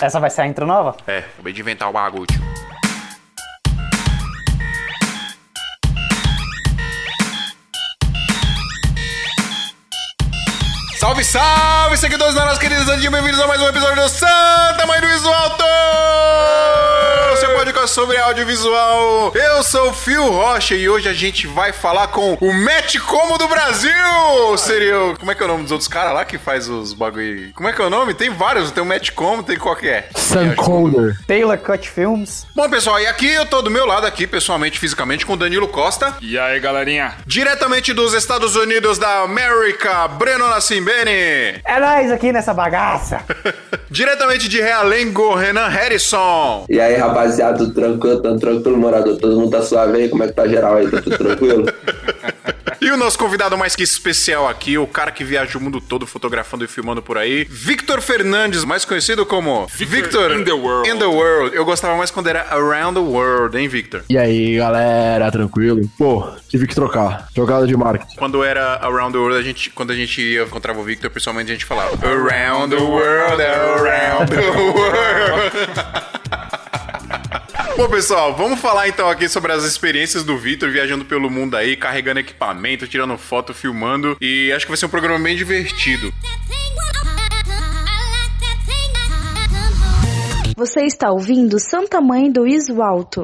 Essa 0.00 0.20
vai 0.20 0.28
ser 0.28 0.42
a 0.42 0.46
intro 0.46 0.66
nova? 0.66 0.94
É, 1.06 1.18
acabei 1.18 1.54
de 1.54 1.60
inventar 1.62 1.88
o 1.88 1.92
bagulho. 1.92 2.26
Salve, 10.98 11.24
salve, 11.24 11.96
seguidores 11.96 12.34
da 12.34 12.44
nossa 12.44 12.60
querida 12.60 12.84
Zandinha, 12.84 13.10
bem-vindos 13.10 13.40
a 13.40 13.46
mais 13.46 13.60
um 13.60 13.68
episódio 13.68 14.02
do 14.02 14.08
Santa 14.08 14.86
Mãe 14.86 15.00
do 15.00 15.06
Iso 15.06 15.30
Seu 17.38 17.54
podcast 17.54 17.90
sobre 17.90 18.16
audiovisual. 18.16 19.32
Eu 19.34 19.62
sou 19.62 19.90
o 19.90 19.92
Fio 19.92 20.30
Rocha 20.30 20.74
e 20.74 20.88
hoje 20.88 21.06
a 21.08 21.12
gente 21.12 21.46
vai 21.46 21.70
falar 21.72 22.08
com 22.08 22.34
o 22.40 22.52
Matt 22.52 22.96
Como 23.00 23.36
do 23.36 23.46
Brasil! 23.46 23.92
Seria 24.56 24.98
o... 24.98 25.18
Como 25.18 25.30
é 25.30 25.34
que 25.34 25.42
é 25.42 25.44
o 25.44 25.48
nome 25.48 25.62
dos 25.64 25.72
outros 25.72 25.88
caras 25.88 26.14
lá 26.14 26.24
que 26.24 26.38
faz 26.38 26.68
os 26.68 26.94
bagulho? 26.94 27.52
Como 27.54 27.68
é 27.68 27.72
que 27.72 27.82
é 27.82 27.84
o 27.84 27.90
nome? 27.90 28.14
Tem 28.14 28.30
vários, 28.30 28.70
tem 28.70 28.82
o 28.82 28.86
Matt 28.86 29.10
Como, 29.10 29.42
tem 29.42 29.58
qual 29.58 29.76
que 29.76 29.88
é? 29.88 30.08
Suncoder. 30.14 31.16
Taylor 31.26 31.58
Cut 31.58 31.90
Films. 31.90 32.46
Bom, 32.54 32.68
pessoal, 32.70 32.98
e 33.00 33.06
aqui 33.06 33.30
eu 33.30 33.44
tô 33.44 33.60
do 33.60 33.70
meu 33.70 33.84
lado 33.84 34.06
aqui, 34.06 34.26
pessoalmente, 34.26 34.78
fisicamente, 34.78 35.26
com 35.26 35.34
o 35.34 35.36
Danilo 35.36 35.68
Costa. 35.68 36.14
E 36.22 36.38
aí, 36.38 36.58
galerinha? 36.58 37.14
Diretamente 37.26 37.92
dos 37.92 38.14
Estados 38.14 38.56
Unidos 38.56 38.98
da 38.98 39.20
América, 39.22 40.08
Breno 40.08 40.48
Nassimbene. 40.48 41.60
É 41.64 41.78
nóis 41.78 42.10
aqui 42.10 42.32
nessa 42.32 42.54
bagaça. 42.54 43.20
Diretamente 43.90 44.48
de 44.48 44.60
Realengo, 44.60 45.34
Renan 45.34 45.68
Harrison. 45.68 46.64
E 46.68 46.80
aí, 46.80 46.94
rapaziada, 47.26 47.58
tudo 47.58 47.74
tranquilo? 47.74 48.38
Tranquilo, 48.38 48.78
morador? 48.78 49.16
Todo 49.16 49.38
mundo 49.38 49.50
tá 49.50 49.62
suave 49.62 49.98
aí? 49.98 50.08
Como 50.08 50.22
é 50.22 50.28
que 50.28 50.32
tá 50.32 50.46
geral 50.46 50.76
aí? 50.76 50.90
Tá 50.90 51.02
tudo 51.02 51.18
tranquilo? 51.18 51.66
E 52.80 52.90
o 52.90 52.96
nosso 52.96 53.18
convidado 53.18 53.56
mais 53.56 53.74
que 53.74 53.82
especial 53.82 54.46
aqui, 54.46 54.76
o 54.78 54.86
cara 54.86 55.10
que 55.10 55.24
viaja 55.24 55.58
o 55.58 55.60
mundo 55.60 55.80
todo 55.80 56.06
fotografando 56.06 56.64
e 56.64 56.68
filmando 56.68 57.02
por 57.02 57.16
aí, 57.16 57.44
Victor 57.48 58.00
Fernandes, 58.00 58.64
mais 58.64 58.84
conhecido 58.84 59.24
como 59.24 59.66
Victor 59.74 60.32
in 60.32 60.44
the 60.44 60.52
World. 60.52 60.88
In 60.88 60.98
the 60.98 61.06
World. 61.06 61.56
Eu 61.56 61.64
gostava 61.64 61.96
mais 61.96 62.12
quando 62.12 62.28
era 62.28 62.46
Around 62.48 63.00
the 63.00 63.00
World, 63.00 63.58
hein, 63.58 63.66
Victor? 63.66 64.02
E 64.08 64.16
aí, 64.16 64.56
galera, 64.56 65.32
tranquilo? 65.32 65.80
Pô, 65.98 66.28
tive 66.48 66.66
que 66.66 66.74
trocar. 66.74 67.28
Jogada 67.34 67.66
de 67.66 67.76
marketing. 67.76 68.16
Quando 68.16 68.44
era 68.44 68.74
Around 68.76 69.12
the 69.14 69.18
World, 69.18 69.38
a 69.38 69.42
gente, 69.42 69.70
quando 69.70 69.90
a 69.90 69.96
gente 69.96 70.20
ia 70.20 70.42
encontrava 70.42 70.78
o 70.78 70.84
Victor, 70.84 71.10
pessoalmente 71.10 71.50
a 71.50 71.54
gente 71.54 71.64
falava 71.64 71.96
Around 72.06 72.76
the 72.76 72.82
World, 72.82 73.42
Around 73.42 74.30
the 74.30 74.50
World. 74.50 75.56
Bom, 77.76 77.90
pessoal, 77.90 78.34
vamos 78.34 78.58
falar 78.58 78.88
então 78.88 79.06
aqui 79.10 79.28
sobre 79.28 79.52
as 79.52 79.62
experiências 79.62 80.24
do 80.24 80.38
Victor 80.38 80.70
viajando 80.70 81.04
pelo 81.04 81.28
mundo 81.28 81.58
aí, 81.58 81.76
carregando 81.76 82.20
equipamento, 82.20 82.86
tirando 82.86 83.18
foto, 83.18 83.52
filmando. 83.52 84.16
E 84.18 84.50
acho 84.50 84.64
que 84.64 84.70
vai 84.70 84.78
ser 84.78 84.86
um 84.86 84.88
programa 84.88 85.22
bem 85.22 85.36
divertido. 85.36 86.10
Você 90.56 90.84
está 90.84 91.10
ouvindo 91.10 91.60
Santa 91.60 92.00
Mãe 92.00 92.32
do 92.32 92.46
Iso 92.46 92.80
Alto. 92.80 93.20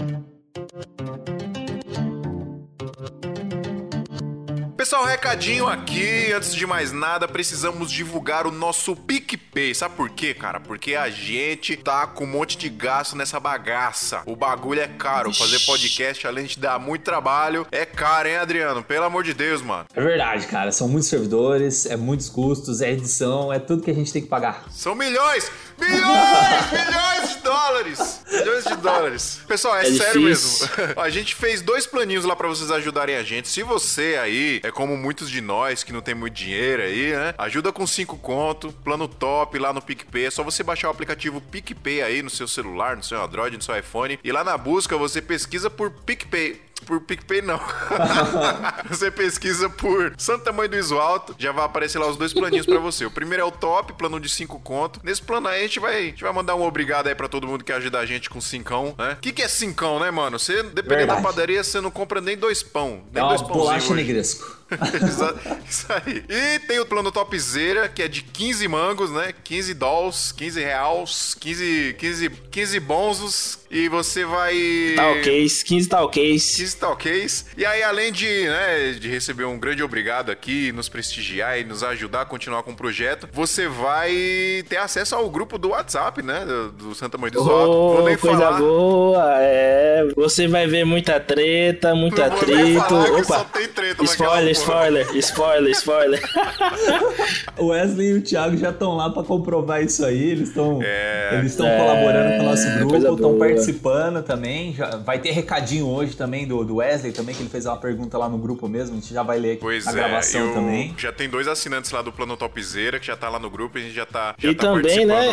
Pessoal, 4.83 5.05
recadinho 5.05 5.69
aqui. 5.69 6.33
Antes 6.33 6.53
de 6.53 6.67
mais 6.67 6.91
nada, 6.91 7.29
precisamos 7.29 7.89
divulgar 7.89 8.49
o 8.49 8.51
nosso 8.51 8.97
PicPay. 8.97 9.73
Sabe 9.77 9.95
por 9.95 10.11
quê, 10.11 10.35
cara? 10.35 10.59
Porque 10.59 10.97
a 10.97 11.09
gente 11.09 11.77
tá 11.77 12.05
com 12.05 12.25
um 12.25 12.27
monte 12.27 12.59
de 12.59 12.69
gasto 12.69 13.15
nessa 13.15 13.39
bagaça. 13.39 14.23
O 14.27 14.35
bagulho 14.35 14.81
é 14.81 14.89
caro. 14.89 15.33
Fazer 15.33 15.61
podcast, 15.61 16.27
além 16.27 16.47
de 16.47 16.59
dar 16.59 16.81
muito 16.81 17.05
trabalho, 17.05 17.65
é 17.71 17.87
caro, 17.87 18.27
hein, 18.27 18.39
Adriano? 18.39 18.83
Pelo 18.83 19.05
amor 19.05 19.23
de 19.23 19.33
Deus, 19.33 19.63
mano. 19.63 19.87
É 19.95 20.01
verdade, 20.03 20.49
cara. 20.49 20.73
São 20.73 20.89
muitos 20.89 21.09
servidores, 21.09 21.87
é 21.87 21.95
muitos 21.97 22.29
custos, 22.29 22.81
é 22.81 22.91
edição, 22.91 23.53
é 23.53 23.61
tudo 23.61 23.85
que 23.85 23.91
a 23.93 23.95
gente 23.95 24.13
tem 24.13 24.21
que 24.23 24.29
pagar. 24.29 24.65
São 24.73 24.97
milhões! 24.97 25.49
Milhões! 25.79 26.03
milhões 26.73 27.29
de 27.31 27.37
dólares! 27.43 28.21
Milhões 28.33 28.65
de 28.65 28.77
dólares. 28.77 29.41
Pessoal, 29.47 29.77
é, 29.77 29.83
É 29.83 29.93
sério 29.93 30.23
difícil. 30.23 30.69
mesmo. 30.77 30.95
A 31.01 31.09
gente 31.09 31.37
fez 31.37 31.63
dois 31.63 31.87
planinhos 31.87 32.25
lá 32.25 32.35
pra 32.35 32.49
vocês 32.49 32.71
ajudarem 32.71 33.15
a 33.15 33.23
gente. 33.23 33.49
Se 33.49 33.63
você 33.63 34.19
aí 34.21 34.61
é 34.65 34.72
como 34.73 34.97
muitos 34.97 35.31
de 35.31 35.41
nós 35.41 35.85
que 35.85 35.93
não 35.93 36.01
tem 36.01 36.15
muito 36.15 36.35
dinheiro 36.35 36.83
aí, 36.83 37.13
né? 37.13 37.35
Ajuda 37.39 37.73
com 37.73 37.87
cinco 37.87 38.17
conto, 38.17 38.73
plano 38.85 39.07
top 39.07 39.59
lá 39.59 39.73
no 39.73 39.83
PicPay. 39.83 40.27
É 40.27 40.31
só 40.31 40.43
você 40.43 40.63
baixar 40.63 40.89
o 40.89 40.91
aplicativo 40.91 41.41
PicPay 41.41 42.03
aí 42.03 42.23
no 42.23 42.31
seu 42.31 42.49
celular, 42.49 42.97
no 42.97 43.03
seu 43.03 43.23
Android, 43.23 43.57
no 43.57 43.63
seu 43.63 43.77
iPhone. 43.79 44.19
E 44.23 44.33
lá 44.33 44.43
na 44.43 44.57
busca 44.57 44.97
você 44.97 45.21
pesquisa 45.23 45.71
por 45.71 45.91
PicPay. 45.91 46.61
Por 46.85 47.01
PicPay, 47.01 47.43
não. 47.43 47.61
você 48.91 49.09
pesquisa 49.11 49.69
por 49.71 50.13
Santo 50.19 50.45
Tamanho 50.45 50.69
do 50.69 50.77
Iso 50.77 50.99
Alto, 50.99 51.35
já 51.39 51.53
vai 51.53 51.65
aparecer 51.65 51.99
lá 51.99 52.09
os 52.09 52.17
dois 52.17 52.33
planinhos 52.33 52.67
pra 52.67 52.79
você. 52.79 53.05
O 53.05 53.11
primeiro 53.11 53.43
é 53.43 53.47
o 53.47 53.53
top, 53.53 53.93
plano 53.93 54.19
de 54.19 54.29
5 54.29 54.59
conto. 54.61 55.01
Nesse 55.05 55.23
plano 55.23 55.47
aí, 55.49 55.61
a 55.61 55.63
gente 55.63 55.79
vai, 55.79 55.97
a 55.97 56.01
gente 56.03 56.23
vai 56.25 56.33
mandar 56.33 56.57
um 56.57 56.63
obrigado 56.63 57.07
aí 57.07 57.15
pra 57.15 57.29
todo 57.29 57.47
mundo 57.47 57.63
que 57.63 57.73
ajuda 57.73 58.01
a 58.01 58.07
gente 58.07 58.29
com 58.29 58.41
cincão, 58.41 58.95
né? 58.99 59.13
O 59.13 59.17
que, 59.17 59.33
que 59.33 59.43
é 59.43 59.49
cincão, 59.49 60.01
né, 60.01 60.11
mano? 60.11 60.39
Você, 60.39 60.63
dependendo 60.63 60.83
da 60.83 61.15
Verdade. 61.15 61.23
padaria, 61.23 61.63
você 61.63 61.81
não 61.81 61.91
compra 61.91 62.21
nem 62.21 62.37
dois 62.37 62.63
pão. 62.65 63.05
É 63.15 63.21
Nem 63.21 63.29
dois 63.29 63.41
uma 63.43 63.49
bolacha 63.51 63.95
negresco. 63.95 64.62
Isso 65.69 65.87
aí. 65.89 66.25
E 66.29 66.59
tem 66.61 66.81
o 66.81 66.87
plano 66.87 67.11
topzera, 67.11 67.89
que 67.89 68.03
é 68.03 68.09
de 68.09 68.23
15 68.23 68.69
mangos, 68.69 69.11
né? 69.11 69.33
15 69.45 69.75
dolls, 69.75 70.35
15 70.35 70.61
reais, 70.61 71.37
15, 71.39 71.97
15, 71.99 72.31
15 72.51 72.81
bonzos. 72.81 73.59
E 73.71 73.89
você 73.89 74.25
vai... 74.25 74.55
Talcase, 74.95 75.65
15 75.65 75.89
talcase. 75.89 76.57
15 76.57 76.77
talkês. 76.77 77.47
E 77.57 77.65
aí, 77.65 77.83
além 77.83 78.13
de, 78.13 78.27
né, 78.27 78.93
de 78.93 79.09
receber 79.09 79.45
um 79.45 79.59
grande 79.59 79.83
obrigado 79.83 80.31
aqui, 80.31 80.71
nos 80.73 80.91
prestigiar 80.91 81.59
e 81.59 81.65
nos 81.65 81.83
ajudar 81.83 82.23
a 82.23 82.25
continuar 82.27 82.63
com 82.63 82.73
o 82.73 82.77
projeto, 82.77 83.29
você 83.33 83.69
vai 83.69 84.63
ter 84.69 84.77
acesso 84.77 85.15
ao 85.15 85.29
grupo 85.31 85.57
do 85.57 85.71
WhatsApp, 85.71 86.23
né? 86.23 86.45
Do, 86.77 86.95
Santa 86.95 87.17
Mãe 87.17 87.31
do. 87.31 87.41
Oh, 87.41 87.95
Vou 87.95 88.05
nem 88.05 88.17
coisa 88.17 88.39
falar. 88.39 88.59
boa, 88.59 89.35
é. 89.39 90.07
Você 90.17 90.47
vai 90.47 90.67
ver 90.67 90.85
muita 90.85 91.19
treta, 91.19 91.95
atrito. 92.23 92.89
falar 92.89 93.11
que 93.11 93.25
só 93.25 93.41
Opa. 93.41 93.59
tem 93.59 93.69
treta 93.69 94.03
naquela 94.03 94.41
Spoiler, 94.63 95.17
spoiler, 95.17 95.71
spoiler. 95.73 96.23
O 97.59 97.67
Wesley 97.73 98.09
e 98.09 98.13
o 98.15 98.23
Thiago 98.23 98.57
já 98.57 98.71
estão 98.71 98.97
lá 98.97 99.11
pra 99.11 99.23
comprovar 99.23 99.83
isso 99.83 100.05
aí. 100.05 100.31
Eles 100.31 100.49
estão 100.49 100.81
É. 100.83 101.31
eles 101.39 101.53
estão 101.53 101.67
É, 101.67 101.79
colaborando 101.79 102.37
com 102.37 102.43
o 102.43 102.51
nosso 102.51 102.71
grupo, 102.71 102.89
coisa 102.91 103.09
estão 103.11 103.39
participando 103.39 104.23
também. 104.23 104.75
Já, 104.75 104.97
vai 104.97 105.19
ter 105.19 105.31
recadinho 105.33 105.87
hoje 105.89 106.17
também 106.17 106.47
do, 106.47 106.65
do 106.65 106.77
Wesley 106.77 107.13
também, 107.13 107.35
que 107.35 107.43
ele 107.43 107.51
fez 107.51 107.67
uma 107.67 107.77
pergunta 107.77 108.17
lá 108.19 108.29
no 108.29 108.39
grupo 108.39 108.69
mesmo. 108.69 108.97
A 108.97 109.01
gente 109.01 109.13
já 109.13 109.23
vai 109.23 109.39
ler 109.39 109.53
aqui 109.53 109.61
Pois 109.61 109.85
na 109.85 109.93
é, 109.93 109.95
gravação 109.95 110.49
eu 110.49 110.55
também. 110.55 110.95
já 110.99 111.13
tem 111.13 111.29
dois 111.29 111.49
assinantes 111.49 111.91
lá 111.91 112.03
do 112.03 112.13
Plano 112.13 112.37
Topzera, 112.37 112.99
que 112.99 113.07
já 113.07 113.17
tá 113.17 113.29
lá 113.29 113.39
no 113.39 113.51
grupo, 113.51 113.79
e 113.79 113.83
a 113.83 113.85
gente 113.85 113.95
já 113.95 114.07
tá 114.07 114.35
já 114.39 114.51
E 114.51 114.55
tá 114.55 114.63
também, 114.63 115.05
né, 115.05 115.27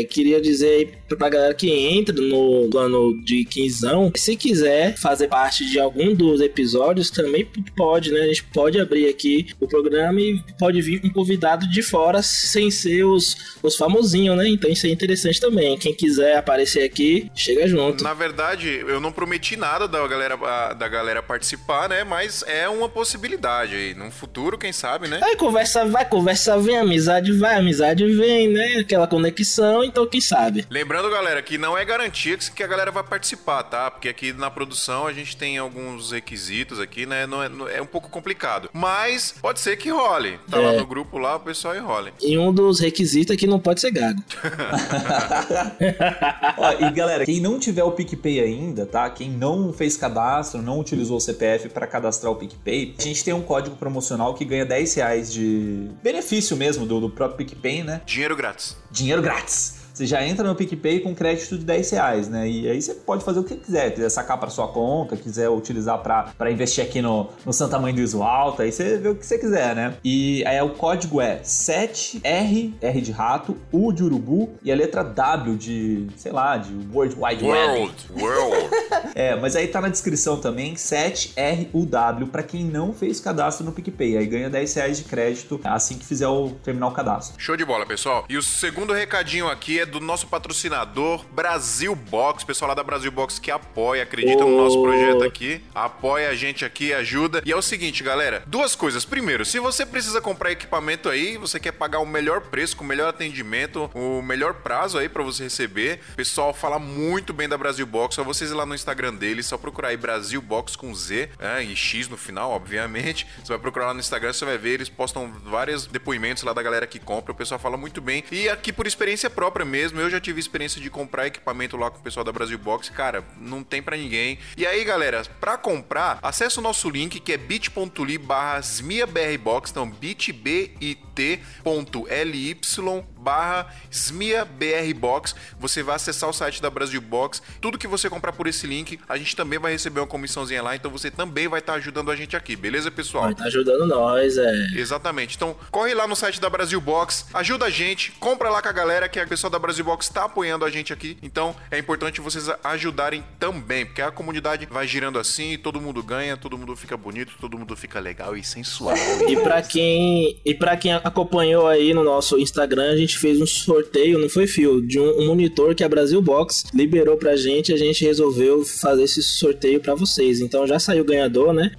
é, 0.00 0.04
queria 0.04 0.40
dizer 0.40 0.68
aí 0.68 1.16
pra 1.16 1.28
galera 1.28 1.54
que 1.54 1.70
entra 1.70 2.14
no 2.14 2.68
plano 2.70 3.20
de 3.22 3.44
quinzão, 3.44 4.10
se 4.16 4.36
quiser 4.36 4.96
fazer 4.96 5.28
parte 5.28 5.68
de 5.70 5.78
algum 5.78 6.14
dos 6.14 6.40
episódios, 6.40 7.10
também 7.10 7.46
pode, 7.76 8.10
né? 8.12 8.20
A 8.20 8.26
gente 8.26 8.44
pode 8.56 8.80
abrir 8.80 9.06
aqui 9.08 9.48
o 9.60 9.68
programa 9.68 10.18
e 10.20 10.42
pode 10.58 10.80
vir 10.80 11.02
um 11.04 11.10
convidado 11.10 11.68
de 11.68 11.82
fora 11.82 12.22
sem 12.22 12.70
ser 12.70 13.04
os, 13.04 13.36
os 13.62 13.76
famosinhos, 13.76 14.34
né? 14.36 14.48
Então 14.48 14.70
isso 14.70 14.86
é 14.86 14.90
interessante 14.90 15.38
também. 15.40 15.76
Quem 15.76 15.92
quiser 15.94 16.38
aparecer 16.38 16.82
aqui, 16.84 17.30
chega 17.34 17.68
junto. 17.68 18.02
Na 18.02 18.14
verdade, 18.14 18.82
eu 18.88 18.98
não 18.98 19.12
prometi 19.12 19.56
nada 19.56 19.86
da 19.86 20.06
galera, 20.08 20.36
da 20.74 20.88
galera 20.88 21.22
participar, 21.22 21.88
né? 21.88 22.02
Mas 22.02 22.42
é 22.46 22.66
uma 22.68 22.88
possibilidade 22.88 23.74
aí. 23.74 23.94
Num 23.94 24.10
futuro, 24.10 24.56
quem 24.56 24.72
sabe, 24.72 25.06
né? 25.08 25.20
Aí 25.22 25.36
conversa 25.36 25.84
vai, 25.84 26.04
conversa 26.08 26.58
vem, 26.58 26.78
amizade 26.78 27.32
vai, 27.32 27.56
amizade 27.56 28.06
vem, 28.14 28.48
né? 28.48 28.76
Aquela 28.78 29.06
conexão, 29.06 29.84
então 29.84 30.06
quem 30.06 30.20
sabe. 30.20 30.64
Lembrando, 30.70 31.10
galera, 31.10 31.42
que 31.42 31.58
não 31.58 31.76
é 31.76 31.84
garantia 31.84 32.36
que 32.54 32.62
a 32.62 32.66
galera 32.66 32.90
vai 32.90 33.04
participar, 33.04 33.62
tá? 33.64 33.90
Porque 33.90 34.08
aqui 34.08 34.32
na 34.32 34.50
produção 34.50 35.06
a 35.06 35.12
gente 35.12 35.36
tem 35.36 35.58
alguns 35.58 36.10
requisitos 36.12 36.80
aqui, 36.80 37.06
né? 37.06 37.26
Não 37.26 37.42
é, 37.42 37.48
não- 37.48 37.68
é 37.68 37.80
um 37.82 37.86
pouco 37.86 38.08
complicado. 38.08 38.35
Mas 38.72 39.34
pode 39.40 39.60
ser 39.60 39.76
que 39.76 39.90
role. 39.90 40.38
Tá 40.50 40.58
lá 40.58 40.72
É. 40.72 40.76
no 40.78 40.86
grupo 40.86 41.18
lá, 41.18 41.36
o 41.36 41.40
pessoal 41.40 41.76
enrole. 41.76 42.12
E 42.20 42.36
um 42.38 42.52
dos 42.52 42.80
requisitos 42.80 43.34
é 43.34 43.38
que 43.38 43.46
não 43.46 43.58
pode 43.58 43.80
ser 43.80 43.90
gago. 43.90 44.22
Ó, 46.56 46.72
e 46.86 46.90
galera, 46.90 47.24
quem 47.24 47.40
não 47.40 47.58
tiver 47.58 47.84
o 47.84 47.92
PicPay 47.92 48.40
ainda, 48.40 48.86
tá? 48.86 49.08
Quem 49.10 49.30
não 49.30 49.72
fez 49.72 49.96
cadastro, 49.96 50.62
não 50.62 50.78
utilizou 50.80 51.16
o 51.16 51.20
CPF 51.20 51.68
para 51.68 51.86
cadastrar 51.86 52.32
o 52.32 52.36
PicPay, 52.36 52.94
a 52.98 53.02
gente 53.02 53.24
tem 53.24 53.34
um 53.34 53.42
código 53.42 53.76
promocional 53.76 54.34
que 54.34 54.44
ganha 54.44 54.64
10 54.64 54.94
reais 54.94 55.32
de 55.32 55.88
benefício 56.02 56.56
mesmo 56.56 56.86
do, 56.86 57.00
do 57.00 57.10
próprio 57.10 57.38
PicPay, 57.46 57.82
né? 57.82 58.00
Dinheiro 58.06 58.36
grátis. 58.36 58.76
Dinheiro 58.90 59.22
grátis. 59.22 59.75
Você 59.96 60.04
já 60.04 60.22
entra 60.22 60.46
no 60.46 60.54
PicPay 60.54 61.00
com 61.00 61.14
crédito 61.14 61.56
de 61.56 61.64
10 61.64 61.90
reais, 61.92 62.28
né? 62.28 62.46
E 62.46 62.68
aí 62.68 62.82
você 62.82 62.92
pode 62.92 63.24
fazer 63.24 63.40
o 63.40 63.44
que 63.44 63.56
quiser. 63.56 63.94
Quiser 63.94 64.10
sacar 64.10 64.38
para 64.38 64.50
sua 64.50 64.68
conta, 64.68 65.16
quiser 65.16 65.48
utilizar 65.48 65.98
para 66.02 66.50
investir 66.50 66.84
aqui 66.84 67.00
no, 67.00 67.30
no 67.46 67.50
Santa 67.50 67.78
Mãe 67.78 67.94
do 67.94 68.02
Iso 68.02 68.22
Alto, 68.22 68.60
aí 68.60 68.70
você 68.70 68.98
vê 68.98 69.08
o 69.08 69.14
que 69.14 69.24
você 69.24 69.38
quiser, 69.38 69.74
né? 69.74 69.96
E 70.04 70.44
aí 70.44 70.60
o 70.60 70.68
código 70.68 71.18
é 71.18 71.38
7R, 71.38 72.74
R 72.78 73.00
de 73.00 73.10
rato, 73.10 73.56
U 73.72 73.90
de 73.90 74.04
urubu 74.04 74.50
e 74.62 74.70
a 74.70 74.76
letra 74.76 75.02
W 75.02 75.56
de, 75.56 76.08
sei 76.14 76.30
lá, 76.30 76.58
de 76.58 76.74
World 76.94 77.16
Wide 77.18 77.42
Web. 77.42 77.72
World. 77.72 78.06
World. 78.20 78.70
É, 79.14 79.34
mas 79.34 79.56
aí 79.56 79.66
tá 79.68 79.80
na 79.80 79.88
descrição 79.88 80.38
também 80.38 80.74
7RUW 80.74 82.28
para 82.30 82.42
quem 82.42 82.64
não 82.64 82.92
fez 82.92 83.18
cadastro 83.18 83.64
no 83.64 83.72
PicPay. 83.72 84.18
Aí 84.18 84.26
ganha 84.26 84.50
10 84.50 84.74
reais 84.74 84.98
de 84.98 85.04
crédito 85.04 85.58
assim 85.64 85.96
que 85.96 86.04
fizer 86.04 86.28
o 86.28 86.50
terminar 86.62 86.88
o 86.88 86.90
cadastro. 86.90 87.40
Show 87.40 87.56
de 87.56 87.64
bola, 87.64 87.86
pessoal. 87.86 88.26
E 88.28 88.36
o 88.36 88.42
segundo 88.42 88.92
recadinho 88.92 89.48
aqui 89.48 89.80
é 89.80 89.85
do 89.86 90.00
nosso 90.00 90.26
patrocinador 90.26 91.24
Brasil 91.32 91.94
Box, 91.94 92.44
pessoal 92.44 92.68
lá 92.68 92.74
da 92.74 92.82
Brasil 92.82 93.10
Box 93.10 93.38
que 93.38 93.50
apoia, 93.50 94.02
acredita 94.02 94.44
no 94.44 94.56
nosso 94.56 94.80
projeto 94.82 95.24
aqui, 95.24 95.62
apoia 95.74 96.28
a 96.28 96.34
gente 96.34 96.64
aqui, 96.64 96.92
ajuda. 96.92 97.42
E 97.44 97.52
é 97.52 97.56
o 97.56 97.62
seguinte, 97.62 98.02
galera, 98.02 98.42
duas 98.46 98.74
coisas. 98.74 99.04
Primeiro, 99.04 99.44
se 99.44 99.58
você 99.58 99.86
precisa 99.86 100.20
comprar 100.20 100.52
equipamento 100.52 101.08
aí, 101.08 101.36
você 101.36 101.58
quer 101.60 101.72
pagar 101.72 102.00
o 102.00 102.06
melhor 102.06 102.40
preço, 102.42 102.76
com 102.76 102.84
o 102.84 102.86
melhor 102.86 103.08
atendimento, 103.08 103.90
o 103.94 104.22
melhor 104.22 104.54
prazo 104.54 104.98
aí 104.98 105.08
para 105.08 105.22
você 105.22 105.44
receber, 105.44 106.00
o 106.12 106.16
pessoal 106.16 106.52
fala 106.52 106.78
muito 106.78 107.32
bem 107.32 107.48
da 107.48 107.56
Brasil 107.56 107.86
Box, 107.86 108.16
só 108.16 108.24
vocês 108.24 108.50
ir 108.50 108.54
lá 108.54 108.66
no 108.66 108.74
Instagram 108.74 109.14
deles, 109.14 109.46
só 109.46 109.56
procurar 109.56 109.88
aí 109.88 109.96
Brasil 109.96 110.40
Box 110.40 110.76
com 110.76 110.94
Z, 110.94 111.28
é, 111.38 111.62
e 111.62 111.76
X 111.76 112.08
no 112.08 112.16
final, 112.16 112.50
obviamente. 112.50 113.26
Você 113.38 113.52
vai 113.52 113.58
procurar 113.58 113.86
lá 113.86 113.94
no 113.94 114.00
Instagram, 114.00 114.32
você 114.32 114.44
vai 114.44 114.58
ver, 114.58 114.74
eles 114.74 114.88
postam 114.88 115.32
vários 115.44 115.86
depoimentos 115.86 116.42
lá 116.42 116.52
da 116.52 116.62
galera 116.62 116.86
que 116.86 116.98
compra, 116.98 117.32
o 117.32 117.34
pessoal 117.34 117.58
fala 117.58 117.76
muito 117.76 118.00
bem. 118.00 118.24
E 118.30 118.48
aqui 118.48 118.72
por 118.72 118.86
experiência 118.86 119.30
própria 119.30 119.64
mesmo, 119.64 119.75
eu 119.76 120.10
já 120.10 120.20
tive 120.20 120.40
experiência 120.40 120.80
de 120.80 120.90
comprar 120.90 121.26
equipamento 121.26 121.76
lá 121.76 121.90
com 121.90 121.98
o 121.98 122.02
pessoal 122.02 122.24
da 122.24 122.32
Brasil 122.32 122.58
Box, 122.58 122.90
cara, 122.90 123.24
não 123.38 123.62
tem 123.62 123.82
para 123.82 123.96
ninguém. 123.96 124.38
E 124.56 124.66
aí, 124.66 124.84
galera, 124.84 125.22
para 125.40 125.56
comprar, 125.56 126.18
acessa 126.22 126.60
o 126.60 126.62
nosso 126.62 126.88
link 126.88 127.20
que 127.20 127.32
é 127.32 127.36
bit.ly 127.36 128.18
barra 128.18 128.60
então 129.70 129.88
bit.ly 129.90 130.96
barra 133.26 133.66
Box. 134.96 135.34
Você 135.58 135.82
vai 135.82 135.96
acessar 135.96 136.30
o 136.30 136.32
site 136.32 136.62
da 136.62 136.70
Brasil 136.70 137.00
Box. 137.00 137.42
Tudo 137.60 137.76
que 137.76 137.88
você 137.88 138.08
comprar 138.08 138.32
por 138.32 138.46
esse 138.46 138.68
link, 138.68 139.00
a 139.08 139.16
gente 139.16 139.34
também 139.34 139.58
vai 139.58 139.72
receber 139.72 139.98
uma 139.98 140.06
comissãozinha 140.06 140.62
lá, 140.62 140.76
então 140.76 140.90
você 140.90 141.10
também 141.10 141.48
vai 141.48 141.58
estar 141.58 141.72
tá 141.72 141.78
ajudando 141.78 142.10
a 142.12 142.14
gente 142.14 142.36
aqui, 142.36 142.54
beleza, 142.54 142.88
pessoal? 142.88 143.24
Vai 143.24 143.34
tá 143.34 143.44
ajudando 143.44 143.84
nós, 143.86 144.38
é. 144.38 144.66
Exatamente. 144.76 145.34
Então, 145.34 145.56
corre 145.72 145.92
lá 145.92 146.06
no 146.06 146.14
site 146.14 146.40
da 146.40 146.48
Brasil 146.48 146.80
Box, 146.80 147.26
ajuda 147.34 147.66
a 147.66 147.70
gente, 147.70 148.12
compra 148.12 148.48
lá 148.48 148.62
com 148.62 148.68
a 148.68 148.72
galera 148.72 149.08
que 149.08 149.18
a 149.18 149.26
pessoa 149.26 149.50
da 149.50 149.58
Brasil 149.58 149.84
Box 149.84 150.06
está 150.06 150.24
apoiando 150.24 150.64
a 150.64 150.70
gente 150.70 150.92
aqui. 150.92 151.18
Então, 151.20 151.56
é 151.70 151.78
importante 151.78 152.20
vocês 152.20 152.48
ajudarem 152.62 153.24
também, 153.40 153.84
porque 153.84 154.02
a 154.02 154.12
comunidade 154.12 154.66
vai 154.70 154.86
girando 154.86 155.18
assim, 155.18 155.58
todo 155.58 155.80
mundo 155.80 156.02
ganha, 156.02 156.36
todo 156.36 156.56
mundo 156.56 156.76
fica 156.76 156.96
bonito, 156.96 157.32
todo 157.40 157.58
mundo 157.58 157.74
fica 157.76 157.98
legal 157.98 158.36
e 158.36 158.44
sensual. 158.44 158.94
E 159.28 159.36
para 159.36 159.62
quem 159.62 160.40
e 160.44 160.54
para 160.54 160.76
quem 160.76 160.92
acompanhou 160.92 161.66
aí 161.66 161.92
no 161.92 162.04
nosso 162.04 162.38
Instagram, 162.38 162.92
a 162.92 162.96
gente 162.96 163.15
fez 163.18 163.40
um 163.40 163.46
sorteio, 163.46 164.18
não 164.18 164.28
foi 164.28 164.46
fio, 164.46 164.80
de 164.80 164.98
um, 164.98 165.22
um 165.22 165.26
monitor 165.26 165.74
que 165.74 165.84
a 165.84 165.88
Brasil 165.88 166.20
Box 166.20 166.64
liberou 166.74 167.16
pra 167.16 167.36
gente, 167.36 167.72
a 167.72 167.76
gente 167.76 168.04
resolveu 168.04 168.64
fazer 168.64 169.04
esse 169.04 169.22
sorteio 169.22 169.80
para 169.80 169.94
vocês. 169.94 170.40
Então 170.40 170.66
já 170.66 170.78
saiu 170.78 171.02
o 171.02 171.06
ganhador, 171.06 171.52
né? 171.52 171.70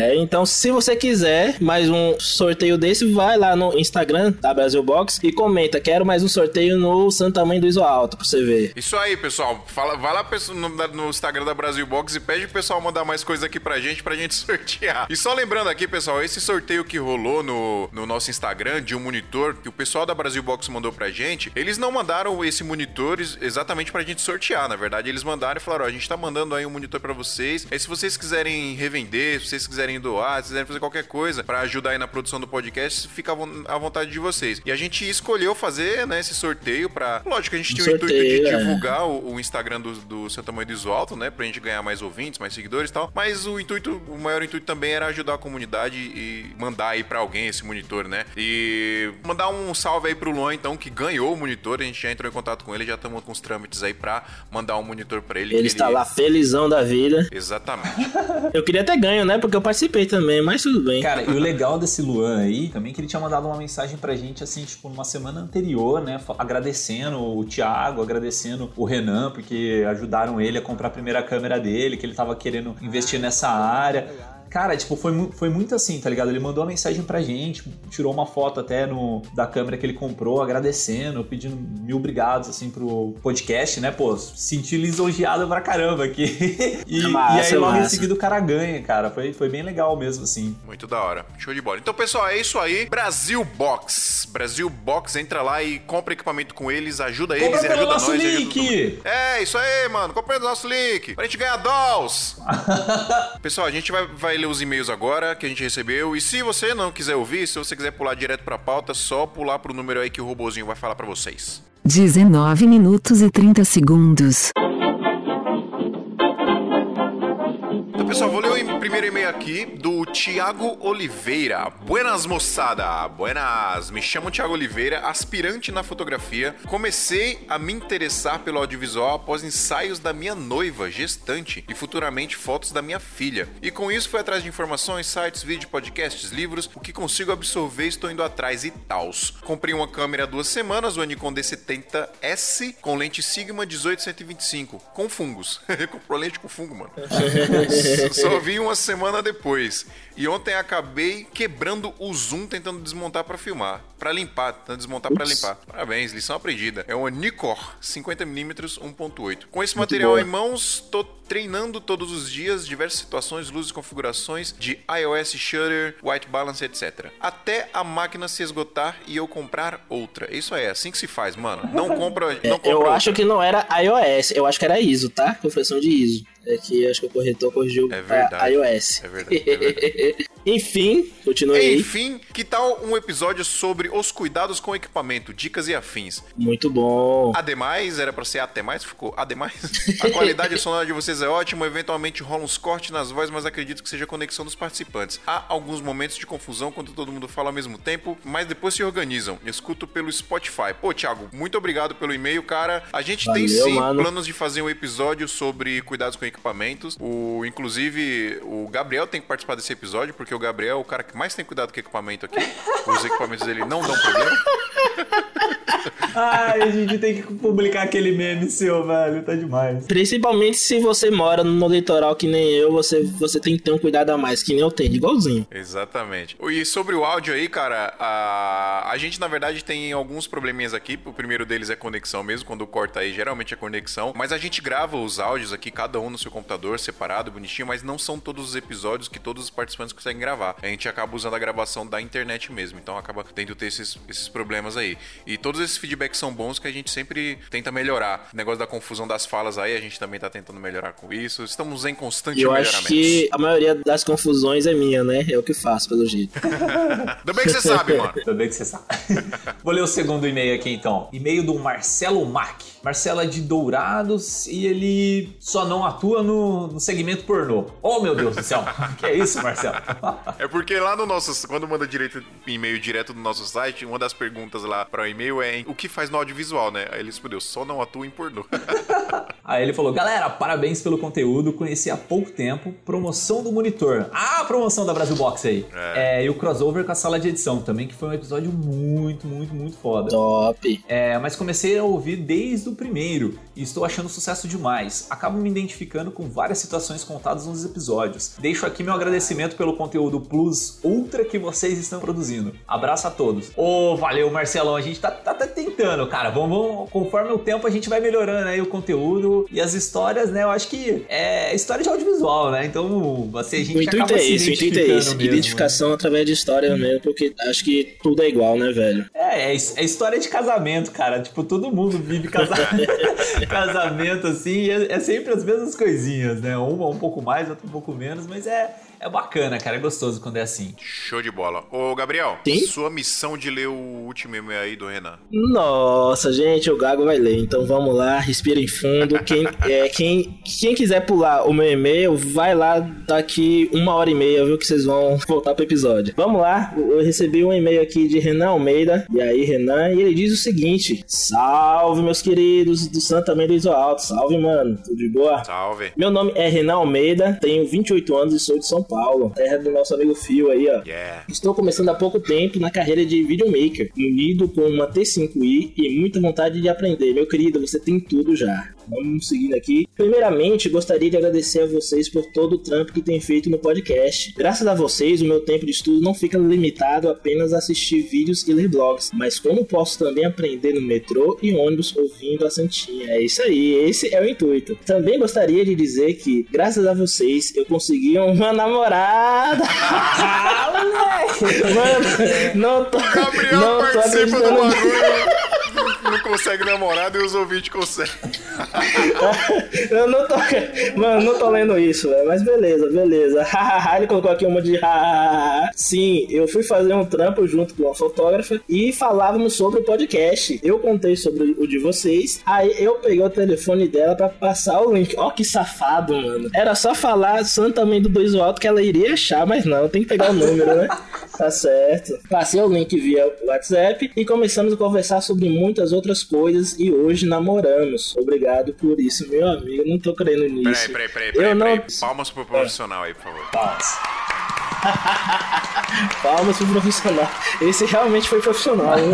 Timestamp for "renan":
68.84-69.30, 334.86-335.18, 348.18-348.48, 349.44-349.90, 356.48-356.76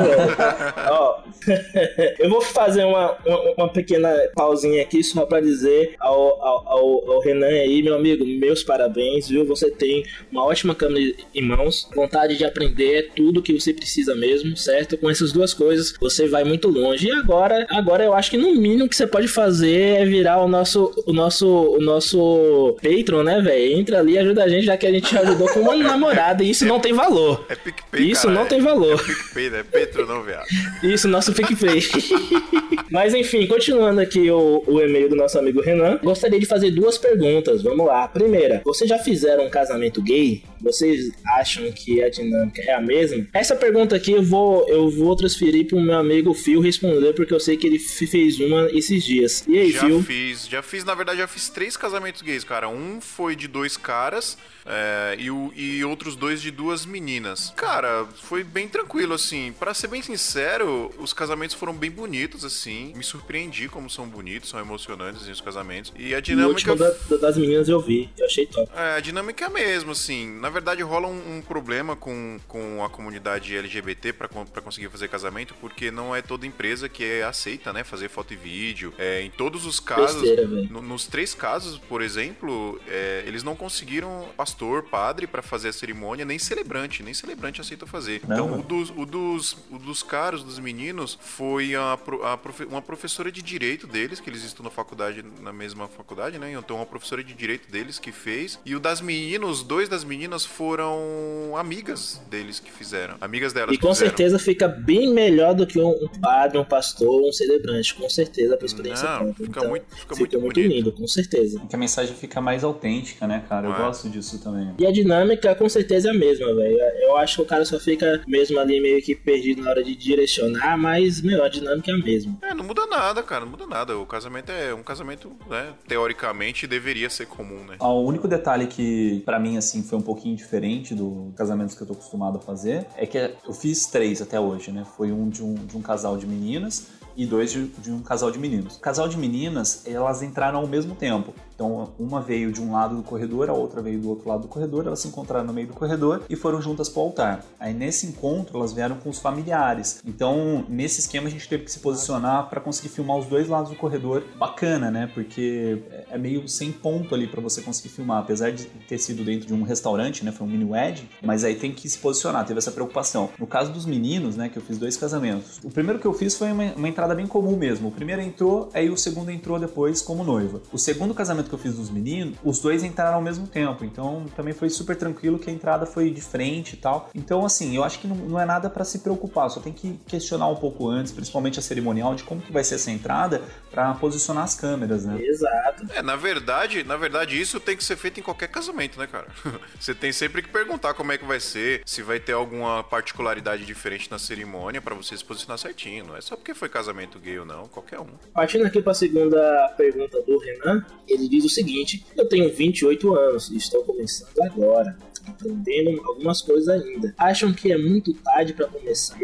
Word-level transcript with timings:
Ó, 0.90 1.20
eu 2.18 2.30
vou 2.30 2.40
fazer 2.40 2.84
uma, 2.84 3.16
uma, 3.24 3.52
uma 3.56 3.68
pequena 3.68 4.10
pausinha 4.34 4.82
aqui 4.82 5.02
só 5.02 5.26
pra 5.26 5.40
dizer 5.40 5.94
ao, 5.98 6.42
ao, 6.42 7.10
ao, 7.10 7.20
Renan 7.20 7.48
aí, 7.48 7.82
meu 7.82 7.94
amigo, 7.94 8.24
meus 8.24 8.62
parabéns, 8.62 9.28
viu? 9.28 9.44
Você 9.46 9.70
tem 9.70 10.04
uma 10.30 10.44
ótima 10.44 10.74
câmera 10.74 11.12
em 11.34 11.42
mãos, 11.42 11.88
vontade 11.94 12.36
de 12.36 12.44
aprender 12.44 12.98
é 12.98 13.02
tudo 13.14 13.42
que 13.42 13.58
você 13.58 13.72
precisa 13.72 14.14
mesmo, 14.14 14.56
certo? 14.56 14.96
Com 14.96 15.10
essas 15.10 15.32
duas 15.32 15.52
coisas, 15.52 15.94
você 16.00 16.26
vai 16.26 16.44
muito 16.44 16.68
longe. 16.68 17.08
E 17.08 17.12
agora, 17.12 17.66
agora 17.70 18.04
eu 18.04 18.14
acho 18.14 18.30
que 18.30 18.38
no 18.38 18.54
mínimo 18.54 18.88
que 18.88 18.96
você 18.96 19.06
pode 19.06 19.28
fazer 19.28 20.00
é 20.00 20.04
virar 20.04 20.42
o 20.42 20.48
nosso, 20.48 20.92
o 21.06 21.12
nosso, 21.12 21.46
o 21.48 21.80
nosso 21.80 22.76
Patreon, 22.82 23.22
né, 23.22 23.40
velho? 23.40 23.78
Entra 23.78 23.98
ali 23.98 24.18
ajuda 24.18 24.44
a 24.44 24.48
gente, 24.48 24.64
já 24.64 24.76
que 24.76 24.86
a 24.86 24.92
gente 24.92 25.16
ajudou 25.16 25.48
com 25.48 25.59
uma 25.60 25.76
namorada, 25.76 26.42
e 26.42 26.50
isso 26.50 26.64
não 26.66 26.80
tem 26.80 26.92
valor. 26.92 27.44
É 27.48 27.54
PicPay, 27.54 28.10
Isso 28.10 28.22
cara, 28.22 28.34
não 28.34 28.42
é- 28.42 28.46
tem 28.46 28.60
valor. 28.60 29.00
É 29.00 29.04
PicPay, 29.14 29.50
né? 29.50 29.62
Petro 29.70 30.06
não, 30.06 30.22
viado. 30.22 30.46
Isso, 30.82 31.06
nosso 31.08 31.32
PicPay. 31.32 31.80
Mas 32.90 33.14
enfim, 33.14 33.46
continuando 33.46 34.00
aqui 34.00 34.30
o, 34.30 34.62
o 34.66 34.80
e-mail 34.80 35.08
do 35.08 35.16
nosso 35.16 35.38
amigo 35.38 35.60
Renan, 35.60 35.98
gostaria 36.02 36.38
de 36.40 36.46
fazer 36.46 36.70
duas 36.70 36.98
perguntas. 36.98 37.62
Vamos 37.62 37.86
lá. 37.86 38.06
Primeira, 38.08 38.60
vocês 38.64 38.88
já 38.88 38.98
fizeram 38.98 39.46
um 39.46 39.50
casamento 39.50 40.02
gay? 40.02 40.42
Vocês 40.60 41.10
acham 41.38 41.70
que 41.72 42.02
a 42.02 42.10
dinâmica 42.10 42.60
é 42.62 42.74
a 42.74 42.80
mesma? 42.80 43.26
Essa 43.32 43.56
pergunta 43.56 43.96
aqui 43.96 44.12
eu 44.12 44.22
vou, 44.22 44.68
eu 44.68 44.90
vou 44.90 45.14
transferir 45.16 45.66
pro 45.66 45.80
meu 45.80 45.96
amigo 45.98 46.34
Phil 46.34 46.60
responder, 46.60 47.12
porque 47.14 47.32
eu 47.32 47.40
sei 47.40 47.56
que 47.56 47.66
ele 47.66 47.78
fez 47.78 48.38
uma 48.40 48.68
esses 48.72 49.04
dias. 49.04 49.44
E 49.48 49.58
aí, 49.58 49.70
já 49.70 49.80
Phil? 49.80 50.02
fiz, 50.02 50.46
já 50.48 50.62
fiz, 50.62 50.84
na 50.84 50.94
verdade, 50.94 51.18
já 51.18 51.26
fiz 51.28 51.48
três 51.48 51.76
casamentos 51.76 52.20
gays, 52.22 52.44
cara. 52.44 52.68
Um 52.68 53.00
foi 53.00 53.34
de 53.36 53.48
dois 53.48 53.76
caras 53.76 54.36
é, 54.66 55.16
e, 55.18 55.30
o- 55.30 55.49
e 55.54 55.84
outros 55.84 56.16
dois 56.16 56.40
de 56.42 56.50
duas 56.50 56.84
meninas. 56.86 57.52
Cara, 57.56 58.06
foi 58.22 58.42
bem 58.44 58.68
tranquilo, 58.68 59.14
assim. 59.14 59.52
Pra 59.58 59.74
ser 59.74 59.88
bem 59.88 60.02
sincero, 60.02 60.90
os 60.98 61.12
casamentos 61.12 61.54
foram 61.56 61.72
bem 61.74 61.90
bonitos, 61.90 62.44
assim. 62.44 62.92
Me 62.96 63.02
surpreendi 63.04 63.68
como 63.68 63.88
são 63.90 64.06
bonitos, 64.08 64.48
são 64.50 64.60
emocionantes 64.60 65.22
assim, 65.22 65.30
os 65.32 65.40
casamentos. 65.40 65.92
E 65.96 66.14
a 66.14 66.18
o 66.18 66.22
dinâmica. 66.22 66.72
último 66.72 66.76
da- 66.76 66.90
da- 67.08 67.16
das 67.16 67.36
meninas 67.36 67.68
eu 67.68 67.80
vi, 67.80 68.10
eu 68.18 68.26
achei 68.26 68.46
top. 68.46 68.70
É, 68.74 68.96
a 68.96 69.00
dinâmica 69.00 69.44
é 69.44 69.46
a 69.46 69.50
mesma, 69.50 69.92
assim. 69.92 70.26
Na 70.40 70.48
verdade, 70.48 70.82
rola 70.82 71.08
um, 71.08 71.36
um 71.38 71.42
problema 71.42 71.96
com, 71.96 72.38
com 72.46 72.84
a 72.84 72.88
comunidade 72.90 73.56
LGBT 73.56 74.12
pra 74.12 74.28
conseguir 74.62 74.88
fazer 74.90 75.08
casamento, 75.08 75.54
porque 75.60 75.90
não 75.90 76.14
é 76.14 76.22
toda 76.22 76.46
empresa 76.46 76.88
que 76.88 77.04
é 77.04 77.22
aceita, 77.24 77.72
né? 77.72 77.84
Fazer 77.84 78.08
foto 78.08 78.32
e 78.32 78.36
vídeo. 78.36 78.92
É, 78.98 79.22
em 79.22 79.30
todos 79.30 79.66
os 79.66 79.80
casos. 79.80 80.20
Besteira, 80.22 80.46
no- 80.46 80.82
nos 80.82 81.06
três 81.06 81.34
casos, 81.34 81.78
por 81.78 82.02
exemplo, 82.02 82.80
é, 82.88 83.24
eles 83.26 83.42
não 83.42 83.54
conseguiram 83.56 84.28
pastor, 84.36 84.82
padre 84.84 85.26
pra 85.30 85.42
fazer 85.42 85.68
a 85.68 85.72
cerimônia, 85.72 86.24
nem 86.24 86.38
celebrante. 86.38 87.02
Nem 87.02 87.14
celebrante 87.14 87.60
aceitou 87.60 87.88
fazer. 87.88 88.20
Não, 88.26 88.34
então, 88.36 88.48
mano. 88.48 88.62
o 88.62 88.66
dos, 88.66 88.90
o, 88.90 89.06
dos, 89.06 89.56
o 89.70 89.78
dos 89.78 90.02
caras, 90.02 90.42
dos 90.42 90.58
meninos, 90.58 91.18
foi 91.20 91.74
a, 91.74 91.92
a 92.24 92.36
profe- 92.36 92.64
uma 92.64 92.82
professora 92.82 93.30
de 93.30 93.42
direito 93.42 93.86
deles, 93.86 94.20
que 94.20 94.28
eles 94.28 94.42
estão 94.44 94.64
na 94.64 94.70
faculdade, 94.70 95.24
na 95.40 95.52
mesma 95.52 95.88
faculdade, 95.88 96.38
né? 96.38 96.52
Então, 96.52 96.76
uma 96.76 96.86
professora 96.86 97.22
de 97.22 97.32
direito 97.34 97.70
deles 97.70 97.98
que 97.98 98.12
fez. 98.12 98.58
E 98.64 98.74
o 98.74 98.80
das 98.80 99.00
meninas, 99.00 99.50
os 99.50 99.62
dois 99.62 99.88
das 99.88 100.04
meninas 100.04 100.44
foram 100.44 101.54
amigas 101.56 102.20
deles 102.30 102.58
que 102.60 102.70
fizeram. 102.70 103.16
Amigas 103.20 103.52
delas 103.52 103.74
E 103.74 103.78
com 103.78 103.88
fizeram. 103.88 104.08
certeza 104.10 104.38
fica 104.38 104.66
bem 104.68 105.12
melhor 105.12 105.54
do 105.54 105.66
que 105.66 105.78
um, 105.78 105.90
um 105.90 106.08
padre, 106.20 106.58
um 106.58 106.64
pastor, 106.64 107.22
um 107.22 107.32
celebrante. 107.32 107.94
Com 107.94 108.08
certeza, 108.08 108.56
por 108.56 108.64
experiência 108.66 109.08
Não, 109.08 109.18
própria. 109.18 109.46
fica 109.46 109.58
Então, 109.58 109.68
muito- 109.70 109.96
fica 109.96 110.16
fica 110.16 110.38
muito 110.38 110.54
bonito. 110.54 110.72
lindo, 110.74 110.92
com 110.92 111.06
certeza. 111.06 111.60
Que 111.68 111.74
a 111.76 111.78
mensagem 111.78 112.14
fica 112.14 112.40
mais 112.40 112.64
autêntica, 112.64 113.26
né, 113.26 113.44
cara? 113.48 113.66
Eu 113.68 113.74
É. 113.74 113.78
gosto 113.78 114.08
disso 114.08 114.38
também. 114.42 114.74
E 114.78 114.86
a 114.86 114.90
dinâmica 114.92 115.19
com 115.58 115.68
certeza 115.68 116.08
é 116.08 116.10
a 116.10 116.14
mesma, 116.14 116.54
velho. 116.54 116.78
Eu 117.02 117.16
acho 117.16 117.36
que 117.36 117.42
o 117.42 117.46
cara 117.46 117.64
só 117.64 117.78
fica 117.78 118.22
mesmo 118.26 118.58
ali 118.58 118.80
meio 118.80 119.02
que 119.02 119.14
perdido 119.14 119.62
na 119.62 119.70
hora 119.70 119.82
de 119.82 119.94
direcionar, 119.94 120.76
mas, 120.78 121.20
meu, 121.20 121.42
a 121.44 121.48
dinâmica 121.48 121.90
é 121.90 121.94
a 121.94 121.98
mesma. 121.98 122.38
É, 122.42 122.54
não 122.54 122.64
muda 122.64 122.86
nada, 122.86 123.22
cara, 123.22 123.44
não 123.44 123.52
muda 123.52 123.66
nada. 123.66 123.98
O 123.98 124.06
casamento 124.06 124.50
é 124.50 124.74
um 124.74 124.82
casamento, 124.82 125.32
né? 125.48 125.72
Teoricamente 125.86 126.66
deveria 126.66 127.10
ser 127.10 127.26
comum, 127.26 127.64
né? 127.64 127.76
Ah, 127.80 127.88
O 127.88 128.04
único 128.04 128.26
detalhe 128.28 128.66
que 128.66 129.22
pra 129.24 129.38
mim 129.38 129.56
assim 129.56 129.82
foi 129.82 129.98
um 129.98 130.02
pouquinho 130.02 130.36
diferente 130.36 130.94
do 130.94 131.32
casamentos 131.36 131.74
que 131.74 131.82
eu 131.82 131.86
tô 131.86 131.92
acostumado 131.92 132.38
a 132.38 132.40
fazer 132.40 132.86
é 132.96 133.06
que 133.06 133.18
eu 133.18 133.52
fiz 133.52 133.86
três 133.86 134.22
até 134.22 134.38
hoje, 134.38 134.70
né? 134.72 134.84
Foi 134.96 135.12
um 135.12 135.28
de 135.28 135.42
um, 135.42 135.54
de 135.54 135.76
um 135.76 135.82
casal 135.82 136.16
de 136.16 136.26
meninas 136.26 136.88
e 137.16 137.26
dois 137.26 137.52
de, 137.52 137.66
de 137.66 137.90
um 137.90 138.00
casal 138.02 138.30
de 138.30 138.38
meninos. 138.38 138.76
O 138.76 138.80
casal 138.80 139.08
de 139.08 139.16
meninas, 139.18 139.82
elas 139.86 140.22
entraram 140.22 140.60
ao 140.60 140.66
mesmo 140.66 140.94
tempo. 140.94 141.34
Então, 141.60 141.92
uma 141.98 142.22
veio 142.22 142.50
de 142.50 142.62
um 142.62 142.72
lado 142.72 142.96
do 142.96 143.02
corredor, 143.02 143.50
a 143.50 143.52
outra 143.52 143.82
veio 143.82 144.00
do 144.00 144.08
outro 144.08 144.26
lado 144.26 144.40
do 144.40 144.48
corredor, 144.48 144.86
elas 144.86 145.00
se 145.00 145.08
encontraram 145.08 145.44
no 145.44 145.52
meio 145.52 145.66
do 145.66 145.74
corredor 145.74 146.22
e 146.26 146.34
foram 146.34 146.62
juntas 146.62 146.88
pro 146.88 147.02
altar. 147.02 147.44
Aí, 147.58 147.74
nesse 147.74 148.06
encontro, 148.06 148.56
elas 148.56 148.72
vieram 148.72 148.96
com 148.96 149.10
os 149.10 149.18
familiares. 149.18 150.00
Então, 150.06 150.64
nesse 150.70 151.00
esquema, 151.00 151.28
a 151.28 151.30
gente 151.30 151.46
teve 151.46 151.64
que 151.64 151.70
se 151.70 151.80
posicionar 151.80 152.48
para 152.48 152.62
conseguir 152.62 152.88
filmar 152.88 153.18
os 153.18 153.26
dois 153.26 153.46
lados 153.46 153.70
do 153.70 153.76
corredor. 153.76 154.24
Bacana, 154.38 154.90
né? 154.90 155.10
Porque 155.12 155.82
é 156.10 156.16
meio 156.16 156.48
sem 156.48 156.72
ponto 156.72 157.14
ali 157.14 157.26
para 157.26 157.42
você 157.42 157.60
conseguir 157.60 157.90
filmar. 157.90 158.20
Apesar 158.20 158.50
de 158.52 158.64
ter 158.64 158.96
sido 158.96 159.22
dentro 159.22 159.46
de 159.46 159.52
um 159.52 159.62
restaurante, 159.62 160.24
né? 160.24 160.32
Foi 160.32 160.46
um 160.46 160.50
mini 160.50 160.64
wedding, 160.64 161.10
mas 161.22 161.44
aí 161.44 161.56
tem 161.56 161.72
que 161.72 161.86
se 161.90 161.98
posicionar, 161.98 162.46
teve 162.46 162.56
essa 162.56 162.72
preocupação. 162.72 163.28
No 163.38 163.46
caso 163.46 163.70
dos 163.70 163.84
meninos, 163.84 164.34
né? 164.34 164.48
Que 164.48 164.56
eu 164.56 164.62
fiz 164.62 164.78
dois 164.78 164.96
casamentos. 164.96 165.60
O 165.62 165.70
primeiro 165.70 165.98
que 165.98 166.06
eu 166.06 166.14
fiz 166.14 166.38
foi 166.38 166.50
uma, 166.52 166.72
uma 166.72 166.88
entrada 166.88 167.14
bem 167.14 167.26
comum 167.26 167.54
mesmo. 167.54 167.88
O 167.88 167.92
primeiro 167.92 168.22
entrou, 168.22 168.70
aí 168.72 168.88
o 168.88 168.96
segundo 168.96 169.30
entrou 169.30 169.58
depois 169.58 170.00
como 170.00 170.24
noiva. 170.24 170.62
O 170.72 170.78
segundo 170.78 171.12
casamento 171.12 171.49
que 171.50 171.54
eu 171.54 171.58
fiz 171.58 171.74
dos 171.74 171.90
meninos, 171.90 172.38
os 172.42 172.60
dois 172.60 172.82
entraram 172.82 173.16
ao 173.16 173.22
mesmo 173.22 173.46
tempo. 173.46 173.84
Então 173.84 174.24
também 174.34 174.54
foi 174.54 174.70
super 174.70 174.96
tranquilo 174.96 175.38
que 175.38 175.50
a 175.50 175.52
entrada 175.52 175.84
foi 175.84 176.10
de 176.10 176.20
frente 176.20 176.74
e 176.74 176.76
tal. 176.76 177.10
Então, 177.14 177.44
assim, 177.44 177.76
eu 177.76 177.84
acho 177.84 177.98
que 177.98 178.06
não, 178.06 178.16
não 178.16 178.40
é 178.40 178.46
nada 178.46 178.70
para 178.70 178.84
se 178.84 179.00
preocupar, 179.00 179.50
só 179.50 179.60
tem 179.60 179.72
que 179.72 179.98
questionar 180.06 180.48
um 180.48 180.56
pouco 180.56 180.88
antes, 180.88 181.12
principalmente 181.12 181.58
a 181.58 181.62
cerimonial, 181.62 182.14
de 182.14 182.22
como 182.22 182.40
que 182.40 182.52
vai 182.52 182.64
ser 182.64 182.76
essa 182.76 182.90
entrada 182.90 183.42
para 183.70 183.92
posicionar 183.94 184.44
as 184.44 184.54
câmeras, 184.54 185.04
né? 185.04 185.20
Exato. 185.20 185.86
É, 185.94 186.02
na 186.02 186.16
verdade, 186.16 186.84
na 186.84 186.96
verdade, 186.96 187.40
isso 187.40 187.58
tem 187.60 187.76
que 187.76 187.84
ser 187.84 187.96
feito 187.96 188.20
em 188.20 188.22
qualquer 188.22 188.48
casamento, 188.48 188.98
né, 188.98 189.06
cara? 189.06 189.26
Você 189.78 189.94
tem 189.94 190.12
sempre 190.12 190.42
que 190.42 190.48
perguntar 190.48 190.94
como 190.94 191.12
é 191.12 191.18
que 191.18 191.24
vai 191.24 191.40
ser, 191.40 191.82
se 191.84 192.02
vai 192.02 192.20
ter 192.20 192.32
alguma 192.32 192.82
particularidade 192.84 193.64
diferente 193.64 194.10
na 194.10 194.18
cerimônia 194.18 194.80
pra 194.80 194.94
você 194.94 195.16
se 195.16 195.24
posicionar 195.24 195.58
certinho. 195.58 196.04
Não 196.04 196.16
é 196.16 196.20
só 196.20 196.36
porque 196.36 196.54
foi 196.54 196.68
casamento 196.68 197.18
gay 197.18 197.38
ou 197.38 197.46
não, 197.46 197.66
qualquer 197.68 198.00
um. 198.00 198.08
Partindo 198.32 198.66
aqui 198.66 198.80
para 198.82 198.92
a 198.92 198.94
segunda 198.94 199.74
pergunta 199.76 200.20
do 200.22 200.38
Renan, 200.38 200.84
ele 201.08 201.28
diz 201.28 201.39
o 201.44 201.50
seguinte: 201.50 202.04
Eu 202.16 202.26
tenho 202.26 202.52
28 202.52 203.14
anos 203.14 203.50
e 203.50 203.56
estou 203.56 203.82
começando 203.84 204.40
agora, 204.42 204.96
aprendendo 205.26 206.00
algumas 206.04 206.40
coisas 206.40 206.68
ainda. 206.68 207.14
Acham 207.18 207.52
que 207.52 207.72
é 207.72 207.78
muito 207.78 208.12
tarde 208.14 208.52
para 208.52 208.66
começar? 208.66 209.18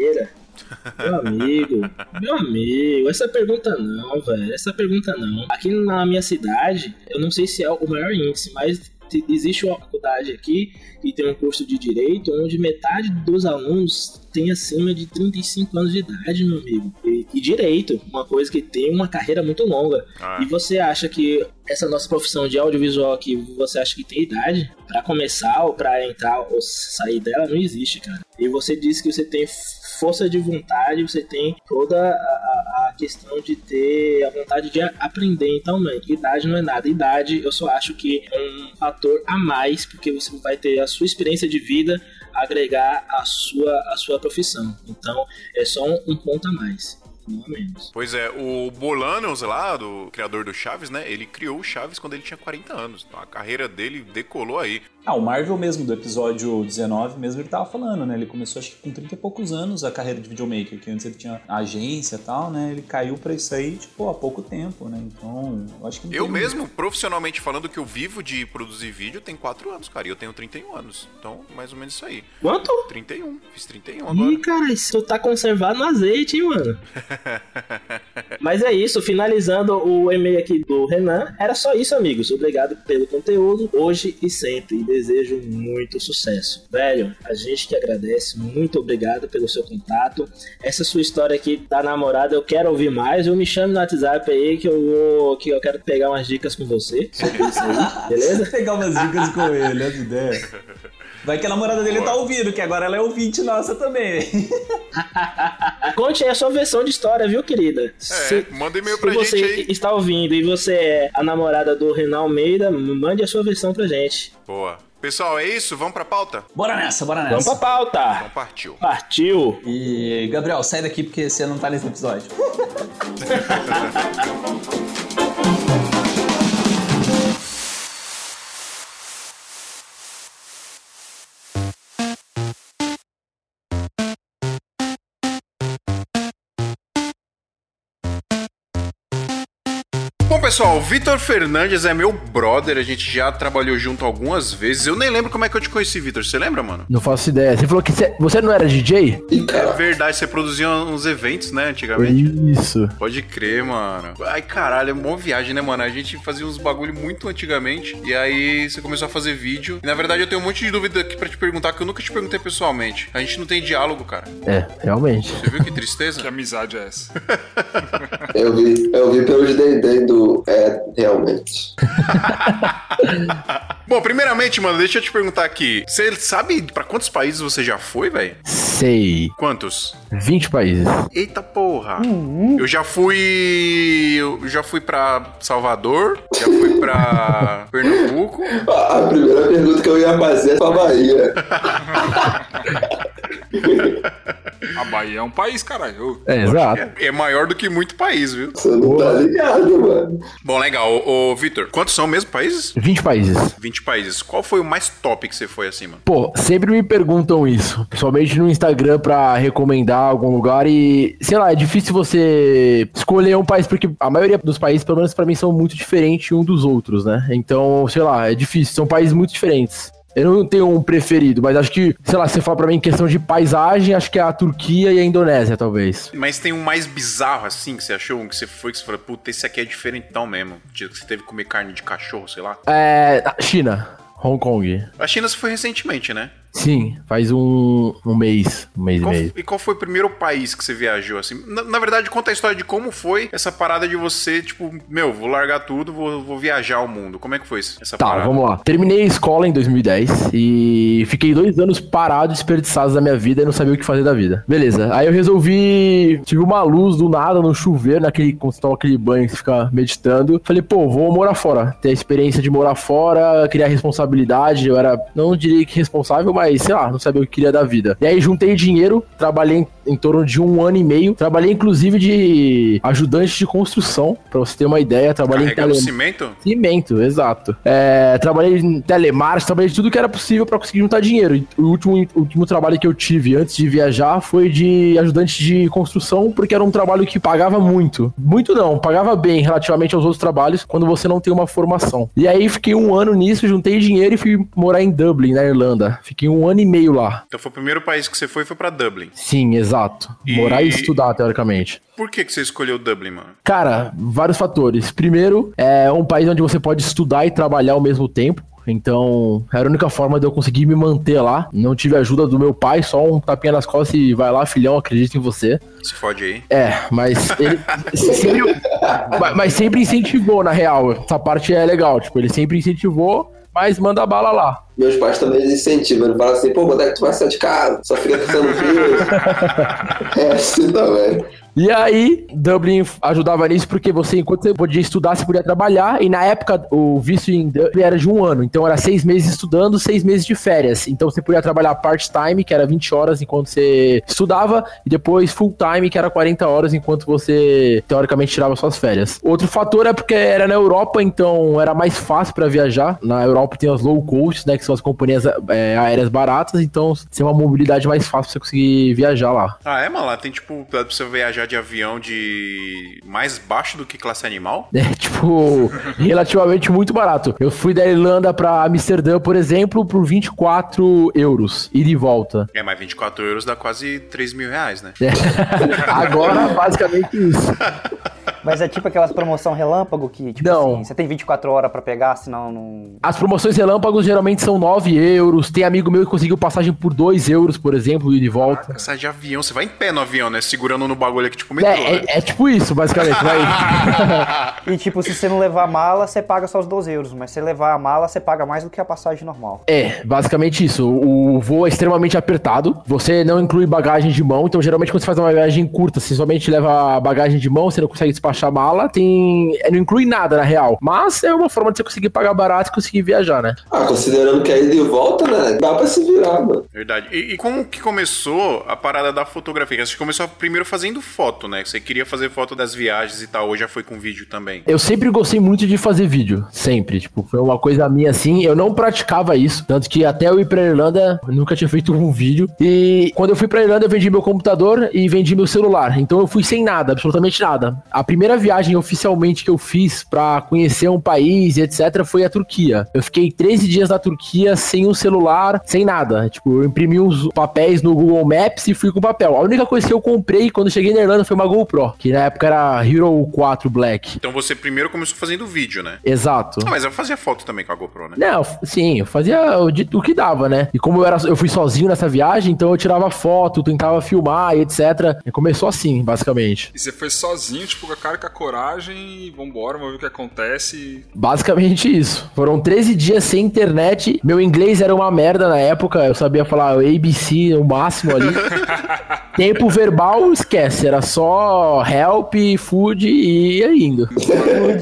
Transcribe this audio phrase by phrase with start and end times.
[0.97, 1.81] Meu amigo,
[2.19, 4.53] meu amigo, essa pergunta não, velho.
[4.53, 5.45] Essa pergunta não.
[5.49, 8.91] Aqui na minha cidade, eu não sei se é o maior índice, mas
[9.29, 14.51] existe uma faculdade aqui que tem um curso de direito onde metade dos alunos tem
[14.51, 16.93] acima de 35 anos de idade, meu amigo.
[17.03, 20.05] E, e direito, uma coisa que tem uma carreira muito longa.
[20.19, 20.39] Ah.
[20.41, 24.71] E você acha que essa nossa profissão de audiovisual aqui, você acha que tem idade
[24.87, 27.45] Pra começar ou pra entrar ou sair dela?
[27.45, 28.21] Não existe, cara.
[28.39, 29.45] E você disse que você tem
[29.99, 35.55] força de vontade, você tem toda a, a- questão de ter a vontade de aprender.
[35.57, 36.87] Então, idade não é nada.
[36.89, 40.87] Idade, eu só acho que é um fator a mais, porque você vai ter a
[40.87, 42.01] sua experiência de vida
[42.33, 44.75] agregar a sua, a sua profissão.
[44.87, 46.99] Então, é só um, um ponto a mais.
[47.91, 51.03] Pois é, o Bolanos lá, do criador do Chaves, né?
[51.11, 53.05] Ele criou o Chaves quando ele tinha 40 anos.
[53.07, 54.81] Então a carreira dele decolou aí.
[55.07, 58.13] Ah, o Marvel mesmo, do episódio 19 mesmo, ele tava falando, né?
[58.13, 61.05] Ele começou acho que com 30 e poucos anos a carreira de videomaker, que antes
[61.05, 62.71] ele tinha agência e tal, né?
[62.71, 65.01] Ele caiu pra isso aí, tipo, há pouco tempo, né?
[65.01, 69.21] Então, eu acho que não Eu mesmo, profissionalmente falando, que eu vivo de produzir vídeo
[69.21, 70.05] tem 4 anos, cara.
[70.05, 71.07] E eu tenho 31 anos.
[71.17, 72.21] Então, mais ou menos isso aí.
[72.41, 72.69] Quanto?
[72.89, 73.39] 31.
[73.53, 74.29] Fiz 31 agora.
[74.33, 76.77] Ih, cara, isso tá conservado no azeite, hein, mano?
[78.39, 81.33] Mas é isso, finalizando o e-mail aqui do Renan.
[81.39, 82.31] Era só isso, amigos.
[82.31, 84.77] Obrigado pelo conteúdo, hoje e sempre.
[84.79, 86.65] E desejo muito sucesso.
[86.71, 90.27] Velho, a gente que agradece, muito obrigado pelo seu contato.
[90.61, 93.27] Essa sua história aqui da namorada, eu quero ouvir mais.
[93.27, 95.37] Eu me chame no WhatsApp aí que eu vou.
[95.37, 98.45] que eu quero pegar umas dicas com você sobre isso aí, beleza?
[98.49, 100.51] pegar umas dicas com ele, as ideias.
[101.27, 104.25] Vai que a namorada dele tá ouvindo, que agora ela é ouvinte nossa também.
[105.93, 107.93] Conte aí a sua versão de história, viu, querida?
[108.31, 109.65] É, manda e-mail pra se você gente aí.
[109.67, 113.85] está ouvindo e você é a namorada do Renan Almeida, mande a sua versão pra
[113.87, 114.31] gente.
[114.47, 114.77] Boa.
[115.01, 115.75] Pessoal, é isso?
[115.75, 116.45] Vamos pra pauta?
[116.55, 117.57] Bora nessa, bora Vamos nessa.
[117.57, 118.13] pra pauta.
[118.19, 118.73] Então partiu.
[118.75, 119.59] Partiu.
[119.65, 122.23] E, Gabriel, sai daqui porque você não tá nesse episódio.
[140.47, 142.77] pessoal, o Vitor Fernandes é meu brother.
[142.77, 144.87] A gente já trabalhou junto algumas vezes.
[144.87, 146.23] Eu nem lembro como é que eu te conheci, Vitor.
[146.23, 146.85] Você lembra, mano?
[146.89, 147.57] Não faço ideia.
[147.57, 149.25] Você falou que você, você não era DJ?
[149.29, 152.33] É verdade, você produzia uns eventos, né, antigamente?
[152.49, 152.87] Isso.
[152.97, 154.13] Pode crer, mano.
[154.25, 155.83] Ai, caralho, é uma viagem, né, mano?
[155.83, 158.01] A gente fazia uns bagulho muito antigamente.
[158.05, 159.81] E aí você começou a fazer vídeo.
[159.83, 161.85] E na verdade eu tenho um monte de dúvida aqui pra te perguntar que eu
[161.85, 163.09] nunca te perguntei pessoalmente.
[163.13, 164.23] A gente não tem diálogo, cara.
[164.45, 165.29] É, realmente.
[165.29, 166.21] Você viu que tristeza?
[166.21, 167.11] Que amizade é essa?
[168.33, 170.36] Eu vi, eu vi pelos Dendê do.
[170.47, 171.75] É, realmente.
[173.87, 175.83] Bom, primeiramente, mano, deixa eu te perguntar aqui.
[175.87, 178.35] Você sabe pra quantos países você já foi, velho?
[178.43, 179.29] Sei.
[179.37, 179.95] Quantos?
[180.11, 180.85] 20 países.
[181.13, 182.01] Eita porra.
[182.59, 184.15] Eu já fui.
[184.17, 188.43] Eu já fui pra Salvador, já fui pra Pernambuco.
[188.69, 191.33] A, a primeira pergunta que eu ia fazer é pra Bahia.
[194.75, 196.21] A Bahia é um país, caralho.
[196.27, 196.81] É, exato.
[196.81, 198.51] É, é maior do que muito país, viu?
[198.53, 200.19] Você não tá ligado, mano.
[200.43, 200.91] Bom, legal.
[200.91, 202.73] Ô, ô, Vitor, quantos são mesmo países?
[202.75, 203.55] 20 países.
[203.59, 204.21] 20 países.
[204.21, 206.01] Qual foi o mais top que você foi assim, mano?
[206.03, 211.51] Pô, sempre me perguntam isso, principalmente no Instagram pra recomendar algum lugar e, sei lá,
[211.51, 215.35] é difícil você escolher um país porque a maioria dos países, pelo menos pra mim,
[215.35, 217.27] são muito diferentes um dos outros, né?
[217.31, 219.91] Então, sei lá, é difícil, são países muito diferentes.
[220.17, 222.77] Eu não tenho um preferido, mas acho que, sei lá, se você fala pra mim
[222.77, 226.09] em questão de paisagem, acho que é a Turquia e a Indonésia, talvez.
[226.11, 228.19] Mas tem um mais bizarro assim que você achou?
[228.19, 230.59] Um que você foi que você falou, puta, esse aqui é diferentão mesmo.
[230.73, 232.57] Dia que você teve que comer carne de cachorro, sei lá.
[232.65, 233.23] É.
[233.39, 233.87] China,
[234.23, 234.83] Hong Kong.
[234.97, 236.31] A China você foi recentemente, né?
[236.51, 239.33] Sim, faz um, um mês, um mês Qual- e meio.
[239.37, 241.39] e qual foi o primeiro país que você viajou, assim?
[241.47, 245.13] Na, na verdade, conta a história de como foi essa parada de você, tipo, meu,
[245.13, 247.19] vou largar tudo, vou, vou viajar ao mundo.
[247.19, 248.27] Como é que foi essa Tá, parada?
[248.27, 248.57] vamos lá.
[248.57, 253.45] Terminei a escola em 2010 e fiquei dois anos parado, desperdiçados da minha vida e
[253.45, 254.43] não sabia o que fazer da vida.
[254.47, 254.93] Beleza.
[254.95, 256.19] Aí eu resolvi.
[256.25, 258.33] Tive uma luz do nada no chuveiro, naquele.
[258.33, 260.41] Quando você toma aquele banho que você fica meditando.
[260.43, 261.75] Falei, pô, vou morar fora.
[261.81, 264.67] Ter a experiência de morar fora, criar responsabilidade.
[264.67, 267.63] Eu era, não diria que responsável, mas sei lá, não sabia o que queria da
[267.63, 267.97] vida.
[267.99, 271.13] E aí juntei dinheiro, trabalhei em, em torno de um ano e meio.
[271.13, 275.13] Trabalhei inclusive de ajudante de construção, pra você ter uma ideia.
[275.13, 276.29] Trabalhei em Carregando tele- cimento?
[276.41, 277.55] Cimento, exato.
[277.63, 281.43] É, trabalhei em telemarketing, trabalhei de tudo que era possível pra conseguir juntar dinheiro.
[281.57, 285.67] O último, o último trabalho que eu tive antes de viajar foi de ajudante de
[285.69, 288.13] construção, porque era um trabalho que pagava muito.
[288.17, 292.09] Muito não, pagava bem relativamente aos outros trabalhos quando você não tem uma formação.
[292.15, 295.99] E aí fiquei um ano nisso, juntei dinheiro e fui morar em Dublin, na Irlanda.
[296.03, 297.23] Fiquei um ano e meio lá.
[297.27, 299.09] Então foi o primeiro país que você foi, foi pra Dublin.
[299.13, 299.76] Sim, exato.
[300.25, 301.81] E- Morar e estudar, teoricamente.
[301.95, 303.29] Por que, que você escolheu Dublin, mano?
[303.43, 304.91] Cara, vários fatores.
[304.91, 308.41] Primeiro, é um país onde você pode estudar e trabalhar ao mesmo tempo.
[308.69, 311.47] Então, era a única forma de eu conseguir me manter lá.
[311.53, 314.75] Não tive ajuda do meu pai, só um tapinha nas costas e vai lá, filhão,
[314.77, 315.57] acredita em você.
[315.81, 316.43] Se fode aí.
[316.49, 317.57] É, mas ele
[317.95, 318.61] sempre,
[319.35, 320.91] mas sempre incentivou, na real.
[320.91, 322.01] Essa parte é legal.
[322.01, 324.63] Tipo, ele sempre incentivou, mas manda bala lá.
[324.77, 326.09] Meus pais também incentivam.
[326.09, 327.81] Ele fala assim, pô, quando é que tu vai sair de casa?
[327.83, 328.95] Só fica pensando filho.
[330.15, 331.25] é assim também.
[331.57, 335.99] E aí, Dublin ajudava nisso porque você, enquanto você podia estudar, você podia trabalhar.
[336.03, 338.43] E na época, o visto em Dublin era de um ano.
[338.43, 340.87] Então, era seis meses estudando, seis meses de férias.
[340.87, 344.63] Então, você podia trabalhar part-time, que era 20 horas enquanto você estudava.
[344.85, 349.19] E depois full-time, que era 40 horas enquanto você, teoricamente, tirava suas férias.
[349.23, 352.99] Outro fator é porque era na Europa, então era mais fácil para viajar.
[353.01, 356.61] Na Europa tem as low cost, né, que são as companhias é, aéreas baratas.
[356.61, 359.57] Então, tem uma mobilidade mais fácil pra você conseguir viajar lá.
[359.65, 360.05] Ah, é, mano?
[360.05, 364.69] Lá tem, tipo, pra você viajar de avião de mais baixo do que classe animal?
[364.77, 367.35] É, tipo, relativamente muito barato.
[367.39, 372.47] Eu fui da Irlanda pra Amsterdã, por exemplo, por 24 euros, ida e volta.
[372.53, 374.93] É, mas 24 euros dá quase 3 mil reais, né?
[375.01, 375.09] É.
[375.89, 377.51] Agora, basicamente isso.
[378.51, 380.73] Mas é tipo aquelas promoção relâmpago que, tipo Não.
[380.75, 382.83] assim, você tem 24 horas pra pegar, senão não.
[383.01, 385.49] As promoções relâmpagos geralmente são 9 euros.
[385.51, 388.73] Tem amigo meu que conseguiu passagem por 2 euros, por exemplo, e volta.
[388.73, 390.41] Você sai de avião, você vai em pé no avião, né?
[390.41, 392.01] Segurando no bagulho aqui, tipo metrô, É, né?
[392.07, 393.23] é, é tipo isso, basicamente.
[393.23, 393.37] Vai.
[394.67, 397.13] E tipo, se você não levar a mala, você paga só os 12 euros.
[397.13, 399.61] Mas se levar a mala, você paga mais do que a passagem normal.
[399.67, 400.85] É, basicamente isso.
[400.89, 402.77] O voo é extremamente apertado.
[402.85, 404.45] Você não inclui bagagem de mão.
[404.45, 407.71] Então, geralmente, quando você faz uma viagem curta, você somente leva a bagagem de mão,
[407.71, 408.87] você não consegue despachar mala.
[408.89, 409.57] Tem.
[409.61, 410.77] é, Não inclui nada, na real.
[410.81, 413.55] Mas é uma forma de você conseguir pagar barato e conseguir viajar, né?
[413.71, 415.57] Ah, considerando que é ida e volta, né?
[415.59, 416.65] Dá pra se virar, mano.
[416.73, 417.07] Verdade.
[417.11, 419.85] E, e como que começou a parada da fotografia?
[419.85, 421.63] Você começou primeiro fazendo foto, né?
[421.65, 424.63] Você queria fazer foto das viagens e tal, ou já foi com vídeo também?
[424.67, 426.45] Eu sempre gostei muito de fazer vídeo.
[426.51, 426.99] Sempre.
[426.99, 428.43] Tipo, foi uma coisa minha assim.
[428.43, 429.65] Eu não praticava isso.
[429.65, 432.47] Tanto que até eu ir pra Irlanda, eu nunca tinha feito um vídeo.
[432.59, 435.97] E quando eu fui pra Irlanda, eu vendi meu computador e vendi meu celular.
[435.99, 437.77] Então eu fui sem nada, absolutamente nada.
[437.91, 442.03] A primeira primeira viagem oficialmente que eu fiz pra conhecer um país e etc.
[442.05, 442.85] foi a Turquia.
[442.93, 446.29] Eu fiquei 13 dias na Turquia sem um celular, sem nada.
[446.29, 449.35] Tipo, eu imprimi uns papéis no Google Maps e fui com papel.
[449.35, 452.25] A única coisa que eu comprei quando cheguei na Irlanda foi uma GoPro, que na
[452.25, 454.17] época era Hero 4 Black.
[454.17, 455.99] Então você primeiro começou fazendo vídeo, né?
[456.03, 456.59] Exato.
[456.65, 458.15] Ah, mas eu fazia foto também com a GoPro, né?
[458.17, 460.67] Não, sim, eu fazia o, o que dava, né?
[460.73, 464.57] E como eu, era, eu fui sozinho nessa viagem, então eu tirava foto, tentava filmar
[464.57, 465.21] e etc.
[465.25, 466.71] E começou assim, basicamente.
[466.75, 469.91] E você foi sozinho, tipo, com a cara e com a coragem e vambora, vamos
[469.91, 471.05] ver o que acontece.
[471.13, 472.29] Basicamente isso.
[472.33, 474.19] Foram 13 dias sem internet.
[474.23, 475.99] Meu inglês era uma merda na época.
[476.05, 478.27] Eu sabia falar ABC o máximo ali.
[479.37, 480.87] Tempo verbal, esquece.
[480.87, 484.09] Era só help, food e ia indo.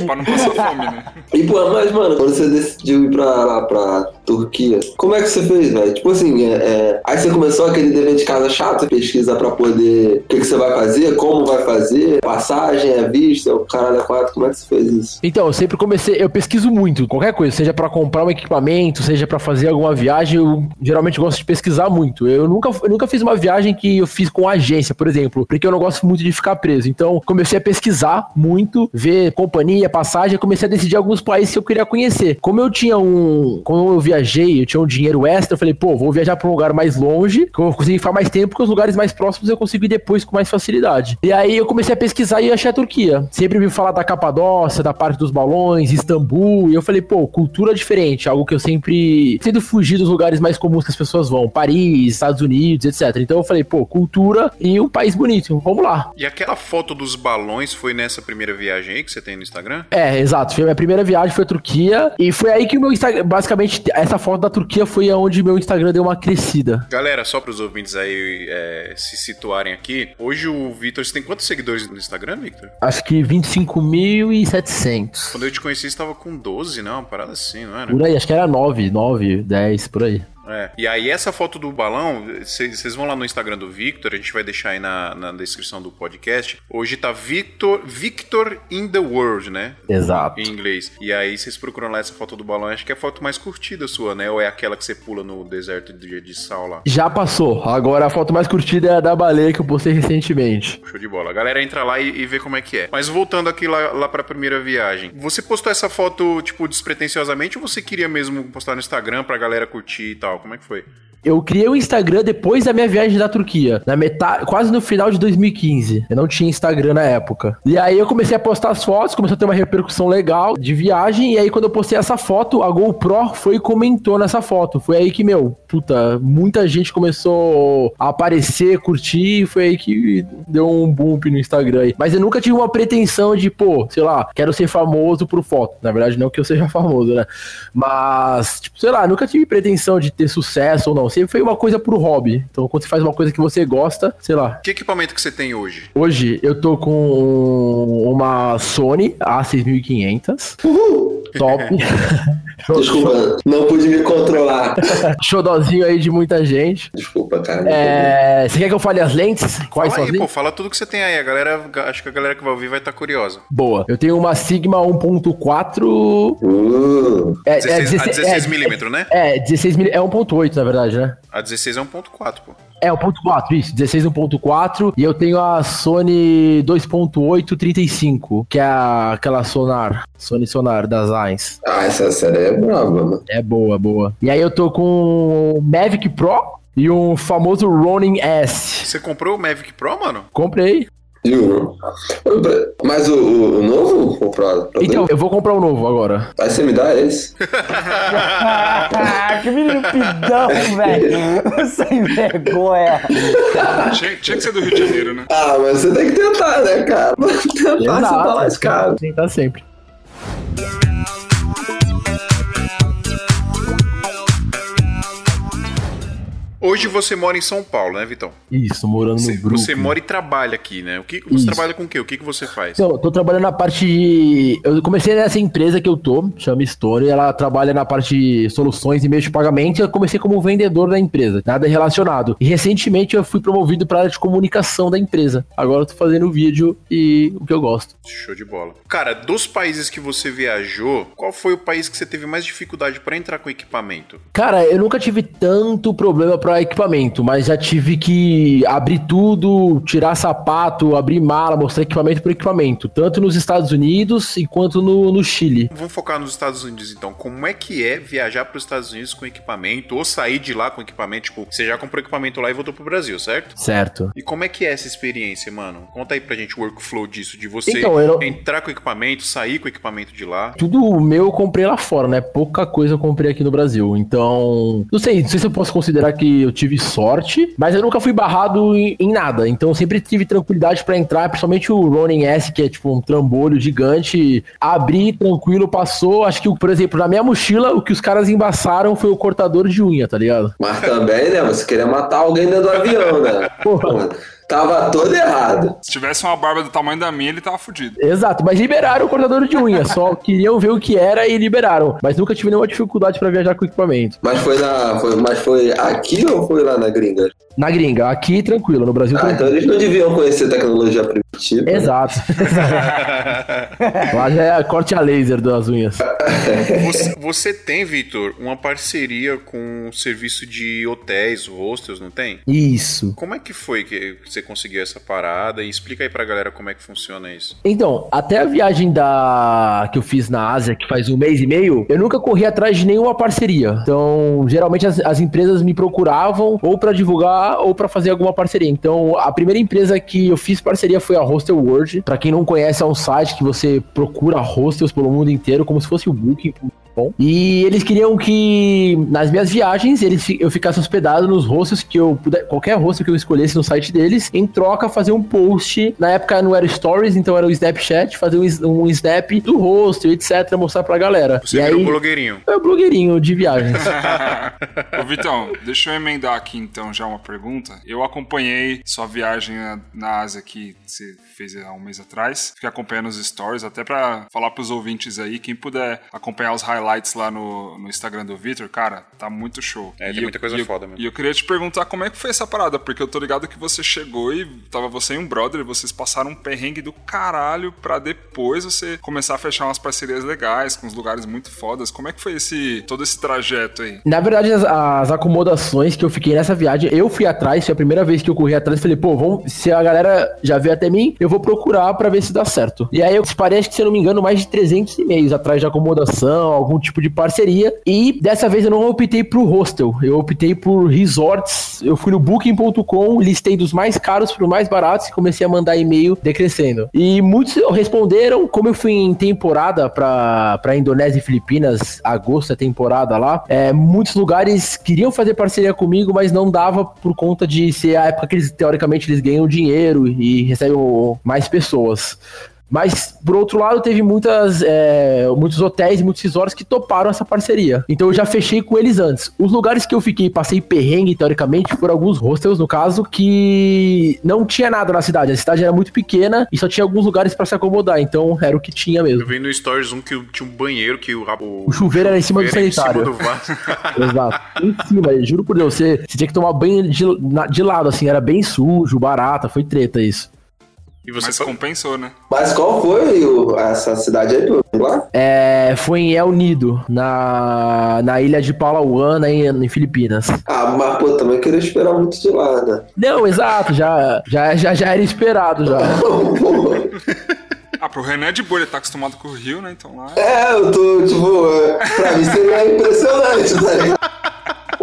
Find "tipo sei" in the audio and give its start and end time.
138.60-138.92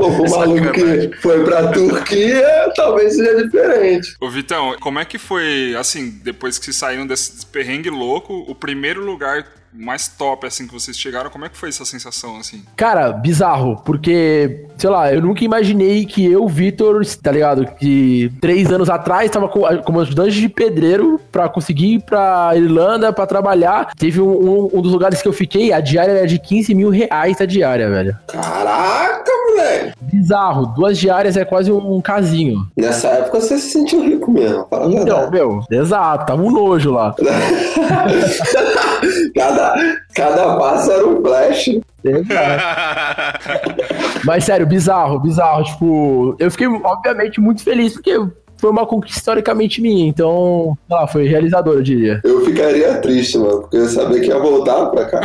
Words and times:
Pô, 0.03 0.09
o 0.09 0.31
maluco 0.31 0.73
que 0.73 1.17
foi 1.19 1.45
pra 1.45 1.69
Turquia, 1.69 2.73
talvez 2.75 3.15
seja 3.15 3.45
diferente. 3.45 4.17
Ô 4.21 4.29
Vitão, 4.29 4.77
como 4.81 4.99
é 4.99 5.05
que 5.05 5.17
foi, 5.17 5.77
assim, 5.79 6.11
depois 6.23 6.59
que 6.59 6.73
saíram 6.73 7.07
desse 7.07 7.47
perrengue 7.47 7.91
louco, 7.91 8.45
o 8.49 8.55
primeiro 8.55 9.05
lugar 9.05 9.47
mais 9.73 10.07
top, 10.09 10.47
assim, 10.47 10.67
que 10.67 10.73
vocês 10.75 10.97
chegaram, 10.99 11.31
como 11.31 11.45
é 11.45 11.49
que 11.49 11.57
foi 11.57 11.71
essa 11.71 11.85
sensação, 11.85 12.37
assim? 12.37 12.63
Cara, 12.77 13.11
bizarro, 13.13 13.81
porque, 13.85 14.67
sei 14.77 14.91
lá, 14.91 15.13
eu 15.13 15.23
nunca 15.23 15.45
imaginei 15.45 16.05
que 16.05 16.25
eu, 16.31 16.47
Vitor, 16.47 17.05
tá 17.23 17.33
ligado? 17.33 17.65
Que 17.79 18.31
três 18.41 18.71
anos 18.71 18.91
atrás 18.91 19.31
tava 19.31 19.49
com- 19.49 19.63
como 19.85 20.01
ajudante 20.01 20.39
de 20.41 20.49
pedreiro 20.49 21.19
pra 21.31 21.49
conseguir 21.49 21.95
ir 21.95 22.03
pra 22.03 22.53
Irlanda 22.55 23.13
pra 23.13 23.27
trabalhar. 23.27 23.93
Teve 23.97 24.21
um, 24.21 24.31
um- 24.31 24.71
um 24.75 24.83
dos 24.83 24.93
lugares 24.93 25.23
que 25.23 25.29
eu 25.29 25.33
fiquei, 25.33 25.73
a 25.73 25.81
diária 25.81 26.13
era 26.13 26.27
de 26.27 26.39
15 26.39 26.75
mil 26.75 26.91
reais 26.91 27.41
a 27.41 27.47
diária, 27.47 27.89
velho. 27.89 28.17
Caraca, 28.29 29.31
moleque! 29.49 29.93
Bizarro, 30.03 30.67
duas 30.67 30.99
diárias 30.99 31.37
é 31.37 31.45
quase 31.45 31.73
um 31.73 32.01
casinho. 32.01 32.67
Nessa 32.77 33.09
época 33.09 33.41
você 33.41 33.57
se 33.59 33.71
sentiu 33.71 34.03
rico 34.03 34.31
mesmo, 34.31 34.67
fala 34.69 34.87
a 34.87 34.91
Então, 34.93 35.31
verdade. 35.31 35.31
meu, 35.33 35.65
exato, 35.71 36.27
tava 36.27 36.43
um 36.43 36.51
nojo 36.51 36.91
lá. 36.93 37.15
cada, 39.35 39.75
cada 40.15 40.57
passo 40.59 40.93
era 40.93 41.07
um 41.07 41.23
flash. 41.23 41.71
Mas 44.25 44.45
sério, 44.45 44.67
bizarro, 44.67 45.21
bizarro. 45.21 45.65
Tipo, 45.65 46.37
eu 46.39 46.51
fiquei, 46.51 46.67
obviamente, 46.67 47.41
muito 47.41 47.63
feliz, 47.63 47.95
porque 47.95 48.19
foi 48.63 48.71
uma 48.71 48.87
conquista 48.87 49.19
historicamente 49.19 49.81
minha, 49.83 50.07
então, 50.07 50.79
sei 50.87 50.97
lá, 50.97 51.07
foi 51.09 51.27
realizador, 51.27 51.75
eu 51.75 51.83
diria. 51.83 52.21
Eu 52.23 52.45
ficaria 52.45 52.95
triste, 52.99 53.37
mano, 53.37 53.63
porque 53.63 53.77
eu 53.77 53.89
sabia 53.89 54.21
que 54.21 54.29
ia 54.29 54.39
voltar 54.39 54.87
pra 54.87 55.05
cá. 55.07 55.21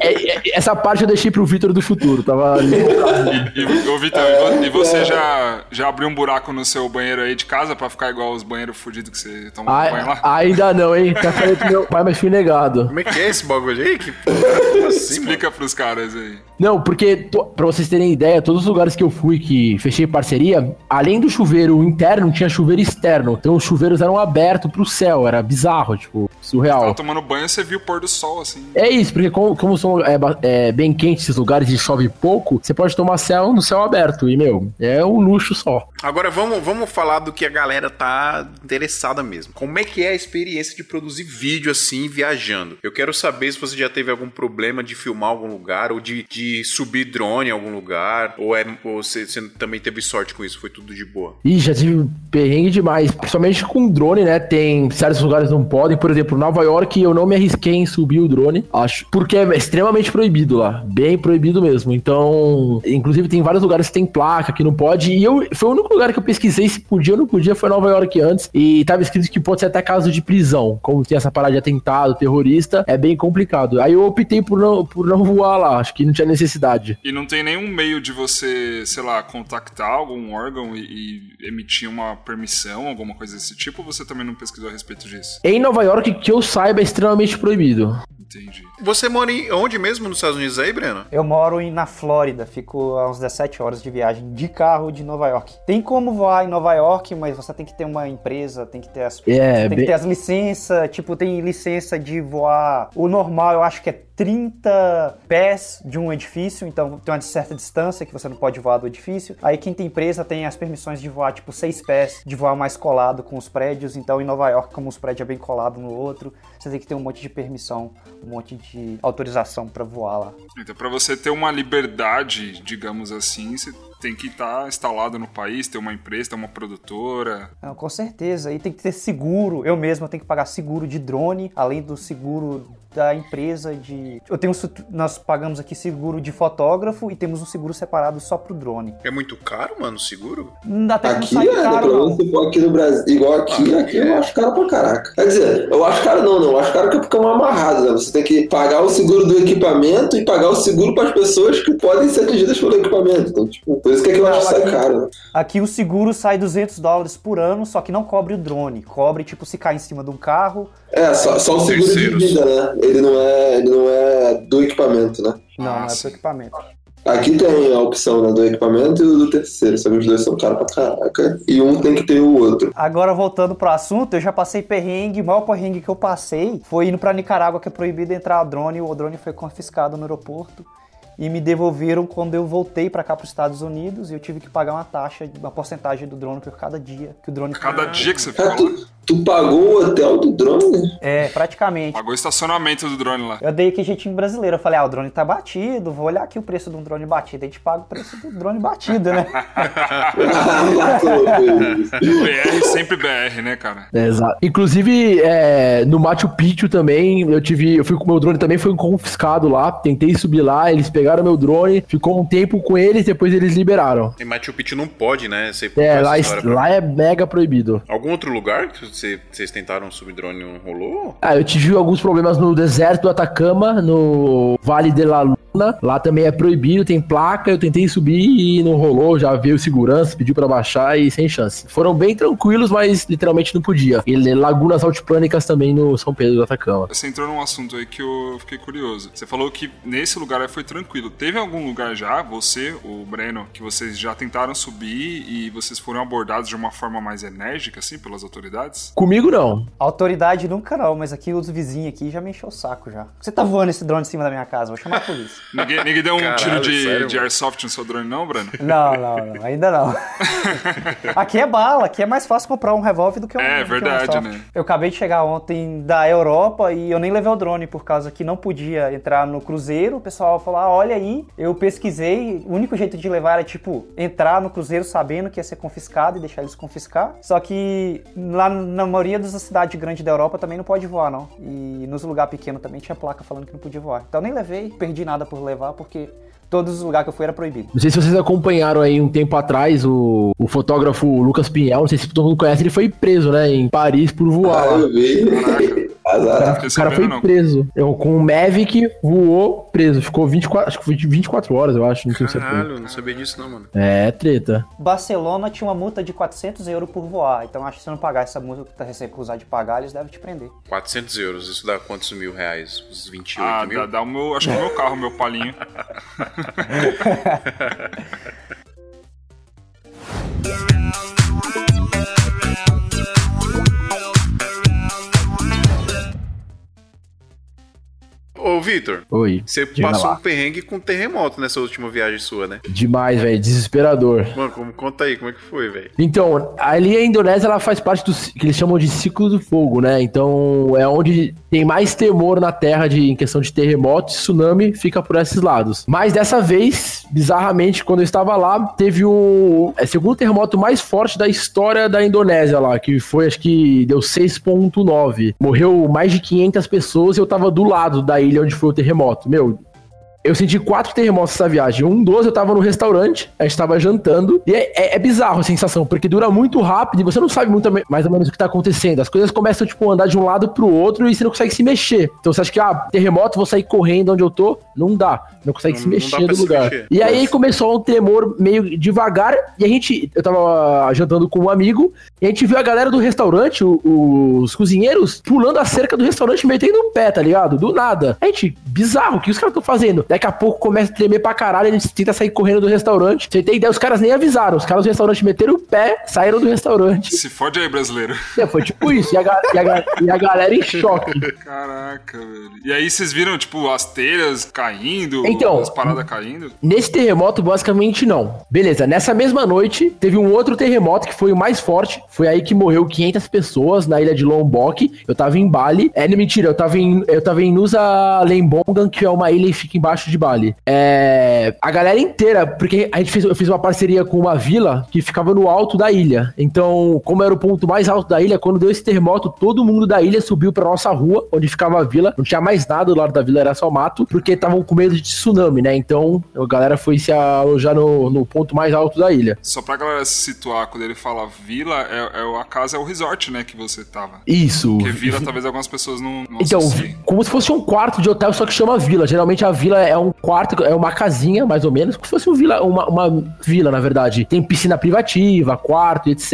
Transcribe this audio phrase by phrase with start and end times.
[0.00, 2.70] É, é, essa parte eu deixei pro Vitor do futuro, tava ali.
[3.54, 4.22] E, ô, Vitão,
[4.62, 7.88] e vo- você já, já abriu um buraco no seu banheiro aí de casa pra
[7.88, 10.20] ficar igual os banheiros fudidos que você toma Ai- banho lá?
[10.22, 11.14] ainda não, hein?
[11.14, 12.86] Tá falando pro meu pai, mas fui negado.
[12.88, 13.98] Como é que é esse bagulho aí?
[13.98, 14.88] Que assim, mano?
[14.88, 16.36] Explica pros caras aí.
[16.58, 20.76] Não, porque, pra vocês terem ideia, todos os lugares que eu fui que fechei parceria,
[20.88, 23.36] além do chuveiro interno, tinha chuveiro externo.
[23.38, 26.80] Então os chuveiros eram abertos pro céu, era bizarro, tipo, surreal.
[26.80, 28.66] Tava tomando banho, você viu o pôr do sol, assim.
[28.74, 32.60] É isso, porque como, como são é, é, bem quentes esses lugares e chove pouco,
[32.62, 34.28] você pode tomar céu no céu aberto.
[34.28, 35.88] E, meu, é um luxo só.
[36.02, 39.52] Agora vamos, vamos falar do que a galera tá interessada mesmo.
[39.52, 42.76] Como é que é a experiência de produzir vídeo assim, viajando?
[42.82, 46.26] Eu quero saber se você já teve algum problema de filmar algum lugar, ou de,
[46.28, 50.44] de subir drone em algum lugar, ou, é, ou você, você também teve sorte com
[50.44, 51.36] isso, foi tudo de boa.
[51.44, 53.10] Ih, já tive perrengue demais.
[53.10, 54.38] Principalmente com drone, né?
[54.40, 55.96] Tem certos lugares não podem.
[55.96, 58.64] Por exemplo, Nova York, eu não me arrisquei em subir o drone.
[58.72, 59.06] Acho.
[59.10, 60.82] Porque é extremamente proibido lá.
[60.86, 61.92] Bem proibido mesmo.
[61.92, 65.12] Então, inclusive, tem vários lugares que tem placa que não pode.
[65.12, 67.54] E eu foi o único lugar que eu pesquisei se podia ou não podia.
[67.54, 68.50] Foi Nova York antes.
[68.52, 70.78] E tava escrito que pode ser até caso de prisão.
[70.82, 73.80] Como tem essa parada de atentado, terrorista, é bem complicado.
[73.80, 75.78] Aí eu optei por não, por não voar lá.
[75.78, 76.98] Acho que não tinha necessidade.
[77.04, 81.88] E não tem nenhum meio de você, sei lá, contactar algum órgão e, e emitir
[81.88, 85.40] uma permissão, alguma coisa desse tipo, ou você também não pesquisou a respeito disso?
[85.44, 87.96] Em Nova York, que eu saiba, é extremamente proibido.
[88.18, 88.62] Entendi.
[88.82, 91.04] Você mora em onde mesmo nos Estados Unidos aí, Breno?
[91.12, 95.04] Eu moro em, na Flórida, fico a uns 17 horas de viagem de carro de
[95.04, 95.52] Nova York.
[95.66, 98.88] Tem como voar em Nova York, mas você tem que ter uma empresa, tem que
[98.88, 102.88] ter as, É, tem bem- que ter as licenças, tipo, tem licença de voar.
[102.96, 107.54] O normal eu acho que é 30 pés de um edifício, então tem uma certa
[107.54, 109.36] distância que você não pode voar do edifício.
[109.42, 112.76] Aí quem tem empresa tem as permissões de voar tipo 6 pés, de voar mais
[112.76, 113.96] colado com os prédios.
[113.96, 116.11] Então em Nova York, como os prédios é bem colado no outro,
[116.58, 117.92] você tem que ter um monte de permissão,
[118.22, 120.34] um monte de autorização pra voar lá.
[120.58, 125.68] Então, pra você ter uma liberdade, digamos assim, você tem que estar instalado no país,
[125.68, 127.50] ter uma empresa, ter uma produtora.
[127.62, 128.52] Não, com certeza.
[128.52, 129.64] E tem que ter seguro.
[129.64, 134.22] Eu mesmo tenho que pagar seguro de drone, além do seguro da empresa de.
[134.28, 134.52] Eu tenho.
[134.90, 138.94] Nós pagamos aqui seguro de fotógrafo e temos um seguro separado só pro drone.
[139.04, 140.52] É muito caro, mano, o seguro?
[140.64, 142.16] Não dá até que não Aqui sai é, caro, não.
[142.30, 144.08] for aqui no Brasil, igual aqui, Ah, aqui é.
[144.08, 145.12] eu acho caro pra caraca.
[145.14, 146.50] Quer dizer, eu acho caro não, não.
[146.52, 147.92] Eu acho caro que fica uma amarrada, né?
[147.92, 151.60] Você tem que pagar o seguro do equipamento e pagar o seguro para as pessoas
[151.60, 153.30] que podem ser atingidas pelo equipamento.
[153.30, 155.00] Então, tipo, por isso que, é que eu Não, acho que sai aqui- caro.
[155.02, 155.08] né?
[155.34, 158.82] Aqui o seguro sai 200 dólares por ano, só que não cobre o drone.
[158.82, 160.68] Cobre, tipo, se cair em cima de um carro.
[160.92, 162.18] É, só, só o seguro Terceiros.
[162.18, 162.74] de vida, né?
[162.82, 165.34] Ele não é, ele não é do equipamento, né?
[165.58, 166.58] Não, não é pro equipamento.
[167.04, 170.36] Aqui tem a opção né, do equipamento e do terceiro, só que os dois são
[170.36, 171.40] caros pra caraca.
[171.48, 172.70] E um tem que ter o outro.
[172.76, 175.20] Agora, voltando pro assunto, eu já passei perrengue.
[175.20, 178.80] O maior perrengue que eu passei foi indo pra Nicarágua, que é proibido entrar drone.
[178.80, 180.64] O drone foi confiscado no aeroporto.
[181.18, 184.10] E me devolveram quando eu voltei pra cá pros Estados Unidos.
[184.10, 187.30] E eu tive que pagar uma taxa, uma porcentagem do drone por cada dia que
[187.30, 190.92] o drone Cada dia que você Cara, ficou lá, tu, pagou o hotel do drone?
[191.00, 191.92] É, praticamente.
[191.92, 193.38] pagou o estacionamento do drone lá.
[193.40, 194.56] Eu dei aquele jeitinho brasileiro.
[194.56, 197.04] Eu falei, ah, o drone tá batido, vou olhar aqui o preço de um drone
[197.06, 197.44] batido.
[197.44, 199.26] A gente paga o preço do drone batido, né?
[202.00, 203.86] BR sempre BR, né, cara?
[203.92, 204.36] É, exato.
[204.42, 207.76] Inclusive, é, no Machu Picchu também, eu tive.
[207.76, 209.70] Eu fui com o meu drone também, foi confiscado lá.
[209.72, 214.14] Tentei subir lá, eles pegaram meu drone, ficou um tempo com eles, depois eles liberaram.
[214.20, 215.52] Em Machu Picchu não pode, né?
[215.52, 217.82] Você É, lá, história pra- lá é mega proibido.
[217.88, 221.16] Algum outro lugar que vocês tentaram subir drone e não rolou?
[221.20, 225.24] Ah, eu tive alguns problemas no deserto do Atacama, no Vale de la.
[225.54, 227.50] Lá também é proibido, tem placa.
[227.50, 229.18] Eu tentei subir e não rolou.
[229.18, 231.66] Já veio segurança, pediu pra baixar e sem chance.
[231.68, 234.02] Foram bem tranquilos, mas literalmente não podia.
[234.06, 236.86] E lagunas altiplânicas também no São Pedro do Atacama.
[236.88, 239.10] Você entrou num assunto aí que eu fiquei curioso.
[239.14, 241.10] Você falou que nesse lugar aí foi tranquilo.
[241.10, 246.00] Teve algum lugar já, você, o Breno, que vocês já tentaram subir e vocês foram
[246.00, 248.92] abordados de uma forma mais enérgica, assim, pelas autoridades?
[248.94, 249.66] Comigo não.
[249.78, 253.06] Autoridade nunca não, mas aqui os vizinhos aqui já me encheu o saco já.
[253.20, 255.41] Você tá voando esse drone em cima da minha casa, vou chamar a polícia.
[255.54, 258.50] Ninguém, ninguém deu um Caralho, tiro de, sério, de airsoft no seu drone, não, Breno?
[258.60, 259.94] Não, não, não, ainda não.
[261.14, 263.66] aqui é bala, aqui é mais fácil comprar um revólver do que um É, um
[263.66, 264.22] verdade, airsoft.
[264.22, 264.40] né?
[264.54, 268.10] Eu acabei de chegar ontem da Europa e eu nem levei o drone por causa
[268.10, 269.96] que não podia entrar no cruzeiro.
[269.96, 272.42] O pessoal falou: ah, olha aí, eu pesquisei.
[272.46, 276.16] O único jeito de levar era tipo entrar no cruzeiro sabendo que ia ser confiscado
[276.18, 277.14] e deixar eles confiscar.
[277.20, 281.28] Só que lá na maioria das cidades grandes da Europa também não pode voar, não.
[281.38, 284.04] E nos lugares pequenos também tinha placa falando que não podia voar.
[284.08, 286.10] Então eu nem levei, perdi nada por levar porque
[286.50, 287.68] todos os lugares que eu fui era proibido.
[287.72, 291.88] Não sei se vocês acompanharam aí um tempo atrás o, o fotógrafo Lucas Pinhel, não
[291.88, 294.62] sei se todo mundo conhece, ele foi preso, né, em Paris por voar.
[294.62, 294.78] Ah, lá.
[294.80, 295.81] eu vi.
[296.18, 296.38] O Azar.
[296.38, 297.68] cara, Fiquei o cara foi preso.
[297.74, 300.02] Eu, com o Mavic, voou preso.
[300.02, 302.08] Ficou 24, acho que foi de 24 horas, eu acho.
[302.08, 302.52] Não tenho certeza.
[302.52, 303.66] Caralho, não sabia disso não, mano.
[303.74, 304.64] É, treta.
[304.78, 308.22] Barcelona tinha uma multa de 400 euros por voar, então acho que se não pagar
[308.22, 310.50] essa multa que tá recusado de pagar, eles devem te prender.
[310.68, 312.84] 400 euros, isso dá quantos mil reais?
[312.90, 313.80] Uns 28 Ah, mil?
[313.80, 314.34] dá, dá o meu.
[314.36, 315.54] Acho que o meu carro, o meu palinho.
[328.42, 329.42] Ô, Vitor, Oi.
[329.46, 330.14] você passou lá.
[330.14, 332.60] um perrengue com terremoto nessa última viagem sua, né?
[332.68, 333.38] Demais, velho.
[333.38, 334.26] Desesperador.
[334.36, 335.90] Mano, como, conta aí, como é que foi, velho?
[335.96, 339.80] Então, ali a Indonésia ela faz parte do que eles chamam de ciclo do fogo,
[339.80, 340.02] né?
[340.02, 345.00] Então, é onde tem mais temor na Terra de, em questão de terremoto, tsunami fica
[345.00, 345.84] por esses lados.
[345.86, 351.16] Mas dessa vez, bizarramente, quando eu estava lá, teve o é, segundo terremoto mais forte
[351.16, 355.34] da história da Indonésia lá, que foi, acho que deu 6.9.
[355.38, 358.72] Morreu mais de 500 pessoas e eu tava do lado da ilha onde foi o
[358.72, 359.28] terremoto.
[359.28, 359.58] Meu,
[360.24, 361.84] eu senti quatro terremotos nessa viagem.
[361.84, 364.40] Um dos eu tava no restaurante, a gente tava jantando.
[364.46, 367.50] E é, é- é bizarro a sensação, porque dura muito rápido e você não sabe
[367.50, 369.00] muito mais ou menos o que tá acontecendo.
[369.00, 371.54] As coisas começam, tipo, a andar de um lado pro outro e você não consegue
[371.54, 372.10] se mexer.
[372.20, 374.58] Então você acha que, ah, terremoto, vou sair correndo onde eu tô?
[374.76, 375.22] Não dá.
[375.44, 376.64] Não consegue Não- se mexer do lugar.
[376.70, 376.86] mexer.
[376.90, 379.34] E aí começou um tremor meio devagar.
[379.58, 382.90] E a gente, eu tava jantando com um amigo, e a gente viu a galera
[382.90, 387.56] do restaurante, o- os cozinheiros, pulando a cerca do restaurante, metendo o pé, tá ligado?
[387.58, 388.16] Do nada.
[388.20, 390.04] A gente, bizarro, o que os caras estão fazendo?
[390.12, 393.28] Daqui a pouco começa a tremer pra caralho, a gente tenta sair correndo do restaurante.
[393.30, 394.58] Você tem ideia, os caras nem avisaram.
[394.58, 397.16] Os caras do restaurante meteram o pé, saíram do restaurante.
[397.16, 398.14] Se fode aí, brasileiro.
[398.38, 399.14] É, foi tipo isso.
[399.14, 401.18] E a, e a e a galera em choque.
[401.42, 402.50] Caraca, velho.
[402.62, 406.52] E aí vocês viram, tipo, as telhas caindo, Então, as paradas caindo?
[406.60, 408.44] Nesse terremoto, basicamente não.
[408.50, 412.02] Beleza, nessa mesma noite, teve um outro terremoto que foi o mais forte.
[412.10, 414.92] Foi aí que morreu 500 pessoas na ilha de Lombok.
[415.08, 415.90] Eu tava em Bali.
[415.94, 417.80] É, não, mentira, eu tava em, eu tava em Nusa
[418.24, 420.54] Lembongan, que é uma ilha e fica embaixo de Bali.
[420.66, 424.86] É, a galera inteira, porque a gente fez, eu fiz uma parceria com uma vila
[424.90, 426.32] que ficava no alto da ilha.
[426.36, 429.86] Então, como era o ponto mais alto da ilha, quando deu esse terremoto, todo mundo
[429.86, 432.14] da ilha subiu pra nossa rua, onde ficava a vila.
[432.16, 434.94] Não tinha mais nada do lado da vila, era só mato, porque estavam com medo
[434.94, 435.74] de tsunami, né?
[435.76, 439.38] Então, a galera foi se alojar no, no ponto mais alto da ilha.
[439.42, 442.84] Só pra galera se situar, quando ele fala vila, é, é a casa, é o
[442.84, 444.20] resort, né, que você tava.
[444.26, 444.76] Isso.
[444.78, 446.96] Porque vila, talvez algumas pessoas não, não Então, associem.
[447.04, 449.06] como se fosse um quarto de hotel, só que chama vila.
[449.06, 452.30] Geralmente a vila é um quarto, é uma casinha, mais ou menos, como se fosse
[452.30, 454.24] um vila, uma, uma vila, na verdade.
[454.24, 456.32] Tem piscina privativa, quarto, etc.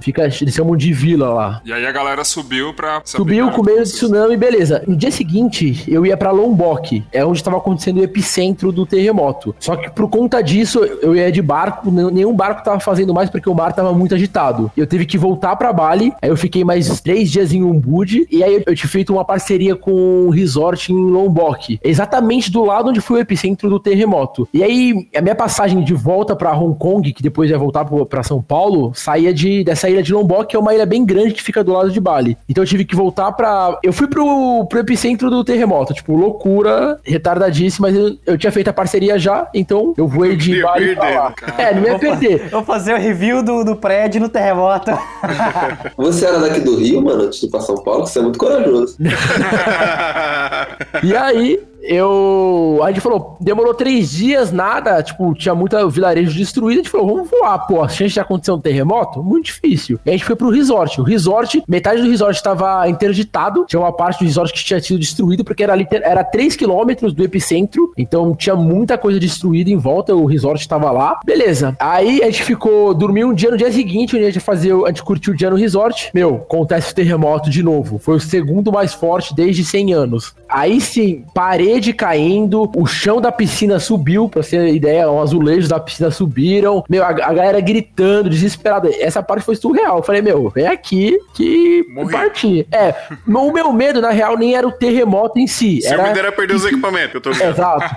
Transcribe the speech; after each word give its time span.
Fica, 0.00 0.24
eles 0.24 0.54
chamam 0.54 0.76
de 0.76 0.92
vila 0.92 1.30
lá. 1.30 1.60
E 1.64 1.72
aí 1.72 1.86
a 1.86 1.92
galera 1.92 2.24
subiu 2.24 2.74
pra... 2.74 3.00
Subiu 3.04 3.50
com 3.50 3.62
medo 3.62 3.84
de 3.84 3.90
tsunami, 3.90 4.36
beleza. 4.36 4.82
No 4.86 4.96
dia 4.96 5.10
seguinte, 5.10 5.84
eu 5.88 6.04
ia 6.04 6.16
pra 6.16 6.30
Lombok, 6.30 7.04
é 7.12 7.24
onde 7.24 7.38
estava 7.38 7.56
acontecendo 7.56 7.98
o 7.98 8.04
epicentro 8.04 8.72
do 8.72 8.86
terremoto. 8.86 9.54
Só 9.58 9.76
que 9.76 9.90
por 9.90 10.08
conta 10.08 10.42
disso, 10.42 10.80
eu 11.02 11.14
ia 11.14 11.30
de 11.30 11.42
barco, 11.42 11.90
nenhum 11.90 12.34
barco 12.34 12.64
tava 12.64 12.80
fazendo 12.80 13.14
mais 13.14 13.30
porque 13.30 13.48
o 13.48 13.54
mar 13.54 13.72
tava 13.72 13.92
muito 13.92 14.14
agitado. 14.14 14.70
Eu 14.76 14.86
tive 14.86 15.06
que 15.06 15.18
voltar 15.18 15.56
pra 15.56 15.72
Bali, 15.72 16.12
aí 16.20 16.28
eu 16.28 16.36
fiquei 16.36 16.64
mais 16.64 17.00
três 17.00 17.30
dias 17.30 17.52
em 17.52 17.62
Ubud, 17.62 18.26
e 18.30 18.42
aí 18.42 18.62
eu 18.66 18.74
tinha 18.74 18.88
feito 18.88 19.12
uma 19.12 19.24
parceria 19.24 19.76
com 19.76 20.26
um 20.26 20.30
resort 20.30 20.92
em 20.92 20.96
Lombok, 20.96 21.78
exatamente 21.82 22.50
do 22.50 22.64
lado 22.64 22.90
onde 22.90 22.99
foi 23.00 23.18
o 23.18 23.22
epicentro 23.22 23.68
do 23.68 23.80
terremoto. 23.80 24.48
E 24.52 24.62
aí, 24.62 25.08
a 25.16 25.20
minha 25.20 25.34
passagem 25.34 25.82
de 25.82 25.94
volta 25.94 26.36
pra 26.36 26.56
Hong 26.56 26.76
Kong, 26.78 27.12
que 27.12 27.22
depois 27.22 27.50
ia 27.50 27.58
voltar 27.58 27.84
pra 28.08 28.22
São 28.22 28.42
Paulo, 28.42 28.92
saía 28.94 29.32
de, 29.32 29.64
dessa 29.64 29.88
ilha 29.88 30.02
de 30.02 30.12
Lombok, 30.12 30.48
que 30.50 30.56
é 30.56 30.58
uma 30.58 30.74
ilha 30.74 30.86
bem 30.86 31.04
grande 31.04 31.32
que 31.34 31.42
fica 31.42 31.62
do 31.64 31.72
lado 31.72 31.90
de 31.90 32.00
Bali. 32.00 32.36
Então 32.48 32.62
eu 32.62 32.68
tive 32.68 32.84
que 32.84 32.94
voltar 32.96 33.32
pra. 33.32 33.78
Eu 33.82 33.92
fui 33.92 34.06
pro, 34.06 34.66
pro 34.66 34.78
epicentro 34.80 35.30
do 35.30 35.44
terremoto, 35.44 35.94
tipo, 35.94 36.14
loucura, 36.16 36.98
retardadíssima, 37.04 37.88
mas 37.88 37.96
eu, 37.96 38.16
eu 38.26 38.38
tinha 38.38 38.52
feito 38.52 38.68
a 38.68 38.72
parceria 38.72 39.18
já, 39.18 39.48
então 39.54 39.94
eu 39.96 40.06
voei 40.08 40.36
de 40.36 40.56
ia 40.56 40.62
Bali 40.64 40.94
pra 40.94 41.02
perder, 41.04 41.18
lá. 41.18 41.32
cara. 41.32 41.62
É, 41.62 41.74
não 41.74 41.82
ia 41.82 41.90
Vou 41.90 41.98
fa- 42.00 42.06
perder. 42.06 42.48
Vou 42.50 42.64
fazer 42.64 42.94
o 42.94 42.98
review 42.98 43.42
do, 43.42 43.64
do 43.64 43.76
prédio 43.76 44.20
no 44.20 44.28
terremoto. 44.28 44.90
Você 45.96 46.26
era 46.26 46.38
daqui 46.38 46.60
do 46.60 46.76
Rio, 46.76 47.02
mano, 47.02 47.24
antes 47.24 47.40
de 47.40 47.46
ir 47.46 47.50
pra 47.50 47.60
São 47.60 47.76
Paulo? 47.82 48.06
Você 48.06 48.18
é 48.18 48.22
muito 48.22 48.38
corajoso. 48.38 48.96
E 51.02 51.16
aí, 51.16 51.60
eu. 51.82 52.80
A 52.82 52.88
gente 52.88 53.00
falou, 53.00 53.36
demorou 53.40 53.74
três 53.74 54.10
dias, 54.10 54.52
nada. 54.52 55.02
Tipo, 55.02 55.34
tinha 55.34 55.54
muita 55.54 55.86
vilarejo 55.88 56.36
destruído. 56.36 56.80
A 56.80 56.82
gente 56.82 56.90
falou, 56.90 57.06
vamos 57.06 57.30
voar, 57.30 57.58
pô. 57.66 57.82
A 57.82 57.88
chance 57.88 58.14
de 58.14 58.20
acontecer 58.20 58.52
um 58.52 58.60
terremoto? 58.60 59.22
Muito 59.22 59.46
difícil. 59.46 59.98
E 60.04 60.10
a 60.10 60.12
gente 60.12 60.24
foi 60.24 60.36
pro 60.36 60.50
resort. 60.50 61.00
O 61.00 61.04
resort, 61.04 61.62
metade 61.68 62.02
do 62.02 62.10
resort 62.10 62.36
estava 62.36 62.88
interditado. 62.88 63.64
Tinha 63.66 63.80
uma 63.80 63.92
parte 63.92 64.20
do 64.20 64.24
resort 64.24 64.52
que 64.52 64.64
tinha 64.64 64.80
sido 64.80 64.98
destruído, 64.98 65.44
porque 65.44 65.62
era, 65.62 65.74
era 66.02 66.24
3 66.24 66.56
quilômetros 66.56 67.12
do 67.12 67.22
epicentro. 67.22 67.92
Então 67.96 68.34
tinha 68.34 68.56
muita 68.56 68.98
coisa 68.98 69.18
destruída 69.18 69.70
em 69.70 69.76
volta. 69.76 70.14
O 70.14 70.26
resort 70.26 70.60
estava 70.60 70.90
lá. 70.90 71.18
Beleza. 71.24 71.76
Aí 71.78 72.22
a 72.22 72.26
gente 72.26 72.44
ficou, 72.44 72.94
dormiu 72.94 73.28
um 73.28 73.34
dia 73.34 73.50
no 73.50 73.56
dia 73.56 73.70
seguinte, 73.72 74.16
onde 74.16 74.24
a 74.24 74.30
gente 74.30 74.40
fazia, 74.40 74.74
a 74.74 74.88
gente 74.88 75.02
curtiu 75.02 75.32
o 75.32 75.36
dia 75.36 75.50
no 75.50 75.56
resort. 75.56 76.10
Meu, 76.14 76.36
acontece 76.36 76.92
o 76.92 76.94
terremoto 76.94 77.50
de 77.50 77.62
novo. 77.62 77.98
Foi 77.98 78.16
o 78.16 78.20
segundo 78.20 78.72
mais 78.72 78.92
forte 78.92 79.34
desde 79.34 79.64
100 79.64 79.92
anos. 79.94 80.34
Aí 80.50 80.80
sim, 80.80 81.24
parede 81.32 81.92
caindo, 81.92 82.70
o 82.76 82.86
chão 82.86 83.20
da 83.20 83.30
piscina 83.30 83.78
subiu, 83.78 84.28
pra 84.28 84.42
você 84.42 84.58
ter 84.58 84.74
ideia, 84.74 85.10
os 85.10 85.22
azulejos 85.22 85.68
da 85.68 85.78
piscina 85.78 86.10
subiram. 86.10 86.84
Meu, 86.88 87.02
a, 87.04 87.08
a 87.08 87.32
galera 87.32 87.60
gritando, 87.60 88.28
desesperada. 88.28 88.90
Essa 88.98 89.22
parte 89.22 89.44
foi 89.44 89.54
surreal. 89.54 89.98
Eu 89.98 90.02
falei, 90.02 90.22
meu, 90.22 90.50
vem 90.50 90.66
aqui 90.66 91.18
que 91.34 91.84
Morri. 91.88 92.12
parti. 92.12 92.66
É, 92.72 92.94
o 93.26 93.52
meu 93.52 93.72
medo, 93.72 94.00
na 94.00 94.10
real, 94.10 94.36
nem 94.36 94.54
era 94.54 94.66
o 94.66 94.72
terremoto 94.72 95.38
em 95.38 95.46
si. 95.46 95.80
Seu 95.82 95.92
era... 95.92 96.02
medo 96.02 96.18
era 96.18 96.32
perder 96.32 96.54
os 96.54 96.64
equipamentos, 96.64 97.14
eu 97.14 97.20
tô 97.20 97.30
ligado. 97.30 97.50
Exato. 97.50 97.96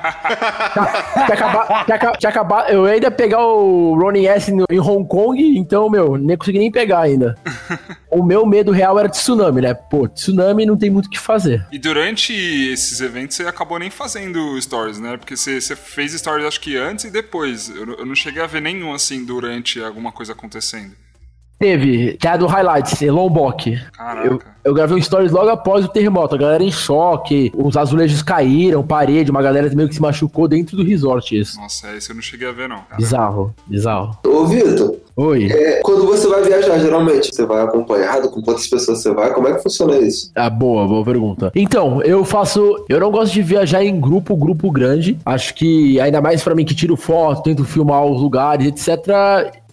tinha, 1.13 1.33
acabado, 2.27 2.65
tinha, 2.67 2.75
eu 2.75 2.87
ia 2.87 2.93
ainda 2.93 3.11
pegar 3.11 3.45
o 3.45 3.95
Ronnie 3.95 4.27
S 4.27 4.51
em 4.51 4.79
Hong 4.79 5.07
Kong, 5.07 5.57
então, 5.57 5.89
meu, 5.89 6.17
nem 6.17 6.37
consegui 6.37 6.59
nem 6.59 6.71
pegar 6.71 7.01
ainda. 7.01 7.35
o 8.13 8.23
meu 8.23 8.45
medo 8.45 8.71
real 8.71 8.97
era 8.99 9.07
de 9.07 9.15
tsunami, 9.17 9.61
né? 9.61 9.73
Pô, 9.73 10.07
tsunami 10.07 10.65
não 10.65 10.77
tem 10.77 10.89
muito 10.89 11.07
o 11.07 11.09
que 11.09 11.19
fazer. 11.19 11.65
E 11.71 11.77
durante 11.79 12.33
esses 12.33 13.01
eventos 13.01 13.35
você 13.37 13.43
acabou 13.47 13.79
nem 13.79 13.89
fazendo 13.89 14.59
stories, 14.61 14.99
né? 14.99 15.17
Porque 15.17 15.35
você, 15.35 15.59
você 15.59 15.75
fez 15.75 16.13
stories 16.13 16.45
acho 16.47 16.59
que 16.61 16.77
antes 16.77 17.05
e 17.05 17.11
depois. 17.11 17.69
Eu, 17.69 17.85
não- 17.85 17.93
eu 17.95 18.05
não 18.05 18.15
cheguei 18.15 18.41
a 18.41 18.47
ver 18.47 18.61
nenhum 18.61 18.93
assim 18.93 19.25
durante 19.25 19.81
alguma 19.83 20.11
coisa 20.11 20.33
acontecendo. 20.33 20.91
Teve, 21.59 22.17
que 22.17 22.27
é 22.27 22.31
a 22.31 22.35
do 22.37 22.45
Highlights, 22.45 22.99
Lombok. 23.03 23.79
Caraca. 23.93 24.27
Eu, 24.27 24.41
eu 24.65 24.73
gravei 24.73 24.97
um 24.97 25.01
stories 25.01 25.31
logo 25.31 25.49
após 25.49 25.85
o 25.85 25.87
terremoto. 25.87 26.35
A 26.35 26.37
galera 26.37 26.61
em 26.63 26.71
choque, 26.71 27.53
os 27.55 27.77
azulejos 27.77 28.21
caíram, 28.21 28.85
parede, 28.85 29.31
uma 29.31 29.41
galera 29.41 29.73
meio 29.73 29.87
que 29.87 29.95
se 29.95 30.01
machucou 30.01 30.45
dentro 30.47 30.75
do 30.75 30.83
resort. 30.83 31.39
Isso. 31.39 31.57
Nossa, 31.57 31.95
esse 31.95 32.09
eu 32.09 32.15
não 32.15 32.21
cheguei 32.21 32.49
a 32.49 32.51
ver, 32.51 32.67
não. 32.67 32.79
Cara. 32.81 32.97
Bizarro, 32.97 33.55
bizarro. 33.65 34.17
Ô, 34.25 34.45
Vitor, 34.45 34.97
Oi. 35.15 35.51
é, 35.51 35.81
quando 35.83 36.05
você 36.05 36.27
vai 36.27 36.41
viajar, 36.41 36.79
geralmente, 36.79 37.33
você 37.33 37.45
vai 37.45 37.61
acompanhado? 37.63 38.29
Com 38.29 38.41
quantas 38.41 38.67
pessoas 38.67 39.01
você 39.01 39.13
vai? 39.13 39.31
Como 39.33 39.47
é 39.47 39.53
que 39.53 39.61
funciona 39.61 39.97
isso? 39.97 40.31
Ah, 40.35 40.49
boa, 40.49 40.87
boa 40.87 41.05
pergunta. 41.05 41.51
Então, 41.55 42.01
eu 42.01 42.25
faço. 42.25 42.83
Eu 42.89 42.99
não 42.99 43.11
gosto 43.11 43.33
de 43.33 43.41
viajar 43.41 43.83
em 43.83 43.99
grupo, 43.99 44.35
grupo 44.35 44.71
grande. 44.71 45.17
Acho 45.25 45.53
que, 45.53 45.99
ainda 45.99 46.21
mais 46.21 46.43
pra 46.43 46.55
mim 46.55 46.65
que 46.65 46.73
tiro 46.73 46.95
foto, 46.95 47.43
tento 47.43 47.63
filmar 47.63 48.03
os 48.05 48.21
lugares, 48.21 48.67
etc. 48.67 49.07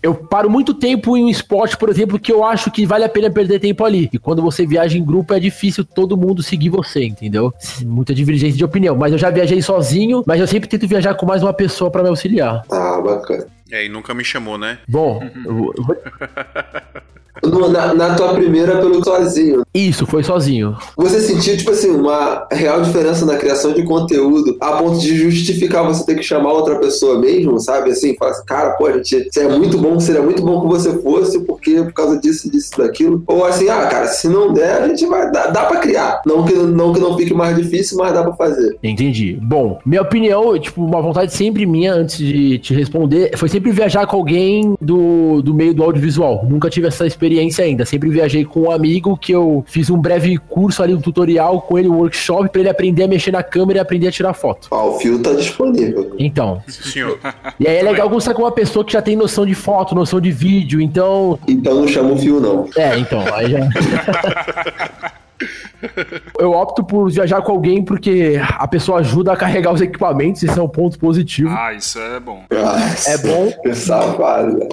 Eu 0.02 0.14
paro 0.14 0.48
muito 0.48 0.72
tempo 0.72 1.14
em 1.16 1.24
um 1.24 1.28
esporte, 1.28 1.76
por 1.76 1.90
exemplo, 1.90 2.18
que 2.18 2.32
eu 2.32 2.42
acho 2.42 2.70
que 2.70 2.86
vale 2.86 3.04
a 3.04 3.08
pena 3.08 3.30
perder 3.30 3.58
tempo 3.60 3.84
ali. 3.84 4.08
E 4.12 4.18
quando 4.18 4.40
você 4.40 4.64
viaja 4.66 4.96
em 4.96 5.04
grupo, 5.04 5.34
é 5.34 5.38
difícil 5.40 5.84
todo 5.84 6.16
mundo 6.16 6.42
seguir 6.42 6.70
você, 6.70 7.04
entendeu? 7.04 7.52
Muita 7.84 8.14
divergência 8.14 8.56
de 8.56 8.64
opinião. 8.64 8.96
Mas 8.96 9.12
eu 9.12 9.18
já 9.18 9.28
viajei 9.28 9.60
sozinho, 9.60 10.22
mas 10.26 10.40
eu 10.40 10.46
sempre 10.46 10.68
tento 10.70 10.88
viajar 10.88 11.14
com 11.14 11.26
mais 11.26 11.42
uma 11.42 11.52
pessoa 11.52 11.90
pra 11.90 12.02
me 12.02 12.08
auxiliar. 12.08 12.62
Ah, 12.70 12.98
bacana. 13.00 13.46
É, 13.70 13.84
e 13.84 13.88
nunca 13.90 14.14
me 14.14 14.24
chamou, 14.24 14.56
né? 14.56 14.78
Bom, 14.88 15.22
eu 15.44 15.54
vou- 15.54 15.74
eu 15.76 15.84
vou- 15.84 15.96
No- 17.42 17.68
na, 17.68 17.94
na 17.94 18.14
tua 18.14 18.34
primeira, 18.34 18.78
pelo 18.78 19.02
sozinho, 19.04 19.62
isso, 19.74 20.06
foi 20.06 20.22
sozinho. 20.22 20.76
você 20.96 21.20
sentiu, 21.20 21.56
tipo 21.56 21.70
assim, 21.70 21.90
uma 21.90 22.46
real 22.50 22.82
diferença 22.82 23.24
na 23.24 23.36
criação 23.36 23.72
de 23.72 23.82
conteúdo 23.84 24.56
a 24.60 24.72
ponto 24.72 24.98
de 24.98 25.16
justificar 25.16 25.84
você 25.84 26.04
ter 26.04 26.16
que 26.16 26.22
chamar 26.22 26.52
outra 26.52 26.76
pessoa 26.78 27.18
mesmo, 27.18 27.58
sabe? 27.60 27.90
Assim, 27.90 28.14
fala 28.18 28.32
assim, 28.32 28.44
cara, 28.44 28.70
pô, 28.72 28.90
gente, 28.92 29.28
seria 29.32 29.56
muito 29.56 29.78
bom, 29.78 29.98
seria 30.00 30.22
muito 30.22 30.42
bom 30.42 30.60
que 30.60 30.66
você 30.68 30.98
fosse, 31.00 31.38
porque 31.40 31.82
por 31.82 31.92
causa 31.92 32.18
disso, 32.18 32.50
disso, 32.50 32.70
daquilo. 32.76 33.22
Ou 33.26 33.44
assim, 33.44 33.68
ah, 33.68 33.86
cara, 33.86 34.06
se 34.06 34.28
não 34.28 34.52
der, 34.52 34.82
a 34.82 34.88
gente 34.88 35.06
vai. 35.06 35.30
Dá, 35.30 35.46
dá 35.48 35.64
pra 35.64 35.78
criar. 35.78 36.20
Não 36.26 36.44
que, 36.44 36.54
não 36.54 36.92
que 36.92 37.00
não 37.00 37.16
fique 37.16 37.32
mais 37.34 37.56
difícil, 37.56 37.96
mas 37.98 38.12
dá 38.12 38.22
pra 38.22 38.32
fazer. 38.34 38.76
Entendi. 38.82 39.38
Bom, 39.40 39.78
minha 39.86 40.02
opinião, 40.02 40.58
tipo, 40.58 40.82
uma 40.84 41.00
vontade 41.00 41.32
sempre 41.32 41.64
minha, 41.66 41.94
antes 41.94 42.18
de 42.18 42.58
te 42.58 42.74
responder, 42.74 43.32
foi 43.36 43.48
sempre 43.48 43.70
viajar 43.70 44.06
com 44.06 44.16
alguém 44.16 44.74
do, 44.80 45.40
do 45.42 45.54
meio 45.54 45.72
do 45.74 45.82
audiovisual. 45.82 46.44
Nunca 46.48 46.68
tive 46.68 46.88
essa 46.88 47.06
experiência 47.06 47.29
ainda. 47.38 47.84
Sempre 47.84 48.08
viajei 48.08 48.44
com 48.44 48.62
um 48.62 48.70
amigo 48.70 49.16
que 49.16 49.32
eu 49.32 49.64
fiz 49.66 49.90
um 49.90 49.98
breve 49.98 50.36
curso 50.36 50.82
ali, 50.82 50.94
um 50.94 51.00
tutorial 51.00 51.60
com 51.62 51.78
ele, 51.78 51.88
um 51.88 51.96
workshop, 51.96 52.48
pra 52.48 52.60
ele 52.60 52.68
aprender 52.68 53.04
a 53.04 53.08
mexer 53.08 53.30
na 53.30 53.42
câmera 53.42 53.78
e 53.78 53.82
aprender 53.82 54.08
a 54.08 54.12
tirar 54.12 54.34
foto. 54.34 54.68
Ó, 54.70 54.90
o 54.90 54.98
fio 54.98 55.18
tá 55.20 55.32
disponível. 55.32 56.14
Então. 56.18 56.62
Senhor. 56.68 57.18
E 57.58 57.68
aí 57.68 57.76
é 57.76 57.82
legal 57.82 58.08
conversar 58.08 58.34
com 58.34 58.42
uma 58.42 58.52
pessoa 58.52 58.84
que 58.84 58.92
já 58.92 59.02
tem 59.02 59.16
noção 59.16 59.46
de 59.46 59.54
foto, 59.54 59.94
noção 59.94 60.20
de 60.20 60.30
vídeo, 60.30 60.80
então. 60.80 61.38
Então 61.46 61.74
não 61.74 61.88
chama 61.88 62.12
o 62.12 62.18
fio, 62.18 62.40
não. 62.40 62.68
É, 62.76 62.98
então, 62.98 63.22
aí 63.34 63.50
já. 63.50 63.68
Eu 66.38 66.52
opto 66.52 66.84
por 66.84 67.10
viajar 67.10 67.42
com 67.42 67.52
alguém 67.52 67.82
porque 67.82 68.40
a 68.58 68.66
pessoa 68.66 69.00
ajuda 69.00 69.32
a 69.32 69.36
carregar 69.36 69.72
os 69.72 69.80
equipamentos, 69.80 70.42
esse 70.42 70.58
é 70.58 70.62
um 70.62 70.68
ponto 70.68 70.98
positivo. 70.98 71.50
Ah, 71.50 71.72
isso 71.72 71.98
é 71.98 72.20
bom. 72.20 72.44
É 72.50 73.18
bom. 73.18 73.52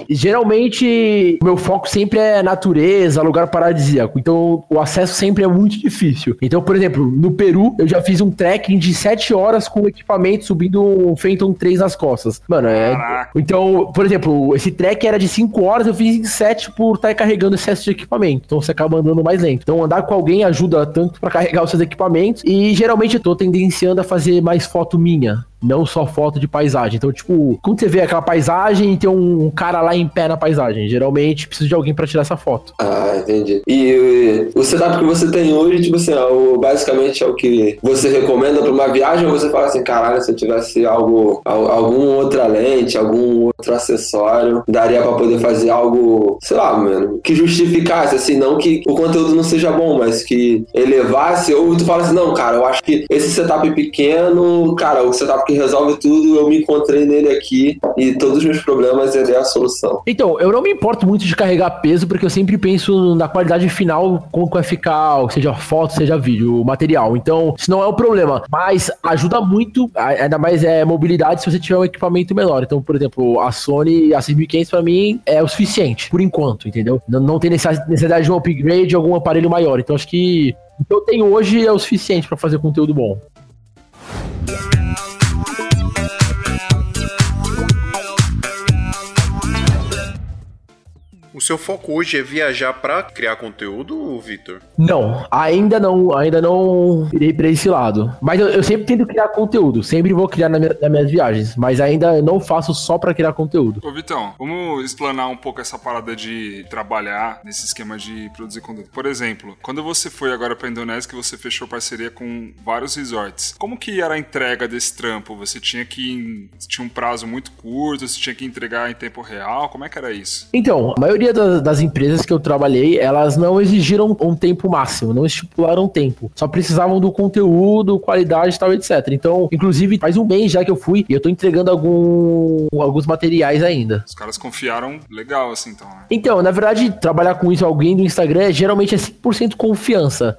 E 0.08 0.14
geralmente, 0.14 1.38
o 1.40 1.44
meu 1.44 1.56
foco 1.56 1.88
sempre 1.88 2.18
é 2.18 2.42
natureza, 2.42 3.22
lugar 3.22 3.48
paradisíaco. 3.48 4.18
Então, 4.18 4.64
o 4.68 4.80
acesso 4.80 5.14
sempre 5.14 5.44
é 5.44 5.48
muito 5.48 5.78
difícil. 5.78 6.36
Então, 6.42 6.62
por 6.62 6.76
exemplo, 6.76 7.06
no 7.06 7.32
Peru, 7.32 7.74
eu 7.78 7.86
já 7.86 8.02
fiz 8.02 8.20
um 8.20 8.30
trekking 8.30 8.78
de 8.78 8.92
7 8.94 9.32
horas 9.34 9.68
com 9.68 9.82
o 9.82 9.88
equipamento 9.88 10.44
subindo 10.44 10.82
um 10.82 11.16
Phantom 11.16 11.52
3 11.52 11.80
nas 11.80 11.96
costas. 11.96 12.40
Mano, 12.48 12.68
é. 12.68 12.94
Caraca. 12.94 13.30
Então, 13.36 13.90
por 13.94 14.04
exemplo, 14.04 14.54
esse 14.54 14.70
trek 14.70 15.06
era 15.06 15.18
de 15.18 15.28
5 15.28 15.62
horas, 15.62 15.86
eu 15.86 15.94
fiz 15.94 16.16
em 16.16 16.24
7 16.24 16.72
por 16.72 16.96
estar 16.96 17.14
carregando 17.14 17.54
excesso 17.54 17.84
de 17.84 17.90
equipamento. 17.90 18.42
Então, 18.46 18.60
você 18.60 18.72
acaba 18.72 18.98
andando 18.98 19.22
mais 19.22 19.42
lento. 19.42 19.62
Então, 19.62 19.82
andar 19.82 20.02
com 20.02 20.14
alguém 20.14 20.44
ajuda 20.44 20.84
tanto 20.86 20.97
pra 21.20 21.30
carregar 21.30 21.62
os 21.62 21.70
seus 21.70 21.82
equipamentos. 21.82 22.42
E 22.44 22.74
geralmente, 22.74 23.14
eu 23.14 23.20
tô 23.20 23.36
tendenciando 23.36 24.00
a 24.00 24.04
fazer 24.04 24.40
mais 24.40 24.66
foto 24.66 24.98
minha. 24.98 25.44
Não 25.62 25.84
só 25.84 26.06
foto 26.06 26.38
de 26.38 26.46
paisagem. 26.46 26.96
Então, 26.96 27.12
tipo, 27.12 27.58
quando 27.62 27.80
você 27.80 27.88
vê 27.88 28.00
aquela 28.00 28.22
paisagem 28.22 28.92
e 28.92 28.96
tem 28.96 29.10
um 29.10 29.50
cara 29.50 29.80
lá 29.80 29.94
em 29.96 30.06
pé 30.06 30.28
na 30.28 30.36
paisagem, 30.36 30.88
geralmente 30.88 31.48
precisa 31.48 31.68
de 31.68 31.74
alguém 31.74 31.92
pra 31.94 32.06
tirar 32.06 32.22
essa 32.22 32.36
foto. 32.36 32.72
Ah, 32.80 33.14
entendi. 33.18 33.62
E 33.66 34.50
o 34.54 34.62
setup 34.62 34.98
que 34.98 35.04
você 35.04 35.30
tem 35.30 35.52
hoje, 35.52 35.82
tipo 35.82 35.96
assim, 35.96 36.12
é 36.12 36.24
o- 36.24 36.58
basicamente 36.58 37.22
é 37.22 37.26
o 37.26 37.34
que 37.34 37.78
você 37.82 38.08
recomenda 38.08 38.60
pra 38.62 38.70
uma 38.70 38.88
viagem 38.88 39.26
ou 39.26 39.32
você 39.32 39.50
fala 39.50 39.66
assim, 39.66 39.82
caralho, 39.82 40.22
se 40.22 40.30
eu 40.30 40.36
tivesse 40.36 40.86
algo, 40.86 41.40
al- 41.44 41.70
algum 41.70 42.16
outra 42.16 42.46
lente, 42.46 42.96
algum 42.96 43.46
outro 43.46 43.74
acessório, 43.74 44.62
daria 44.68 45.02
pra 45.02 45.12
poder 45.12 45.38
fazer 45.40 45.70
algo, 45.70 46.38
sei 46.42 46.56
lá, 46.56 46.76
mano, 46.76 47.18
que 47.22 47.34
justificasse, 47.34 48.14
assim, 48.14 48.36
não 48.36 48.58
que 48.58 48.82
o 48.86 48.94
conteúdo 48.94 49.34
não 49.34 49.42
seja 49.42 49.70
bom, 49.72 49.98
mas 49.98 50.22
que 50.22 50.64
elevasse, 50.72 51.52
ou 51.54 51.76
tu 51.76 51.84
fala 51.84 52.02
assim, 52.04 52.14
não, 52.14 52.32
cara, 52.34 52.56
eu 52.56 52.64
acho 52.66 52.82
que 52.82 53.04
esse 53.10 53.30
setup 53.30 53.70
pequeno, 53.72 54.74
cara, 54.76 55.02
o 55.02 55.12
setup 55.12 55.47
que 55.48 55.54
resolve 55.54 55.98
tudo, 55.98 56.36
eu 56.36 56.46
me 56.48 56.58
encontrei 56.60 57.06
nele 57.06 57.30
aqui 57.30 57.78
e 57.96 58.12
todos 58.14 58.38
os 58.38 58.44
meus 58.44 58.60
problemas 58.62 59.14
ele 59.16 59.32
é 59.32 59.38
a 59.38 59.44
solução. 59.44 60.02
Então, 60.06 60.38
eu 60.38 60.52
não 60.52 60.60
me 60.60 60.70
importo 60.70 61.06
muito 61.06 61.24
de 61.24 61.34
carregar 61.34 61.70
peso, 61.80 62.06
porque 62.06 62.26
eu 62.26 62.30
sempre 62.30 62.58
penso 62.58 63.14
na 63.14 63.26
qualidade 63.28 63.66
final, 63.70 64.28
como 64.30 64.46
que 64.46 64.54
vai 64.54 64.62
ficar, 64.62 65.26
seja 65.30 65.54
foto, 65.54 65.94
seja 65.94 66.18
vídeo, 66.18 66.60
o 66.60 66.64
material. 66.64 67.16
Então, 67.16 67.54
isso 67.58 67.70
não 67.70 67.82
é 67.82 67.88
um 67.88 67.94
problema. 67.94 68.42
Mas 68.50 68.90
ajuda 69.02 69.40
muito, 69.40 69.90
a- 69.94 70.08
ainda 70.08 70.36
mais 70.38 70.62
é 70.62 70.84
mobilidade, 70.84 71.42
se 71.42 71.50
você 71.50 71.58
tiver 71.58 71.78
um 71.78 71.84
equipamento 71.84 72.34
menor. 72.34 72.62
Então, 72.62 72.82
por 72.82 72.94
exemplo, 72.94 73.40
a 73.40 73.50
Sony 73.50 74.10
A6500 74.10 74.68
pra 74.70 74.82
mim 74.82 75.18
é 75.24 75.42
o 75.42 75.48
suficiente, 75.48 76.10
por 76.10 76.20
enquanto, 76.20 76.68
entendeu? 76.68 77.00
Não, 77.08 77.38
tem 77.38 77.50
necess- 77.50 77.80
necessidade 77.88 78.24
de 78.26 78.30
um 78.32 78.36
upgrade 78.36 78.86
de 78.88 78.94
algum 78.96 79.14
aparelho 79.14 79.48
maior. 79.48 79.80
Então, 79.80 79.96
acho 79.96 80.06
que 80.08 80.54
o 80.78 80.84
que 80.84 80.92
eu 80.94 81.00
tenho 81.00 81.24
hoje 81.32 81.66
é 81.66 81.72
o 81.72 81.78
suficiente 81.78 82.28
pra 82.28 82.36
fazer 82.36 82.58
conteúdo 82.58 82.92
bom. 82.92 83.18
O 91.38 91.40
seu 91.40 91.56
foco 91.56 91.92
hoje 91.92 92.18
é 92.18 92.22
viajar 92.22 92.72
pra 92.72 93.00
criar 93.00 93.36
conteúdo, 93.36 94.18
Vitor? 94.18 94.60
Não, 94.76 95.24
ainda 95.30 95.78
não, 95.78 96.12
ainda 96.16 96.42
não 96.42 97.08
irei 97.12 97.32
pra 97.32 97.46
esse 97.48 97.68
lado. 97.68 98.12
Mas 98.20 98.40
eu, 98.40 98.48
eu 98.48 98.60
sempre 98.60 98.84
tento 98.84 99.06
criar 99.06 99.28
conteúdo, 99.28 99.84
sempre 99.84 100.12
vou 100.12 100.28
criar 100.28 100.48
na 100.48 100.58
minha- 100.58 100.76
nas 100.82 100.90
minhas 100.90 101.08
viagens, 101.08 101.54
mas 101.54 101.80
ainda 101.80 102.20
não 102.22 102.40
faço 102.40 102.74
só 102.74 102.98
pra 102.98 103.14
criar 103.14 103.32
conteúdo. 103.34 103.80
Ô, 103.84 103.92
Vitão, 103.92 104.34
vamos 104.36 104.84
explanar 104.84 105.28
um 105.28 105.36
pouco 105.36 105.60
essa 105.60 105.78
parada 105.78 106.16
de 106.16 106.66
trabalhar 106.68 107.40
nesse 107.44 107.64
esquema 107.66 107.96
de 107.96 108.28
produzir 108.36 108.60
conteúdo. 108.60 108.90
Por 108.92 109.06
exemplo, 109.06 109.56
quando 109.62 109.80
você 109.80 110.10
foi 110.10 110.32
agora 110.32 110.56
pra 110.56 110.68
Indonésia, 110.68 111.08
que 111.08 111.14
você 111.14 111.38
fechou 111.38 111.68
parceria 111.68 112.10
com 112.10 112.52
vários 112.64 112.96
resorts, 112.96 113.54
como 113.56 113.78
que 113.78 114.00
era 114.00 114.14
a 114.14 114.18
entrega 114.18 114.66
desse 114.66 114.96
trampo? 114.96 115.36
Você 115.36 115.60
tinha 115.60 115.84
que. 115.84 116.50
Tinha 116.66 116.84
um 116.84 116.88
prazo 116.88 117.28
muito 117.28 117.52
curto, 117.52 118.08
você 118.08 118.18
tinha 118.18 118.34
que 118.34 118.44
entregar 118.44 118.90
em 118.90 118.94
tempo 118.94 119.22
real? 119.22 119.68
Como 119.68 119.84
é 119.84 119.88
que 119.88 119.96
era 119.96 120.10
isso? 120.10 120.48
Então, 120.52 120.92
a 120.96 121.00
maioria 121.00 121.27
da- 121.32 121.60
das 121.60 121.80
empresas 121.80 122.22
que 122.22 122.32
eu 122.32 122.38
trabalhei, 122.40 122.98
elas 122.98 123.36
não 123.36 123.60
exigiram 123.60 124.16
um 124.20 124.34
tempo 124.34 124.68
máximo, 124.68 125.12
não 125.14 125.24
estipularam 125.26 125.88
tempo. 125.88 126.30
Só 126.34 126.46
precisavam 126.48 127.00
do 127.00 127.10
conteúdo, 127.12 127.98
qualidade 127.98 128.54
e 128.54 128.58
tal, 128.58 128.72
etc. 128.72 129.08
Então, 129.12 129.48
inclusive, 129.52 129.98
faz 129.98 130.16
um 130.16 130.24
mês 130.24 130.52
já 130.52 130.64
que 130.64 130.70
eu 130.70 130.76
fui 130.76 131.04
e 131.08 131.12
eu 131.12 131.20
tô 131.20 131.28
entregando 131.28 131.70
algum, 131.70 132.66
alguns 132.80 133.06
materiais 133.06 133.62
ainda. 133.62 134.04
Os 134.06 134.14
caras 134.14 134.36
confiaram 134.38 135.00
legal, 135.10 135.50
assim, 135.50 135.70
então, 135.70 135.86
né? 135.88 136.04
Então, 136.10 136.42
na 136.42 136.50
verdade, 136.50 136.90
trabalhar 137.00 137.34
com 137.36 137.52
isso 137.52 137.64
alguém 137.64 137.96
do 137.96 138.02
Instagram 138.02 138.52
geralmente 138.52 138.94
é 138.94 138.98
100% 138.98 139.56
confiança. 139.56 140.38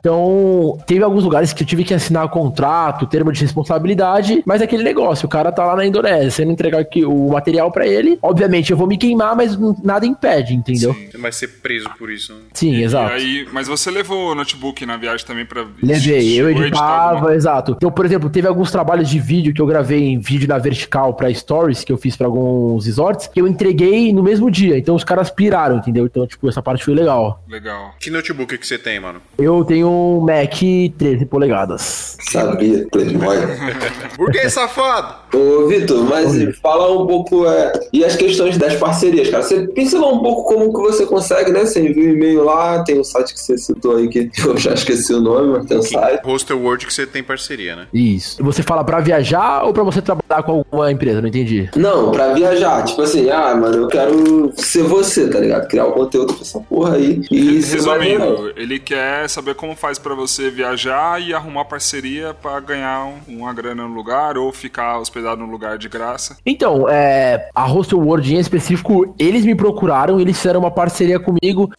Então, 0.00 0.78
teve 0.86 1.04
alguns 1.04 1.24
lugares 1.24 1.52
que 1.52 1.62
eu 1.62 1.66
tive 1.66 1.84
que 1.84 1.92
assinar 1.94 2.28
contrato, 2.30 3.06
termo 3.06 3.30
de 3.32 3.40
responsabilidade, 3.42 4.42
mas 4.46 4.60
é 4.60 4.64
aquele 4.64 4.82
negócio, 4.82 5.26
o 5.26 5.28
cara 5.28 5.52
tá 5.52 5.64
lá 5.64 5.76
na 5.76 5.84
Indonésia, 5.86 6.30
se 6.30 6.42
eu 6.42 6.46
não 6.46 6.52
entregar 6.54 6.80
aqui 6.80 7.04
o 7.04 7.28
material 7.28 7.70
pra 7.70 7.86
ele, 7.86 8.18
obviamente 8.22 8.70
eu 8.70 8.76
vou 8.76 8.86
me 8.86 8.96
queimar, 8.96 9.36
mas 9.36 9.56
nada 9.82 10.06
impede, 10.06 10.54
entendeu? 10.54 10.94
Você 10.94 11.18
vai 11.18 11.30
ser 11.32 11.48
preso 11.48 11.88
por 11.98 12.10
isso, 12.10 12.32
né? 12.32 12.40
Sim, 12.54 12.72
E 12.76 12.82
exato. 12.84 13.12
aí, 13.12 13.46
mas 13.52 13.68
você 13.68 13.90
levou 13.90 14.32
o 14.32 14.34
notebook 14.34 14.84
na 14.86 14.96
viagem 14.96 15.26
também 15.26 15.44
pra. 15.44 15.66
Levei, 15.82 16.40
eu 16.40 16.46
chegou 16.48 16.62
a 16.62 16.66
editar 16.66 16.80
alguma- 16.82 17.10
editava, 17.32 17.34
exato. 17.34 17.72
Então, 17.76 17.90
por 17.90 18.06
exemplo, 18.06 18.30
teve 18.30 18.48
alguns 18.48 18.70
trabalhos 18.70 19.08
de 19.08 19.18
vídeo 19.18 19.52
que 19.52 19.60
eu 19.60 19.66
gravei 19.66 20.02
em 20.08 20.18
vídeo 20.18 20.48
na 20.48 20.58
vertical 20.58 21.12
pra 21.14 21.32
stories, 21.32 21.84
que 21.84 21.92
eu 21.92 21.98
fiz 21.98 22.16
pra 22.16 22.26
alguns 22.26 22.86
resorts, 22.86 23.26
que 23.26 23.40
eu 23.40 23.46
entreguei 23.46 24.12
no 24.12 24.22
mesmo 24.22 24.50
dia. 24.50 24.78
Então 24.78 24.94
os 24.94 25.04
caras 25.04 25.30
piraram, 25.30 25.76
entendeu? 25.76 26.06
Então, 26.06 26.26
tipo, 26.26 26.48
essa 26.48 26.62
parte 26.62 26.84
foi 26.84 26.94
legal. 26.94 27.42
Legal. 27.48 27.94
Que 28.00 28.10
notebook 28.10 28.56
que 28.56 28.66
você 28.66 28.78
tem, 28.78 28.98
mano? 28.98 29.20
Eu 29.38 29.64
tenho 29.64 29.89
um 29.90 30.20
Mac 30.20 30.54
13 30.96 31.26
polegadas. 31.26 32.16
Sabia, 32.30 32.86
Playboy. 32.90 33.36
Burguês 34.16 34.52
safado! 34.52 35.20
Ô, 35.34 35.66
Vitor, 35.68 36.04
mas 36.04 36.58
fala 36.58 36.90
um 36.92 37.06
pouco. 37.06 37.46
é, 37.46 37.72
e 37.92 38.04
as 38.04 38.16
questões 38.16 38.58
das 38.58 38.74
parcerias, 38.76 39.28
cara? 39.30 39.42
Você 39.42 39.66
pincelou 39.68 40.16
um 40.16 40.18
pouco 40.20 40.54
como 40.54 40.72
que 40.72 40.80
você 40.80 41.06
consegue, 41.06 41.52
né? 41.52 41.60
Você 41.60 41.80
envia 41.80 42.08
um 42.08 42.12
e-mail 42.12 42.44
lá, 42.44 42.82
tem 42.82 42.98
o 42.98 43.04
site 43.04 43.34
que 43.34 43.40
você 43.40 43.56
citou 43.56 43.96
aí, 43.96 44.08
que 44.08 44.30
eu 44.44 44.56
já 44.56 44.74
esqueci 44.74 45.12
o 45.14 45.20
nome, 45.20 45.52
mas 45.52 45.66
tem 45.66 45.78
um 45.78 45.82
site. 45.82 46.24
Hostel 46.24 46.60
World 46.60 46.86
que 46.86 46.92
você 46.92 47.06
tem 47.06 47.22
parceria, 47.22 47.76
né? 47.76 47.86
Isso. 47.92 48.42
Você 48.42 48.62
fala 48.62 48.82
pra 48.82 49.00
viajar 49.00 49.64
ou 49.64 49.72
pra 49.72 49.82
você 49.82 50.02
trabalhar 50.02 50.42
com 50.42 50.52
alguma 50.52 50.90
empresa? 50.90 51.20
Não 51.20 51.28
entendi. 51.28 51.68
Não, 51.76 52.10
pra 52.10 52.32
viajar. 52.32 52.84
Tipo 52.84 53.02
assim, 53.02 53.30
ah, 53.30 53.54
mano, 53.54 53.82
eu 53.82 53.88
quero 53.88 54.52
ser 54.56 54.82
você, 54.82 55.28
tá 55.28 55.38
ligado? 55.38 55.68
Criar 55.68 55.86
o 55.86 55.92
conteúdo 55.92 56.34
pra 56.34 56.42
essa 56.42 56.60
porra 56.60 56.96
aí. 56.96 57.22
E. 57.30 57.60
Resumindo, 57.60 58.52
ele 58.56 58.78
quer 58.78 59.28
saber 59.28 59.54
como 59.54 59.76
faz 59.80 59.98
pra 59.98 60.14
você 60.14 60.50
viajar 60.50 61.20
e 61.20 61.32
arrumar 61.32 61.64
parceria 61.64 62.34
pra 62.34 62.60
ganhar 62.60 63.06
um- 63.06 63.38
uma 63.38 63.52
grana 63.52 63.88
no 63.88 63.94
lugar 63.94 64.36
ou 64.36 64.52
ficar 64.52 64.98
hospedado 64.98 65.40
num 65.40 65.50
lugar 65.50 65.78
de 65.78 65.88
graça. 65.88 66.36
Então, 66.44 66.86
é, 66.88 67.48
a 67.54 67.64
Hostel 67.64 67.98
World 67.98 68.34
em 68.34 68.38
específico, 68.38 69.14
eles 69.18 69.44
me 69.44 69.54
procuraram, 69.54 70.20
eles 70.20 70.36
fizeram 70.36 70.60
uma 70.60 70.70
parceria 70.70 71.18
comigo 71.18 71.70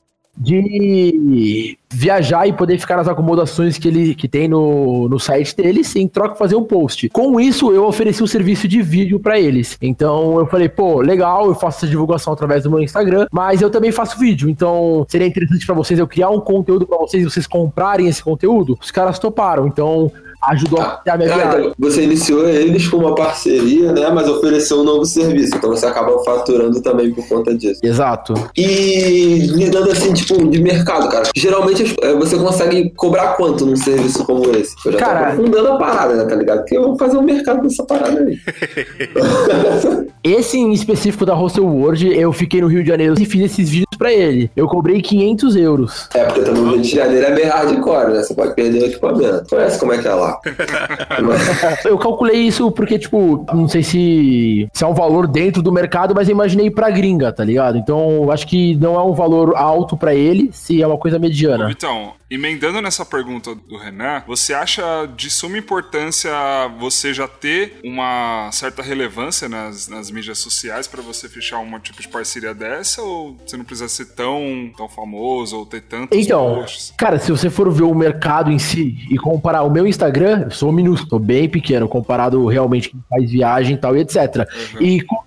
de 0.42 1.78
viajar 1.88 2.48
e 2.48 2.54
poder 2.54 2.80
ficar 2.80 2.98
nas 2.98 3.08
acomodações 3.08 3.78
que 3.78 3.88
ele 3.88 4.16
que 4.16 4.28
tem 4.28 4.48
no, 4.48 5.08
no 5.08 5.20
site 5.20 5.56
deles, 5.56 5.96
em 5.96 6.08
troca 6.08 6.36
fazer 6.36 6.56
um 6.56 6.64
post. 6.64 7.10
Com 7.10 7.40
isso, 7.40 7.72
eu 7.72 7.86
ofereci 7.86 8.24
um 8.24 8.28
serviço 8.28 8.68
de 8.68 8.82
vídeo 8.82 9.20
pra 9.20 9.40
eles. 9.40 9.78
Então 9.80 10.40
eu 10.40 10.48
falei, 10.48 10.68
pô, 10.68 11.00
legal, 11.00 11.46
eu 11.46 11.54
faço 11.54 11.80
essa 11.80 11.88
divulgação 11.88 12.34
através 12.34 12.64
do 12.64 12.72
meu 12.72 12.82
Instagram, 12.82 13.28
mas 13.32 13.62
eu 13.62 13.70
também 13.70 13.92
faço 13.92 14.18
vídeo. 14.18 14.50
Então 14.50 15.06
seria 15.08 15.28
interessante 15.28 15.64
pra 15.64 15.76
vocês 15.76 16.00
eu 16.00 16.08
criar 16.08 16.32
um 16.32 16.40
conteúdo 16.40 16.88
pra 16.88 16.98
vocês 16.98 17.22
e 17.22 17.30
vocês 17.30 17.46
comprarem 17.46 18.08
esse 18.08 18.24
conteúdo. 18.24 18.78
Os 18.82 18.90
caras 18.90 19.20
toparam. 19.20 19.68
Então 19.68 20.12
ajudou 20.44 20.82
a 20.82 20.98
criar 20.98 21.18
minha 21.18 21.34
Ah, 21.36 21.56
então 21.60 21.74
você 21.78 22.04
iniciou 22.04 22.48
eles 22.48 22.88
com 22.88 22.98
uma 22.98 23.16
parceria, 23.16 23.92
né? 23.92 24.10
Mas 24.10 24.28
ofereceu 24.28 24.80
um 24.80 24.84
novo 24.84 25.06
serviço. 25.06 25.56
Então 25.56 25.70
você 25.70 25.86
acaba 25.86 26.24
faturando 26.24 26.82
também 26.82 27.12
por 27.14 27.28
conta 27.28 27.54
disso. 27.56 27.80
Exato. 27.84 28.34
E 28.58 29.48
lidando 29.54 29.92
assim, 29.92 30.14
tipo, 30.14 30.48
de 30.50 30.62
mercado, 30.62 31.10
cara. 31.10 31.24
Geralmente 31.36 31.96
é, 32.02 32.14
você 32.14 32.38
consegue 32.38 32.90
cobrar 32.96 33.34
quanto 33.36 33.66
num 33.66 33.76
serviço 33.76 34.24
como 34.26 34.44
esse? 34.56 34.76
Eu 34.86 34.92
já 34.94 35.00
Cara- 35.00 35.20
tô 35.20 35.26
aprofundando 35.34 35.68
a 35.70 35.78
parada, 35.78 36.16
né? 36.16 36.26
Tá 36.26 36.36
ligado? 36.36 36.60
Porque 36.60 36.78
eu 36.78 36.84
vou 36.84 36.98
fazer 36.98 37.18
um 37.18 37.24
mercado 37.24 37.62
dessa 37.62 37.84
parada 37.84 38.20
aí. 38.20 38.38
Esse 40.24 40.58
em 40.58 40.72
específico 40.72 41.26
da 41.26 41.34
Hostel 41.34 41.66
World, 41.66 42.08
eu 42.16 42.32
fiquei 42.32 42.62
no 42.62 42.68
Rio 42.68 42.84
de 42.84 42.90
Janeiro 42.90 43.16
e 43.20 43.26
fiz 43.26 43.42
esses 43.44 43.70
vídeos 43.70 43.88
pra 43.98 44.14
ele. 44.14 44.52
Eu 44.56 44.68
cobrei 44.68 45.02
500 45.02 45.56
euros. 45.56 46.08
É, 46.14 46.26
porque 46.26 46.42
também 46.42 46.62
o 46.62 46.70
Rio 46.74 46.82
de 46.82 46.96
Janeiro 46.96 47.26
é 47.26 47.32
bem 47.34 47.46
hardcore, 47.46 48.12
né? 48.14 48.22
Você 48.24 48.34
pode 48.34 48.54
perder 48.54 48.84
o 48.84 48.86
equipamento. 48.86 49.44
Conhece 49.50 49.80
como 49.80 49.94
é 49.94 49.98
que 49.98 50.08
é 50.08 50.14
lá. 50.14 50.31
Eu 51.86 51.98
calculei 51.98 52.38
isso 52.42 52.72
porque, 52.72 52.98
tipo, 53.00 53.46
não 53.54 53.68
sei 53.68 53.84
se, 53.84 54.68
se 54.74 54.84
é 54.84 54.88
um 54.88 54.94
valor 54.94 55.28
dentro 55.28 55.62
do 55.62 55.72
mercado, 55.72 56.14
mas 56.16 56.28
eu 56.28 56.34
imaginei 56.34 56.70
pra 56.70 56.90
gringa, 56.90 57.32
tá 57.32 57.44
ligado? 57.44 57.78
Então, 57.78 58.30
acho 58.32 58.48
que 58.48 58.76
não 58.76 58.96
é 58.96 59.04
um 59.04 59.14
valor 59.14 59.56
alto 59.56 59.98
pra 59.98 60.14
ele, 60.14 60.50
se 60.54 60.82
é 60.82 60.88
uma 60.88 60.98
coisa 60.98 61.18
mediana. 61.20 61.70
Então, 61.72 62.14
emendando 62.30 62.82
nessa 62.82 63.06
pergunta 63.06 63.54
do 63.56 63.78
Renan, 63.78 64.24
você 64.28 64.54
acha 64.54 65.08
de 65.16 65.30
suma 65.30 65.58
importância 65.58 66.32
você 66.80 67.14
já 67.14 67.28
ter 67.28 67.80
uma 67.84 68.50
certa 68.52 68.82
relevância 68.82 69.50
nas, 69.50 69.88
nas 69.88 70.10
mídias 70.12 70.38
sociais 70.38 70.88
pra 70.88 71.02
você 71.02 71.28
fechar 71.28 71.60
um 71.60 71.80
tipo 71.80 72.02
de 72.02 72.08
parceria 72.08 72.54
dessa? 72.54 73.02
Ou 73.02 73.36
você 73.46 73.58
não 73.58 73.66
precisa 73.66 73.90
ser 73.90 74.06
tão, 74.16 74.72
tão 74.78 74.88
famoso 74.88 75.58
ou 75.58 75.66
ter 75.66 75.82
tantos 75.82 76.18
Então, 76.18 76.56
posts? 76.56 76.94
cara, 76.98 77.20
se 77.20 77.32
você 77.32 77.50
for 77.50 77.72
ver 77.72 77.84
o 77.84 77.94
mercado 77.94 78.52
em 78.52 78.60
si 78.60 78.96
e 79.10 79.18
comparar 79.18 79.64
o 79.64 79.70
meu 79.70 79.86
Instagram, 79.88 80.21
eu 80.22 80.52
sou 80.52 80.72
minúsculo, 80.72 81.20
bem 81.20 81.50
pequeno, 81.50 81.88
comparado 81.88 82.46
realmente 82.48 82.90
quem 82.90 83.00
faz 83.10 83.30
viagem 83.32 83.76
e 83.76 83.78
tal 83.78 83.96
e 83.96 84.02
etc. 84.02 84.48
E, 84.80 85.02
co- 85.02 85.24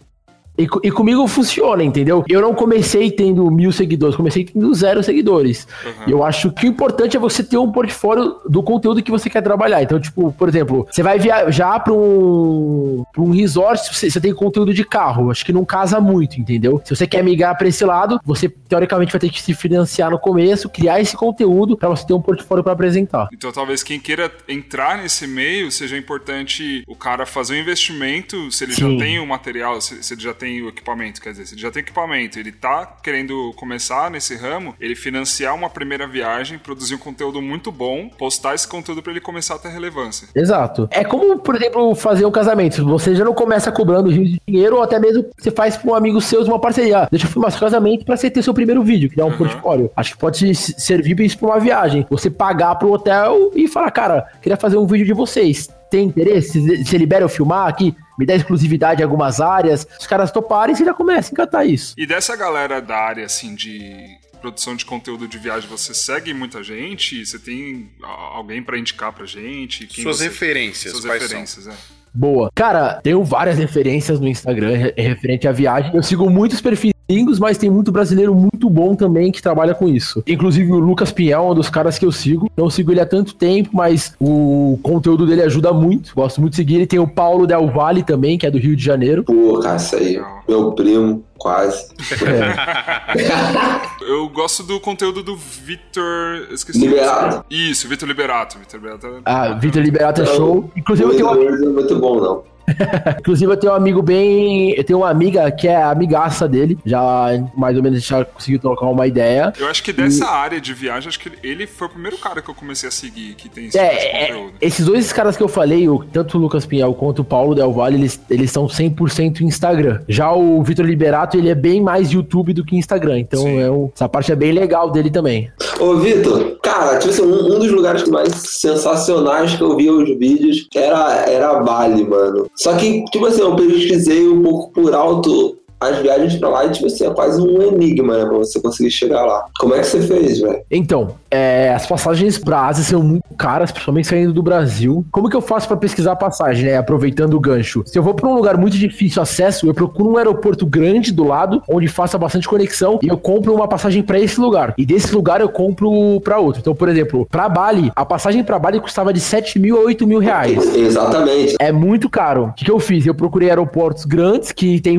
e, 0.57 0.67
e 0.85 0.91
comigo 0.91 1.27
funciona, 1.27 1.83
entendeu? 1.83 2.25
Eu 2.29 2.41
não 2.41 2.55
comecei 2.55 3.11
tendo 3.11 3.51
mil 3.51 3.73
seguidores, 3.73 4.17
comecei 4.17 4.45
tendo 4.45 4.73
zero 4.73 5.03
seguidores. 5.03 5.67
E 6.07 6.11
eu 6.11 6.23
acho 6.23 6.53
que 6.53 6.67
o 6.67 6.69
importante 6.69 7.17
é 7.17 7.21
você 7.21 7.43
ter 7.43 7.59
um 7.59 7.73
portfólio 7.73 8.37
do 8.49 8.63
conteúdo 8.63 9.03
que 9.03 9.11
você 9.11 9.29
quer 9.29 9.43
trabalhar. 9.43 9.83
Então, 9.83 10.01
tipo, 10.01 10.33
por 10.33 10.49
exemplo, 10.49 10.87
você 10.91 11.03
vai 11.03 11.19
viajar 11.19 11.81
pra 11.81 11.93
um, 11.93 13.05
pra 13.13 13.23
um 13.23 13.33
resort, 13.33 13.93
você, 13.93 14.11
você 14.11 14.21
tem 14.21 14.33
conteúdo 14.33 14.73
de 14.73 14.85
carro. 14.85 15.31
Acho 15.31 15.45
que 15.45 15.53
não 15.53 15.65
casa 15.65 16.01
muito, 16.01 16.41
entendeu? 16.41 16.81
Se 16.85 16.95
você 16.95 17.07
quer 17.07 17.25
migrar 17.25 17.57
pra 17.59 17.67
esse 17.67 17.85
lado, 17.85 18.21
você 18.25 18.49
teoricamente 18.49 19.13
vai 19.13 19.21
ter 19.21 19.31
que 19.31 19.43
se 19.43 19.55
financiar 19.55 20.11
no 20.11 20.19
começo, 20.19 20.69
criar 20.69 21.01
esse 21.01 21.17
conteúdo 21.17 21.77
pra 21.77 21.89
você 21.89 22.07
ter 22.07 22.15
um 22.15 22.23
portfólio 22.23 22.63
pra 22.63 22.73
apresentar. 22.73 23.29
Então, 23.33 23.51
talvez 23.51 23.83
quem 23.83 23.99
queira 23.99 24.31
entrar 24.49 24.99
nesse 24.99 25.27
meio 25.27 25.71
seja 25.73 25.97
importante 25.97 26.85
o 26.87 26.95
cara 26.95 27.27
fazer 27.27 27.55
um 27.55 27.59
investimento, 27.59 28.53
se 28.53 28.65
ele 28.65 28.73
Sim. 28.73 28.93
já 28.93 29.05
tem 29.05 29.19
o 29.19 29.27
material, 29.27 29.81
se, 29.81 30.03
se 30.03 30.15
ele 30.15 30.23
já 30.23 30.33
tem 30.33 30.44
o 30.63 30.69
equipamento, 30.69 31.21
quer 31.21 31.31
dizer, 31.31 31.47
se 31.47 31.55
ele 31.55 31.61
já 31.61 31.71
tem 31.71 31.81
equipamento, 31.81 32.39
ele 32.39 32.53
tá 32.53 32.87
querendo 33.03 33.53
começar 33.57 34.11
nesse 34.11 34.37
ramo, 34.37 34.75
ele 34.81 34.95
financiar 34.95 35.55
uma 35.55 35.69
primeira 35.69 36.07
viagem, 36.07 36.59
produzir 36.59 36.95
um 36.95 36.99
conteúdo 36.99 37.43
muito 37.43 37.71
bom, 37.73 38.09
postar 38.09 38.55
esse 38.55 38.67
conteúdo 38.67 39.03
pra 39.03 39.13
ele 39.13 39.21
começar 39.21 39.55
a 39.55 39.59
ter 39.59 39.69
relevância. 39.69 40.29
Exato. 40.35 40.89
É 40.91 41.05
como, 41.05 41.39
por 41.39 41.57
exemplo, 41.57 41.95
fazer 41.95 42.25
um 42.25 42.31
casamento. 42.31 42.85
Você 42.85 43.15
já 43.15 43.25
não 43.25 43.35
começa 43.35 43.73
cobrando 43.73 44.11
rios 44.11 44.31
de 44.31 44.41
dinheiro, 44.47 44.77
ou 44.77 44.83
até 44.83 44.99
mesmo 44.99 45.27
você 45.37 45.51
faz 45.51 45.77
com 45.77 45.91
um 45.91 45.95
amigo 45.95 46.21
seu 46.21 46.45
uma 46.45 46.61
parceria. 46.61 46.99
Ah, 46.99 47.09
Deixa 47.11 47.27
eu 47.27 47.31
filmar 47.31 47.51
seu 47.51 47.61
casamento 47.61 48.05
pra 48.05 48.17
você 48.17 48.31
ter 48.31 48.43
seu 48.43 48.53
primeiro 48.53 48.83
vídeo, 48.83 49.09
criar 49.11 49.25
um 49.25 49.37
portfólio. 49.37 49.91
Acho 49.97 50.13
que 50.13 50.19
pode 50.19 50.55
servir 50.55 51.19
isso 51.21 51.39
pra 51.39 51.49
uma 51.49 51.61
viagem. 51.61 52.07
Você 52.11 52.31
pagar 52.31 52.75
pro 52.75 52.93
hotel 52.93 53.51
e 53.55 53.67
falar, 53.67 53.91
cara, 53.91 54.27
queria 54.43 54.57
fazer 54.57 54.77
um 54.77 54.87
vídeo 54.87 55.07
de 55.07 55.13
vocês. 55.13 55.69
Tem 55.91 56.07
interesse? 56.07 56.85
Você 56.85 56.99
libera 56.99 57.25
eu 57.25 57.29
filmar 57.29 57.69
aqui? 57.69 57.95
Me 58.19 58.25
dá 58.27 58.35
exclusividade 58.35 59.01
em 59.01 59.05
algumas 59.05 59.41
áreas. 59.41 59.87
Os 60.01 60.07
caras 60.07 60.31
toparem, 60.31 60.75
você 60.75 60.85
já 60.85 60.95
começa 60.95 61.31
a 61.31 61.33
encatar 61.33 61.67
isso. 61.67 61.95
E 61.99 62.07
dessa 62.07 62.37
galera 62.37 62.81
da 62.81 62.97
área, 62.97 63.25
assim, 63.27 63.55
de 63.55 64.07
produção 64.41 64.77
de 64.77 64.85
conteúdo 64.85 65.27
de 65.27 65.39
viagem, 65.39 65.69
você 65.69 65.95
segue 65.95 66.35
muita 66.35 66.63
gente? 66.63 67.25
Você 67.25 67.39
tem 67.39 67.91
alguém 68.35 68.63
pra 68.63 68.79
indicar 68.79 69.13
pra 69.13 69.25
gente? 69.27 69.87
Quem 69.87 70.05
Suas 70.05 70.19
você- 70.19 70.25
referências, 70.25 70.93
Suas 70.93 71.05
quais 71.05 71.23
referências, 71.23 71.67
é. 71.67 71.73
Boa. 72.17 72.49
Cara, 72.55 73.01
tenho 73.03 73.25
várias 73.25 73.59
referências 73.59 74.21
no 74.21 74.29
Instagram 74.29 74.77
re- 74.77 74.95
referente 74.97 75.49
à 75.49 75.53
viagem. 75.53 75.91
Eu 75.97 76.03
sigo 76.03 76.31
muitos 76.31 76.61
perfis 76.61 76.94
gringos, 77.09 77.39
mas 77.39 77.59
tem 77.59 77.71
muito 77.71 77.93
brasileiro 77.93 78.35
muito 78.35 78.69
bom 78.71 78.95
também 78.95 79.31
que 79.31 79.43
trabalha 79.43 79.75
com 79.75 79.89
isso. 79.89 80.23
Inclusive 80.27 80.73
o 80.73 80.79
Lucas 80.79 81.13
Pinhal 81.13 81.49
é 81.49 81.53
um 81.53 81.55
dos 81.55 81.69
caras 81.69 81.99
que 81.99 82.07
eu 82.07 82.13
sigo. 82.13 82.51
Não 82.57 82.71
sigo 82.71 82.91
ele 82.93 83.01
há 83.01 83.07
tanto 83.07 83.35
tempo, 83.35 83.71
mas 83.73 84.15
o 84.21 84.79
conteúdo 84.83 85.27
dele 85.27 85.43
ajuda 85.43 85.73
muito. 85.73 86.15
Gosto 86.15 86.41
muito 86.41 86.53
de 86.53 86.57
seguir. 86.57 86.77
Ele 86.77 86.87
tem 86.87 86.99
o 86.99 87.07
Paulo 87.07 87.47
Del 87.47 87.71
Valle 87.71 88.03
também, 88.03 88.39
que 88.39 88.47
é 88.47 88.51
do 88.51 88.59
Rio 88.59 88.77
de 88.77 88.85
Janeiro. 88.85 89.25
Pô, 89.25 89.59
cara, 89.61 89.77
isso 89.77 89.97
aí. 89.97 90.21
Meu 90.49 90.73
primo, 90.73 91.23
quase. 91.39 91.89
Eu 94.07 94.29
gosto 94.29 94.63
do 94.63 94.79
conteúdo 94.81 95.23
do 95.23 95.37
Vitor. 95.37 96.47
eu 96.49 96.55
Esqueci. 96.55 96.79
Liberato. 96.79 97.45
Isso, 97.51 97.89
Vitor 97.89 98.09
Liberato. 98.09 98.59
Vitor 98.59 98.81
Liberato. 98.81 99.07
é- 99.07 99.21
Ah, 99.25 99.53
Vitor 99.55 99.83
Liberato 99.83 100.23
é 100.23 100.27
show. 100.27 100.71
Inclusive 100.77 101.09
eu 101.11 101.17
tenho 101.17 101.31
um 101.31 101.35
Não 101.35 101.71
é 101.71 101.73
muito 101.73 101.97
bom, 101.99 102.21
não. 102.21 102.43
Inclusive, 103.21 103.53
eu 103.53 103.57
tenho 103.57 103.73
um 103.73 103.77
amigo 103.77 104.03
bem. 104.03 104.73
Eu 104.77 104.85
tenho 104.85 104.99
uma 105.01 105.11
amiga 105.11 105.51
que 105.51 105.69
é 105.69 105.83
amigaça 105.83 106.49
dele. 106.49 106.79
Já 106.85 107.27
mais 107.57 107.77
ou 107.77 107.83
menos 107.83 108.03
já 108.05 108.25
conseguiu 108.25 108.59
trocar 108.59 108.87
uma 108.87 109.07
ideia. 109.07 109.53
Eu 109.59 109.67
acho 109.69 109.83
que 109.83 109.93
dessa 109.93 110.27
área 110.29 110.61
de 110.61 110.73
viagem, 110.73 111.09
acho 111.09 111.19
que 111.21 111.31
ele 111.43 111.67
foi 111.67 111.87
o 111.87 111.91
primeiro 111.91 112.17
cara 112.19 112.41
que 112.43 112.49
eu 112.51 112.55
comecei 112.55 112.89
a 112.89 112.93
seguir 112.93 113.35
que 113.35 113.49
tem 113.49 113.67
esse 113.67 113.79
É, 113.79 113.89
tipo 113.89 114.01
de 114.01 114.07
é, 114.17 114.27
conteúdo. 114.29 114.53
esses 114.61 114.87
dois 114.87 115.13
caras 115.13 115.37
que 115.37 115.43
eu 115.43 115.49
falei, 115.49 115.89
o- 115.89 116.05
tanto 116.05 116.37
o 116.39 116.41
Lucas 116.41 116.67
Pinhal 116.67 116.93
quanto 116.95 117.21
o 117.21 117.25
Paulo 117.25 117.55
Del 117.55 117.73
Valle, 117.73 117.97
eles, 117.97 118.21
eles 118.31 118.51
são 118.51 118.67
100% 118.69 119.41
Instagram. 119.43 120.01
Já 120.09 120.33
o 120.33 120.63
Vitor 120.63 120.85
Liberato, 120.87 121.37
ele 121.37 121.49
é 121.49 121.55
bem 121.55 121.81
mais 121.81 122.11
YouTube 122.11 122.53
do 122.53 122.65
que 122.65 122.77
Instagram. 122.77 123.19
Então, 123.21 123.47
é 123.47 123.71
um- 123.71 123.91
essa 123.95 124.09
parte 124.09 124.33
é 124.33 124.37
bem 124.37 124.53
legal 124.53 124.91
dele 124.91 125.11
também. 125.11 125.51
Ô, 125.81 125.97
Vitor, 125.97 126.59
cara, 126.63 126.99
tipo 126.99 127.11
assim, 127.13 127.23
um, 127.23 127.55
um 127.55 127.59
dos 127.59 127.71
lugares 127.71 128.09
mais 128.09 128.33
sensacionais 128.35 129.55
que 129.55 129.63
eu 129.63 129.77
via 129.77 129.93
os 129.93 130.09
vídeos 130.19 130.67
era, 130.75 131.25
era 131.29 131.55
Bali, 131.61 132.05
mano. 132.05 132.47
Só 132.57 132.77
que, 132.77 133.05
tipo 133.07 133.27
assim, 133.27 133.41
eu 133.41 133.57
pesquisei 133.57 134.29
um 134.29 134.43
pouco 134.43 134.73
por 134.73 134.95
alto 134.95 135.59
as 135.91 135.99
viagens 135.99 136.37
pra 136.37 136.49
lá 136.49 136.67
e, 136.67 136.71
tipo 136.71 136.87
assim, 136.87 137.07
é 137.07 137.11
quase 137.11 137.41
um 137.41 137.63
enigma, 137.63 138.19
né, 138.19 138.25
pra 138.25 138.39
você 138.39 138.61
conseguir 138.61 138.91
chegar 138.91 139.25
lá. 139.25 139.47
Como 139.59 139.75
é 139.75 139.81
que 139.81 139.87
você 139.87 140.01
fez, 140.01 140.41
velho? 140.41 140.63
Então, 140.71 141.15
é, 141.31 141.73
as 141.75 141.87
passagens 141.87 142.39
pra 142.39 142.67
Ásia 142.67 142.85
são 142.85 143.03
muito 143.03 143.25
caras, 143.37 143.71
principalmente 143.71 144.09
saindo 144.09 144.33
do 144.33 144.43
Brasil. 144.43 145.05
Como 145.11 145.29
que 145.29 145.37
eu 145.37 145.43
faço 145.43 145.67
pra 145.67 145.77
pesquisar 145.77 146.13
a 146.13 146.17
passagem, 146.17 146.67
né? 146.67 146.77
Aproveitando 146.77 147.35
o 147.35 147.41
gancho. 147.41 147.83
Se 147.87 147.99
eu 147.99 148.03
vou 148.03 148.15
pra 148.15 148.29
um 148.29 148.35
lugar 148.35 148.57
muito 148.57 148.77
difícil 148.77 149.21
acesso, 149.21 149.67
eu 149.67 149.75
procuro 149.75 150.11
um 150.11 150.17
aeroporto 150.17 150.67
grande 150.67 151.13
do 151.13 151.25
lado, 151.25 151.63
onde 151.69 151.89
faça 151.89 152.17
bastante 152.17 152.49
conexão, 152.49 152.99
e 153.03 153.09
eu 153.09 153.19
compro 153.19 153.55
uma 153.55 153.69
passagem 153.69 154.03
pra 154.03 154.19
esse 154.19 154.41
lugar. 154.41 154.75
E 154.79 154.87
desse 154.87 155.15
lugar 155.15 155.41
eu 155.41 155.49
compro 155.49 156.21
pra 156.21 156.39
outro. 156.39 156.61
Então, 156.61 156.75
por 156.75 156.89
exemplo, 156.89 157.27
pra 157.31 157.49
Bali, 157.49 157.91
a 157.95 158.05
passagem 158.05 158.45
pra 158.45 158.59
Bali 158.59 158.81
custava 158.81 159.13
de 159.13 159.21
7 159.21 159.59
mil 159.59 159.77
a 159.77 159.81
8 159.81 160.07
mil 160.07 160.19
reais. 160.19 160.75
Exatamente. 160.75 161.57
É 161.59 161.73
muito 161.73 162.09
caro. 162.09 162.47
O 162.47 162.53
que, 162.53 162.65
que 162.65 162.71
eu 162.71 162.79
fiz? 162.79 163.07
Eu 163.07 163.15
procurei 163.15 163.49
aeroportos 163.49 164.05
grandes 164.05 164.53
que 164.53 164.81
tem 164.81 164.99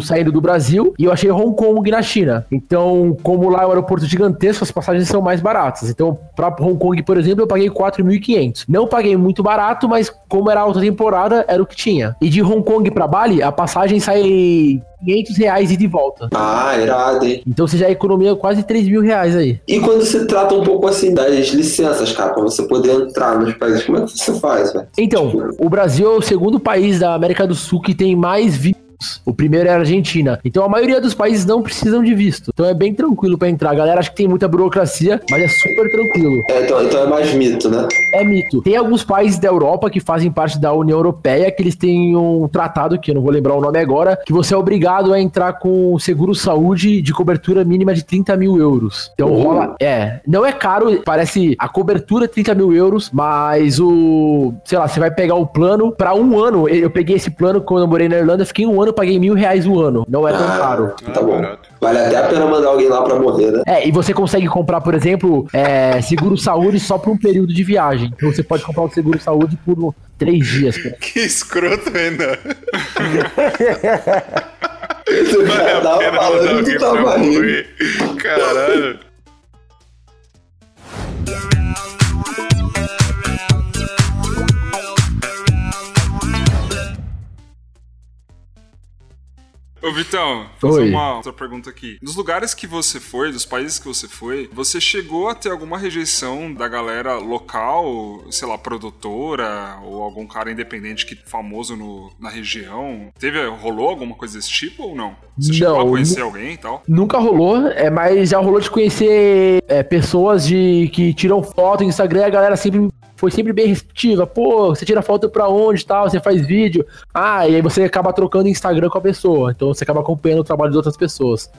saindo 0.00 0.32
do 0.32 0.40
Brasil 0.40 0.94
e 0.98 1.04
eu 1.04 1.12
achei 1.12 1.30
Hong 1.30 1.54
Kong 1.54 1.90
na 1.90 2.02
China. 2.02 2.46
Então, 2.50 3.16
como 3.22 3.48
lá 3.48 3.62
é 3.62 3.66
um 3.66 3.70
aeroporto 3.70 4.06
gigantesco, 4.06 4.64
as 4.64 4.70
passagens 4.70 5.08
são 5.08 5.20
mais 5.20 5.40
baratas. 5.40 5.90
Então, 5.90 6.18
pra 6.34 6.48
Hong 6.48 6.78
Kong, 6.78 7.02
por 7.02 7.16
exemplo, 7.16 7.42
eu 7.42 7.46
paguei 7.46 7.68
4.500. 7.68 8.64
Não 8.68 8.86
paguei 8.86 9.16
muito 9.16 9.42
barato, 9.42 9.88
mas 9.88 10.12
como 10.28 10.50
era 10.50 10.60
alta 10.60 10.80
temporada, 10.80 11.44
era 11.48 11.62
o 11.62 11.66
que 11.66 11.76
tinha. 11.76 12.16
E 12.20 12.28
de 12.28 12.42
Hong 12.42 12.62
Kong 12.62 12.90
pra 12.90 13.06
Bali, 13.06 13.42
a 13.42 13.52
passagem 13.52 14.00
sai 14.00 14.80
500 15.04 15.36
reais 15.36 15.70
e 15.70 15.76
de 15.76 15.86
volta. 15.86 16.28
Ah, 16.34 16.76
irado, 16.78 17.24
hein? 17.24 17.42
Então 17.46 17.66
você 17.66 17.76
já 17.76 17.90
economia 17.90 18.34
quase 18.36 18.62
3 18.62 18.88
mil 18.88 19.00
reais 19.00 19.34
aí. 19.34 19.60
E 19.66 19.80
quando 19.80 20.04
se 20.04 20.26
trata 20.26 20.54
um 20.54 20.62
pouco 20.62 20.86
assim 20.86 21.14
das 21.14 21.48
licenças, 21.48 22.12
cara, 22.12 22.32
pra 22.32 22.42
você 22.42 22.62
poder 22.62 22.92
entrar 22.92 23.38
nos 23.38 23.54
países, 23.54 23.84
como 23.84 23.98
é 23.98 24.02
que 24.02 24.18
você 24.18 24.34
faz, 24.38 24.72
velho? 24.72 24.86
Então, 24.98 25.54
o 25.58 25.68
Brasil 25.68 26.12
é 26.12 26.16
o 26.16 26.22
segundo 26.22 26.60
país 26.60 26.98
da 26.98 27.14
América 27.14 27.46
do 27.46 27.54
Sul 27.54 27.80
que 27.80 27.94
tem 27.94 28.14
mais 28.14 28.56
vistos. 29.00 29.20
O 29.24 29.32
primeiro 29.32 29.68
é 29.68 29.72
a 29.72 29.78
Argentina. 29.78 30.38
Então 30.44 30.64
a 30.64 30.68
maioria 30.68 31.00
dos 31.00 31.14
países 31.14 31.44
não 31.46 31.62
precisam 31.62 32.02
de 32.02 32.14
visto. 32.14 32.50
Então 32.52 32.66
é 32.66 32.74
bem 32.74 32.94
tranquilo 32.94 33.36
pra 33.38 33.48
entrar. 33.48 33.70
A 33.70 33.74
galera 33.74 34.00
acha 34.00 34.10
que 34.10 34.16
tem 34.16 34.28
muita 34.28 34.46
burocracia, 34.46 35.20
mas 35.30 35.42
é 35.42 35.48
super 35.48 35.90
tranquilo. 35.90 36.42
É, 36.48 36.64
então, 36.64 36.82
então 36.84 37.02
é 37.02 37.06
mais 37.08 37.32
mito, 37.34 37.68
né? 37.70 37.86
É 38.14 38.24
mito. 38.24 38.62
Tem 38.62 38.76
alguns 38.76 39.02
países 39.04 39.38
da 39.38 39.48
Europa 39.48 39.88
que 39.90 40.00
fazem 40.00 40.30
parte 40.30 40.58
da 40.60 40.72
União 40.72 40.98
Europeia 40.98 41.50
que 41.50 41.62
eles 41.62 41.76
têm 41.76 42.16
um 42.16 42.46
tratado, 42.48 42.98
que 43.00 43.10
eu 43.10 43.14
não 43.14 43.22
vou 43.22 43.30
lembrar 43.32 43.54
o 43.54 43.60
nome 43.60 43.78
agora, 43.78 44.18
que 44.26 44.32
você 44.32 44.54
é 44.54 44.56
obrigado 44.56 45.12
a 45.12 45.20
entrar 45.20 45.54
com 45.54 45.98
seguro 45.98 46.34
saúde 46.34 47.00
de 47.02 47.12
cobertura 47.12 47.64
mínima 47.64 47.94
de 47.94 48.04
30 48.04 48.36
mil 48.36 48.58
euros. 48.58 49.10
Então 49.14 49.30
Uhum. 49.30 49.42
rola. 49.42 49.76
É. 49.80 50.20
Não 50.26 50.44
é 50.44 50.52
caro, 50.52 51.00
parece 51.04 51.54
a 51.58 51.68
cobertura 51.68 52.24
é 52.24 52.28
30 52.28 52.54
mil 52.54 52.72
euros, 52.72 53.10
mas 53.12 53.78
o. 53.78 54.52
Sei 54.64 54.78
lá, 54.78 54.86
você 54.88 54.98
vai 55.00 55.10
pegar 55.10 55.34
o 55.36 55.46
plano 55.46 55.92
pra 55.92 56.14
um 56.14 56.38
ano. 56.38 56.68
Eu 56.68 56.90
peguei 56.90 57.16
esse 57.16 57.30
plano 57.30 57.60
quando 57.60 57.82
eu 57.82 57.88
morei 57.88 58.08
na 58.08 58.16
Irlanda, 58.18 58.44
fiquei 58.44 58.66
um 58.66 58.80
ano, 58.82 58.89
paguei 58.92 59.18
mil 59.18 59.34
reais 59.34 59.66
o 59.66 59.80
ano. 59.80 60.04
Não 60.08 60.26
é 60.26 60.32
tão 60.32 60.46
caro. 60.46 60.92
Tá 61.12 61.22
bom. 61.22 61.42
Vale 61.80 61.98
até 61.98 62.16
a 62.16 62.22
pena 62.28 62.46
mandar 62.46 62.68
alguém 62.68 62.88
lá 62.88 63.02
pra 63.02 63.16
morrer, 63.16 63.50
né? 63.52 63.62
É, 63.66 63.86
e 63.86 63.92
você 63.92 64.12
consegue 64.12 64.46
comprar, 64.46 64.80
por 64.80 64.94
exemplo, 64.94 65.46
é, 65.52 66.00
seguro 66.00 66.36
saúde 66.36 66.78
só 66.80 66.98
por 66.98 67.10
um 67.10 67.16
período 67.18 67.54
de 67.54 67.62
viagem. 67.62 68.12
Então 68.14 68.30
você 68.30 68.42
pode 68.42 68.64
comprar 68.64 68.82
o 68.82 68.90
seguro 68.90 69.18
saúde 69.20 69.58
por 69.64 69.94
três 70.18 70.46
dias. 70.46 70.76
exemplo. 70.76 70.98
Que 71.00 71.20
escroto, 71.20 71.90
Renan. 71.90 72.36
Esse 75.06 75.44
cara 75.44 75.80
tava 75.80 76.12
falando 76.12 76.64
que 76.64 76.78
tava 76.78 77.16
rindo. 77.18 77.64
Caralho. 78.16 79.10
Ô, 89.82 89.92
Vitão, 89.92 90.46
fazer 90.58 90.82
uma 90.90 91.16
outra 91.16 91.32
pergunta 91.32 91.70
aqui. 91.70 91.98
Dos 92.02 92.14
lugares 92.14 92.52
que 92.52 92.66
você 92.66 93.00
foi, 93.00 93.32
dos 93.32 93.46
países 93.46 93.78
que 93.78 93.86
você 93.88 94.06
foi, 94.06 94.48
você 94.52 94.78
chegou 94.80 95.28
a 95.28 95.34
ter 95.34 95.50
alguma 95.50 95.78
rejeição 95.78 96.52
da 96.52 96.68
galera 96.68 97.14
local, 97.14 98.22
sei 98.30 98.46
lá, 98.46 98.58
produtora, 98.58 99.78
ou 99.84 100.02
algum 100.02 100.26
cara 100.26 100.50
independente 100.52 101.06
que 101.06 101.14
famoso 101.26 101.76
no, 101.76 102.10
na 102.20 102.28
região? 102.28 103.08
Teve, 103.18 103.44
rolou 103.48 103.88
alguma 103.88 104.14
coisa 104.14 104.36
desse 104.36 104.50
tipo 104.50 104.82
ou 104.84 104.94
não? 104.94 105.16
Você 105.38 105.52
chegou 105.54 105.74
a 105.76 105.84
Não, 105.84 105.90
conhecer 105.90 106.18
nu- 106.20 106.26
alguém 106.26 106.52
e 106.52 106.58
tal? 106.58 106.82
Nunca 106.86 107.18
rolou, 107.18 107.66
é, 107.68 107.88
mas 107.88 108.28
já 108.30 108.38
rolou 108.38 108.60
de 108.60 108.70
conhecer 108.70 109.62
é, 109.66 109.82
pessoas 109.82 110.46
de 110.46 110.90
que 110.92 111.14
tiram 111.14 111.42
foto 111.42 111.82
no 111.82 111.88
Instagram 111.88 112.20
e 112.20 112.24
a 112.24 112.30
galera 112.30 112.56
sempre 112.56 112.88
foi 113.20 113.30
sempre 113.30 113.52
bem 113.52 113.66
receptiva. 113.66 114.26
Pô, 114.26 114.70
você 114.70 114.86
tira 114.86 115.02
foto 115.02 115.28
pra 115.28 115.46
onde 115.46 115.84
tal, 115.84 116.08
você 116.08 116.18
faz 116.18 116.46
vídeo. 116.46 116.86
Ah, 117.12 117.46
e 117.46 117.56
aí 117.56 117.60
você 117.60 117.84
acaba 117.84 118.14
trocando 118.14 118.48
Instagram 118.48 118.88
com 118.88 118.96
a 118.96 119.00
pessoa. 119.02 119.50
Então 119.50 119.68
você 119.68 119.84
acaba 119.84 120.00
acompanhando 120.00 120.40
o 120.40 120.44
trabalho 120.44 120.70
de 120.70 120.78
outras 120.78 120.96
pessoas. 120.96 121.50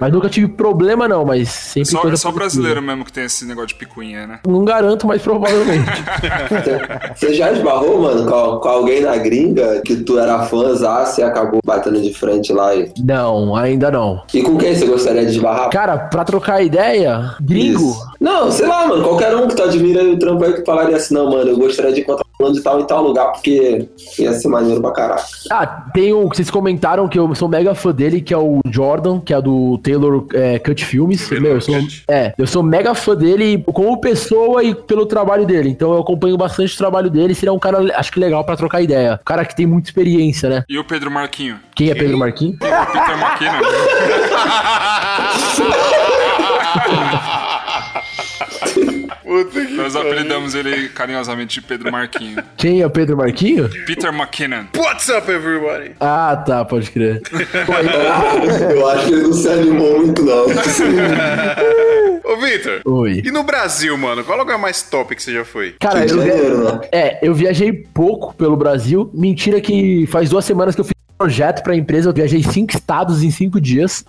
Mas 0.00 0.12
nunca 0.12 0.28
tive 0.28 0.48
problema, 0.48 1.08
não, 1.08 1.24
mas 1.24 1.48
sempre 1.48 1.90
Só, 1.90 2.00
coisa 2.00 2.16
só 2.16 2.30
brasileiro 2.30 2.82
mesmo 2.82 3.04
que 3.04 3.12
tem 3.12 3.24
esse 3.24 3.44
negócio 3.44 3.68
de 3.68 3.74
picuinha, 3.76 4.26
né? 4.26 4.40
Não 4.46 4.64
garanto, 4.64 5.06
mas 5.06 5.22
provavelmente. 5.22 5.86
Você 7.14 7.34
já 7.34 7.52
esbarrou, 7.52 8.02
mano, 8.02 8.30
com, 8.30 8.58
com 8.58 8.68
alguém 8.68 9.00
na 9.00 9.16
gringa 9.16 9.80
que 9.84 9.96
tu 9.96 10.18
era 10.18 10.44
fãzaço 10.44 11.20
e 11.20 11.24
acabou 11.24 11.60
batendo 11.64 12.00
de 12.00 12.12
frente 12.12 12.52
lá? 12.52 12.74
E, 12.74 12.92
não, 13.02 13.56
ainda 13.56 13.90
não. 13.90 14.22
e 14.32 14.42
com 14.42 14.56
quem 14.56 14.74
você 14.74 14.86
gostaria 14.86 15.24
de 15.24 15.32
esbarrar? 15.32 15.70
Cara, 15.70 15.96
pra 15.98 16.24
trocar 16.24 16.62
ideia, 16.62 17.34
gringo. 17.40 17.90
Isso. 17.90 18.06
Não, 18.20 18.50
sei 18.50 18.66
lá, 18.66 18.86
mano, 18.86 19.02
qualquer 19.02 19.34
um 19.36 19.48
que 19.48 19.54
tu 19.54 19.62
admira 19.62 20.02
o 20.02 20.18
trampo 20.18 20.44
aí 20.44 20.54
que 20.54 20.64
falaria 20.64 20.96
assim, 20.96 21.14
não, 21.14 21.30
mano, 21.30 21.50
eu 21.50 21.56
gostaria 21.56 21.92
de 21.92 22.00
encontrar 22.00 22.25
de 22.52 22.62
tal 22.62 22.80
em 22.80 22.84
tal 22.84 23.02
lugar, 23.02 23.32
porque 23.32 23.88
ia 24.18 24.32
ser 24.32 24.48
maneiro 24.48 24.80
pra 24.80 24.92
caralho. 24.92 25.22
Ah, 25.50 25.66
tem 25.92 26.12
um 26.12 26.28
que 26.28 26.36
vocês 26.36 26.50
comentaram 26.50 27.08
que 27.08 27.18
eu 27.18 27.34
sou 27.34 27.48
mega 27.48 27.74
fã 27.74 27.92
dele, 27.92 28.20
que 28.20 28.34
é 28.34 28.38
o 28.38 28.60
Jordan, 28.70 29.20
que 29.20 29.32
é 29.32 29.40
do 29.40 29.78
Taylor 29.78 30.26
é, 30.34 30.58
Cut 30.58 30.84
Filmes. 30.84 31.30
Meu, 31.30 31.54
eu 31.54 31.60
sou, 31.60 31.74
é, 32.08 32.34
eu 32.36 32.46
sou 32.46 32.62
mega 32.62 32.94
fã 32.94 33.16
dele 33.16 33.64
como 33.72 34.00
pessoa 34.00 34.62
e 34.62 34.74
pelo 34.74 35.06
trabalho 35.06 35.46
dele. 35.46 35.70
Então 35.70 35.92
eu 35.92 36.00
acompanho 36.00 36.36
bastante 36.36 36.74
o 36.74 36.78
trabalho 36.78 37.10
dele. 37.10 37.34
Seria 37.34 37.52
um 37.52 37.58
cara, 37.58 37.78
acho 37.98 38.12
que 38.12 38.20
legal 38.20 38.44
pra 38.44 38.56
trocar 38.56 38.82
ideia. 38.82 39.14
Um 39.20 39.24
cara 39.24 39.44
que 39.44 39.56
tem 39.56 39.66
muita 39.66 39.88
experiência, 39.88 40.48
né? 40.48 40.64
E 40.68 40.78
o 40.78 40.84
Pedro 40.84 41.10
Marquinho? 41.10 41.58
Quem 41.74 41.90
é 41.90 41.94
Pedro 41.94 42.18
Marquinhos? 42.18 42.56
O 42.56 42.58
Peter 42.58 43.18
McKinnon? 43.18 43.60
Puta 49.26 49.64
que 49.66 49.74
Nós 49.74 49.96
apelidamos 49.96 50.54
ele 50.54 50.88
carinhosamente 50.90 51.60
de 51.60 51.66
Pedro 51.66 51.90
Marquinho. 51.90 52.40
Quem 52.56 52.80
é 52.80 52.86
o 52.86 52.90
Pedro 52.90 53.16
Marquinhos? 53.16 53.76
Peter 53.84 54.14
McKinnon. 54.14 54.66
What's 54.76 55.08
up, 55.08 55.28
everybody? 55.28 55.96
Ah, 55.98 56.36
tá, 56.46 56.64
pode 56.64 56.88
crer. 56.92 57.20
Eu 58.70 58.88
acho 58.88 59.06
que 59.08 59.12
ele 59.12 59.22
não 59.22 59.32
se 59.32 59.48
animou 59.48 59.98
muito, 59.98 60.22
não. 60.24 60.46
Ô, 62.24 62.36
Victor. 62.36 62.82
Oi. 62.84 63.22
E 63.24 63.30
no 63.32 63.42
Brasil, 63.42 63.96
mano? 63.98 64.22
Qual 64.22 64.38
lugar 64.38 64.58
mais 64.58 64.82
top 64.82 65.16
que 65.16 65.22
você 65.22 65.32
já 65.32 65.44
foi? 65.44 65.74
Cara, 65.80 66.06
eu, 66.06 66.20
via- 66.20 66.34
né? 66.34 66.80
é, 66.92 67.18
eu 67.26 67.34
viajei 67.34 67.72
pouco 67.72 68.32
pelo 68.36 68.56
Brasil. 68.56 69.10
Mentira 69.12 69.60
que 69.60 70.06
faz 70.06 70.30
duas 70.30 70.44
semanas 70.44 70.76
que 70.76 70.80
eu 70.80 70.84
fiz 70.84 70.92
um 71.10 71.16
projeto 71.18 71.64
pra 71.64 71.74
empresa. 71.74 72.08
Eu 72.10 72.14
viajei 72.14 72.44
cinco 72.44 72.76
estados 72.76 73.24
em 73.24 73.30
cinco 73.32 73.60
dias. 73.60 74.04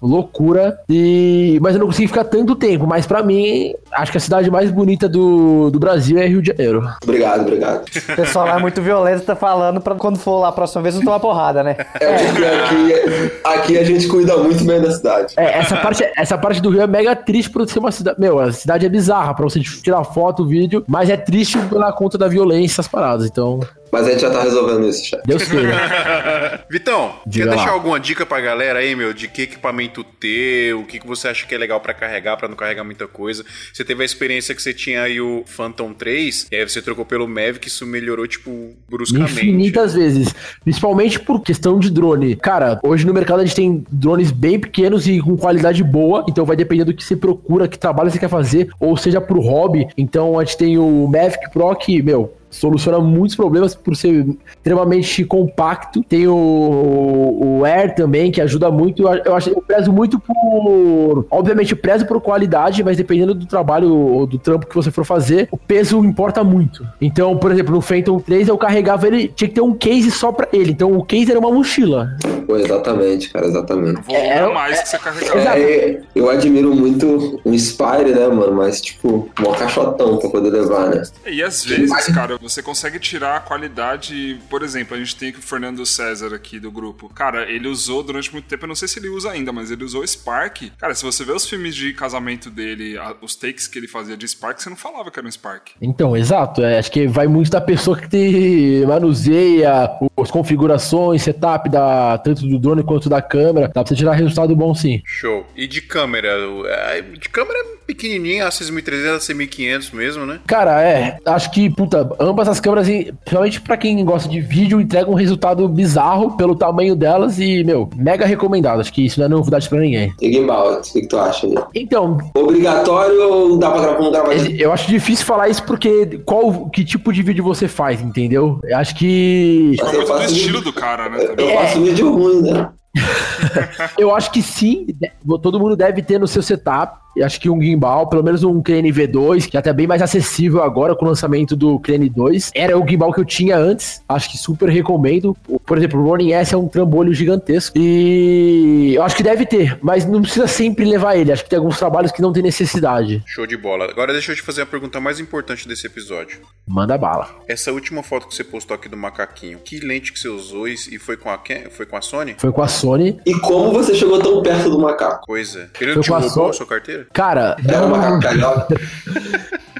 Loucura. 0.00 0.78
E... 0.88 1.58
Mas 1.62 1.74
eu 1.74 1.80
não 1.80 1.86
consegui 1.86 2.08
ficar 2.08 2.24
tanto 2.24 2.54
tempo. 2.54 2.86
Mas 2.86 3.06
pra 3.06 3.22
mim, 3.22 3.74
acho 3.92 4.12
que 4.12 4.18
a 4.18 4.20
cidade 4.20 4.50
mais 4.50 4.70
bonita 4.70 5.08
do, 5.08 5.70
do 5.70 5.78
Brasil 5.78 6.18
é 6.18 6.26
Rio 6.26 6.42
de 6.42 6.48
Janeiro. 6.48 6.88
Obrigado, 7.02 7.40
obrigado. 7.40 7.84
O 7.84 8.16
pessoal 8.16 8.46
lá 8.46 8.56
é 8.56 8.60
muito 8.60 8.80
violento, 8.82 9.24
tá 9.24 9.34
falando 9.34 9.80
pra 9.80 9.94
quando 9.94 10.18
for 10.18 10.40
lá 10.40 10.48
a 10.48 10.52
próxima 10.52 10.82
vez 10.82 10.94
não 10.94 11.02
tomar 11.02 11.20
porrada, 11.20 11.62
né? 11.62 11.76
É 12.00 12.30
porque 12.30 12.44
aqui, 12.44 13.32
aqui 13.44 13.78
a 13.78 13.84
gente 13.84 14.06
cuida 14.08 14.36
muito 14.36 14.64
bem 14.64 14.80
da 14.80 14.90
cidade. 14.90 15.34
É, 15.36 15.58
essa 15.58 15.76
parte, 15.76 16.04
essa 16.16 16.38
parte 16.38 16.60
do 16.60 16.70
Rio 16.70 16.82
é 16.82 16.86
mega 16.86 17.16
triste 17.16 17.50
por 17.50 17.68
ser 17.68 17.78
uma 17.78 17.92
cidade. 17.92 18.20
Meu, 18.20 18.38
a 18.38 18.52
cidade 18.52 18.86
é 18.86 18.88
bizarra 18.88 19.34
pra 19.34 19.44
você 19.44 19.60
tirar 19.60 20.04
foto, 20.04 20.46
vídeo. 20.46 20.84
Mas 20.86 21.10
é 21.10 21.16
triste 21.16 21.58
pela 21.68 21.92
conta 21.92 22.18
da 22.18 22.28
violência, 22.28 22.74
essas 22.74 22.88
paradas. 22.88 23.26
Então, 23.26 23.60
Mas 23.96 24.08
a 24.08 24.10
gente 24.10 24.20
já 24.20 24.30
tá 24.30 24.42
resolvendo 24.42 24.86
isso, 24.86 25.06
chefe. 25.06 25.22
Deus 25.26 25.42
queira. 25.44 26.66
Vitão, 26.70 27.14
Diga 27.26 27.44
quer 27.44 27.50
lá. 27.50 27.56
deixar 27.56 27.70
alguma 27.72 27.98
dica 27.98 28.26
pra 28.26 28.40
galera 28.40 28.80
aí, 28.80 28.94
meu? 28.94 29.14
De 29.14 29.26
que 29.26 29.42
equipamento 29.42 30.04
ter, 30.04 30.74
o 30.74 30.84
que, 30.84 30.98
que 30.98 31.06
você 31.06 31.28
acha 31.28 31.46
que 31.46 31.54
é 31.54 31.58
legal 31.58 31.80
pra 31.80 31.94
carregar, 31.94 32.36
pra 32.36 32.46
não 32.46 32.56
carregar 32.56 32.84
muita 32.84 33.06
coisa? 33.06 33.42
Você 33.72 33.84
teve 33.84 34.02
a 34.02 34.04
experiência 34.04 34.54
que 34.54 34.62
você 34.62 34.74
tinha 34.74 35.02
aí 35.02 35.18
o 35.18 35.44
Phantom 35.46 35.94
3, 35.94 36.48
e 36.52 36.56
aí 36.56 36.68
você 36.68 36.82
trocou 36.82 37.06
pelo 37.06 37.26
Mavic, 37.26 37.66
isso 37.68 37.86
melhorou, 37.86 38.26
tipo, 38.26 38.74
bruscamente. 38.88 39.32
Infinitas 39.32 39.94
vezes. 39.94 40.34
Principalmente 40.62 41.18
por 41.18 41.40
questão 41.40 41.78
de 41.78 41.90
drone. 41.90 42.36
Cara, 42.36 42.78
hoje 42.82 43.06
no 43.06 43.14
mercado 43.14 43.40
a 43.40 43.44
gente 43.46 43.56
tem 43.56 43.84
drones 43.90 44.30
bem 44.30 44.60
pequenos 44.60 45.08
e 45.08 45.20
com 45.20 45.36
qualidade 45.38 45.82
boa. 45.82 46.24
Então 46.28 46.44
vai 46.44 46.56
depender 46.56 46.84
do 46.84 46.92
que 46.92 47.02
você 47.02 47.16
procura, 47.16 47.66
que 47.66 47.78
trabalho 47.78 48.10
você 48.10 48.18
quer 48.18 48.28
fazer, 48.28 48.68
ou 48.78 48.96
seja 48.96 49.20
pro 49.20 49.40
hobby. 49.40 49.88
Então 49.96 50.38
a 50.38 50.44
gente 50.44 50.58
tem 50.58 50.76
o 50.78 51.06
Mavic 51.06 51.50
Pro 51.50 51.74
que, 51.76 52.02
meu. 52.02 52.34
Soluciona 52.56 52.98
muitos 52.98 53.36
problemas 53.36 53.74
por 53.74 53.94
ser 53.96 54.26
extremamente 54.56 55.24
compacto. 55.24 56.02
Tem 56.02 56.26
o, 56.26 56.34
o 56.34 57.64
Air 57.64 57.94
também, 57.94 58.30
que 58.30 58.40
ajuda 58.40 58.70
muito. 58.70 59.02
Eu, 59.24 59.34
acho, 59.34 59.50
eu 59.50 59.62
prezo 59.62 59.92
muito 59.92 60.18
por. 60.18 61.26
Obviamente, 61.30 61.72
eu 61.72 61.78
prezo 61.78 62.06
por 62.06 62.20
qualidade, 62.20 62.82
mas 62.82 62.96
dependendo 62.96 63.34
do 63.34 63.46
trabalho 63.46 63.94
ou 63.94 64.26
do 64.26 64.38
trampo 64.38 64.66
que 64.66 64.74
você 64.74 64.90
for 64.90 65.04
fazer, 65.04 65.48
o 65.50 65.56
peso 65.56 66.04
importa 66.04 66.42
muito. 66.42 66.86
Então, 67.00 67.36
por 67.36 67.52
exemplo, 67.52 67.74
no 67.74 67.80
Phantom 67.80 68.18
3 68.18 68.48
eu 68.48 68.58
carregava 68.58 69.06
ele, 69.06 69.28
tinha 69.28 69.48
que 69.48 69.54
ter 69.54 69.60
um 69.60 69.74
case 69.74 70.10
só 70.10 70.32
pra 70.32 70.48
ele. 70.52 70.70
Então 70.72 70.92
o 70.96 71.04
case 71.04 71.30
era 71.30 71.38
uma 71.38 71.50
mochila. 71.50 72.16
Pô, 72.46 72.56
exatamente, 72.56 73.30
cara, 73.30 73.46
exatamente. 73.46 74.00
É, 74.08 74.38
a 74.38 74.48
mais 74.50 74.80
que 74.82 74.88
você 74.88 74.98
carregava. 74.98 75.38
Exato. 75.40 75.58
É, 75.58 76.00
eu 76.14 76.30
admiro 76.30 76.74
muito 76.74 77.40
o 77.44 77.58
Spire, 77.58 78.14
né, 78.14 78.28
mano? 78.28 78.54
Mas, 78.54 78.80
tipo, 78.80 79.28
um 79.40 79.52
caixotão 79.52 80.16
pra 80.18 80.30
poder 80.30 80.50
levar, 80.50 80.90
né? 80.90 81.02
E 81.26 81.42
às 81.42 81.64
vezes, 81.64 82.06
cara, 82.06 82.38
você 82.48 82.62
consegue 82.62 82.98
tirar 82.98 83.36
a 83.36 83.40
qualidade. 83.40 84.38
Por 84.48 84.62
exemplo, 84.62 84.96
a 84.96 84.98
gente 84.98 85.16
tem 85.16 85.28
aqui 85.30 85.38
o 85.38 85.42
Fernando 85.42 85.84
César 85.84 86.34
aqui 86.34 86.58
do 86.58 86.70
grupo. 86.70 87.08
Cara, 87.14 87.50
ele 87.50 87.68
usou 87.68 88.02
durante 88.02 88.32
muito 88.32 88.46
tempo, 88.46 88.64
eu 88.64 88.68
não 88.68 88.74
sei 88.74 88.88
se 88.88 88.98
ele 88.98 89.08
usa 89.08 89.30
ainda, 89.30 89.52
mas 89.52 89.70
ele 89.70 89.84
usou 89.84 90.06
Spark. 90.06 90.70
Cara, 90.78 90.94
se 90.94 91.04
você 91.04 91.24
vê 91.24 91.32
os 91.32 91.48
filmes 91.48 91.74
de 91.74 91.92
casamento 91.92 92.50
dele, 92.50 92.96
a- 92.98 93.14
os 93.20 93.34
takes 93.34 93.66
que 93.68 93.78
ele 93.78 93.88
fazia 93.88 94.16
de 94.16 94.26
Spark, 94.28 94.60
você 94.60 94.68
não 94.70 94.76
falava 94.76 95.10
que 95.10 95.18
era 95.18 95.26
um 95.26 95.30
Spark. 95.30 95.68
Então, 95.80 96.16
exato. 96.16 96.62
é, 96.62 96.78
acho 96.78 96.90
que 96.90 97.06
vai 97.06 97.26
muito 97.26 97.50
da 97.50 97.60
pessoa 97.60 97.98
que 97.98 98.08
te 98.08 98.84
manuseia 98.86 99.90
as 100.16 100.30
configurações, 100.30 101.22
setup 101.22 101.68
da, 101.68 102.18
tanto 102.18 102.46
do 102.46 102.58
drone 102.58 102.82
quanto 102.82 103.08
da 103.08 103.20
câmera. 103.22 103.66
Dá 103.68 103.82
pra 103.82 103.86
você 103.86 103.94
tirar 103.96 104.12
resultado 104.14 104.54
bom 104.54 104.74
sim. 104.74 105.02
Show. 105.04 105.46
E 105.56 105.66
de 105.66 105.80
câmera? 105.80 106.28
é, 106.66 107.00
De 107.02 107.28
câmera 107.28 107.58
pequenininha, 107.86 108.46
a 108.46 108.50
6300, 108.50 109.16
a 109.16 109.20
6500 109.20 109.90
mesmo, 109.92 110.26
né? 110.26 110.40
Cara, 110.46 110.82
é. 110.82 111.18
Acho 111.24 111.50
que, 111.50 111.70
puta, 111.70 112.08
ambas 112.18 112.48
as 112.48 112.60
câmeras, 112.60 112.86
principalmente 112.88 113.60
pra 113.60 113.76
quem 113.76 114.04
gosta 114.04 114.28
de 114.28 114.40
vídeo, 114.40 114.80
entregam 114.80 115.12
um 115.12 115.16
resultado 115.16 115.68
bizarro 115.68 116.36
pelo 116.36 116.54
tamanho 116.56 116.94
delas 116.96 117.38
e, 117.38 117.62
meu, 117.64 117.88
mega 117.96 118.26
recomendado. 118.26 118.80
Acho 118.80 118.92
que 118.92 119.04
isso 119.06 119.18
não 119.20 119.26
é 119.26 119.28
novidade 119.28 119.68
pra 119.68 119.78
ninguém. 119.78 120.12
E 120.20 120.32
gimbal, 120.32 120.74
o 120.74 120.80
que, 120.80 121.00
que 121.02 121.06
tu 121.06 121.18
acha? 121.18 121.46
aí? 121.46 121.54
Então, 121.74 122.18
Obrigatório 122.36 123.22
ou 123.22 123.58
dá 123.58 123.70
pra 123.70 123.80
gravar, 123.80 123.96
vamos 123.98 124.12
gravar 124.12 124.34
de... 124.34 124.60
eu 124.60 124.72
acho 124.72 124.88
difícil 124.88 125.24
falar 125.26 125.48
isso 125.48 125.62
porque 125.62 126.20
qual 126.24 126.68
que 126.70 126.84
tipo 126.84 127.12
de 127.12 127.22
vídeo 127.22 127.44
você 127.44 127.68
faz, 127.68 128.00
entendeu? 128.00 128.60
Eu 128.64 128.76
acho 128.78 128.94
que. 128.96 129.76
Mas 129.80 129.92
É 129.92 129.96
eu 129.96 129.98
muito 129.98 130.06
do 130.12 130.18
faço, 130.18 130.34
estilo 130.34 130.60
do 130.60 130.72
cara, 130.72 131.08
né? 131.08 131.18
eu 131.36 131.48
faço 131.54 131.82
vídeo 131.82 132.12
ruim, 132.12 132.42
né? 132.42 132.68
Eu 133.98 134.14
acho 134.14 134.30
que 134.32 134.40
sim, 134.42 134.86
de- 134.86 135.12
todo 135.42 135.60
mundo 135.60 135.76
deve 135.76 136.00
ter 136.02 136.18
no 136.18 136.26
seu 136.26 136.42
setup. 136.42 136.98
Eu 137.16 137.26
acho 137.26 137.40
que 137.40 137.50
um 137.50 137.60
gimbal, 137.60 138.08
pelo 138.08 138.22
menos 138.22 138.44
um 138.44 138.62
Crane 138.62 138.92
V2, 138.92 139.48
que 139.48 139.56
é 139.56 139.60
até 139.60 139.72
bem 139.72 139.86
mais 139.86 140.02
acessível 140.02 140.62
agora 140.62 140.94
com 140.94 141.04
o 141.04 141.08
lançamento 141.08 141.56
do 141.56 141.78
Crane 141.80 142.08
2. 142.08 142.52
Era 142.54 142.78
o 142.78 142.86
gimbal 142.86 143.12
que 143.12 143.20
eu 143.20 143.24
tinha 143.24 143.56
antes. 143.56 144.02
Acho 144.08 144.30
que 144.30 144.38
super 144.38 144.68
recomendo. 144.68 145.36
Por 145.66 145.78
exemplo, 145.78 146.00
o 146.00 146.06
Ronin 146.06 146.32
S 146.32 146.54
é 146.54 146.56
um 146.56 146.68
trambolho 146.68 147.12
gigantesco. 147.12 147.76
E 147.76 148.94
eu 148.94 149.02
acho 149.02 149.16
que 149.16 149.22
deve 149.22 149.44
ter, 149.44 149.78
mas 149.82 150.06
não 150.06 150.22
precisa 150.22 150.46
sempre 150.46 150.84
levar 150.84 151.16
ele. 151.16 151.32
Acho 151.32 151.42
que 151.42 151.50
tem 151.50 151.58
alguns 151.58 151.78
trabalhos 151.78 152.12
que 152.12 152.22
não 152.22 152.32
tem 152.32 152.42
necessidade. 152.42 153.22
Show 153.26 153.46
de 153.46 153.56
bola. 153.56 153.86
Agora 153.90 154.12
deixa 154.12 154.32
eu 154.32 154.36
te 154.36 154.42
fazer 154.42 154.62
a 154.62 154.66
pergunta 154.66 155.00
mais 155.00 155.18
importante 155.18 155.66
desse 155.66 155.86
episódio. 155.86 156.40
Manda 156.66 156.96
bala. 156.96 157.28
Essa 157.48 157.72
última 157.72 158.02
foto 158.02 158.28
que 158.28 158.34
você 158.34 158.44
postou 158.44 158.74
aqui 158.74 158.88
do 158.88 158.96
macaquinho, 158.96 159.58
que 159.58 159.80
lente 159.80 160.12
que 160.12 160.18
você 160.18 160.28
usou 160.28 160.68
e 160.68 160.76
e 160.90 160.98
foi 160.98 161.16
com 161.16 161.30
a 161.30 161.38
quem? 161.38 161.70
Foi 161.70 161.86
com 161.86 161.96
a 161.96 162.00
Sony? 162.02 162.36
Foi 162.38 162.52
com 162.52 162.62
a 162.62 162.68
Sony. 162.68 163.18
E 163.24 163.34
como 163.40 163.72
você 163.72 163.94
chegou 163.94 164.18
tão 164.18 164.42
perto 164.42 164.70
do 164.70 164.78
macaco? 164.78 165.26
Coisa. 165.26 165.70
Ele 165.80 165.92
Foi 165.92 165.94
não 165.94 166.02
te 166.02 166.08
com 166.08 166.14
a 166.14 166.18
roubou 166.18 166.50
a 166.50 166.52
sua 166.52 166.66
carteira? 166.66 167.05
Cara, 167.12 167.56
um 167.84 167.88
macaco 167.88 168.20
carioca? 168.20 168.80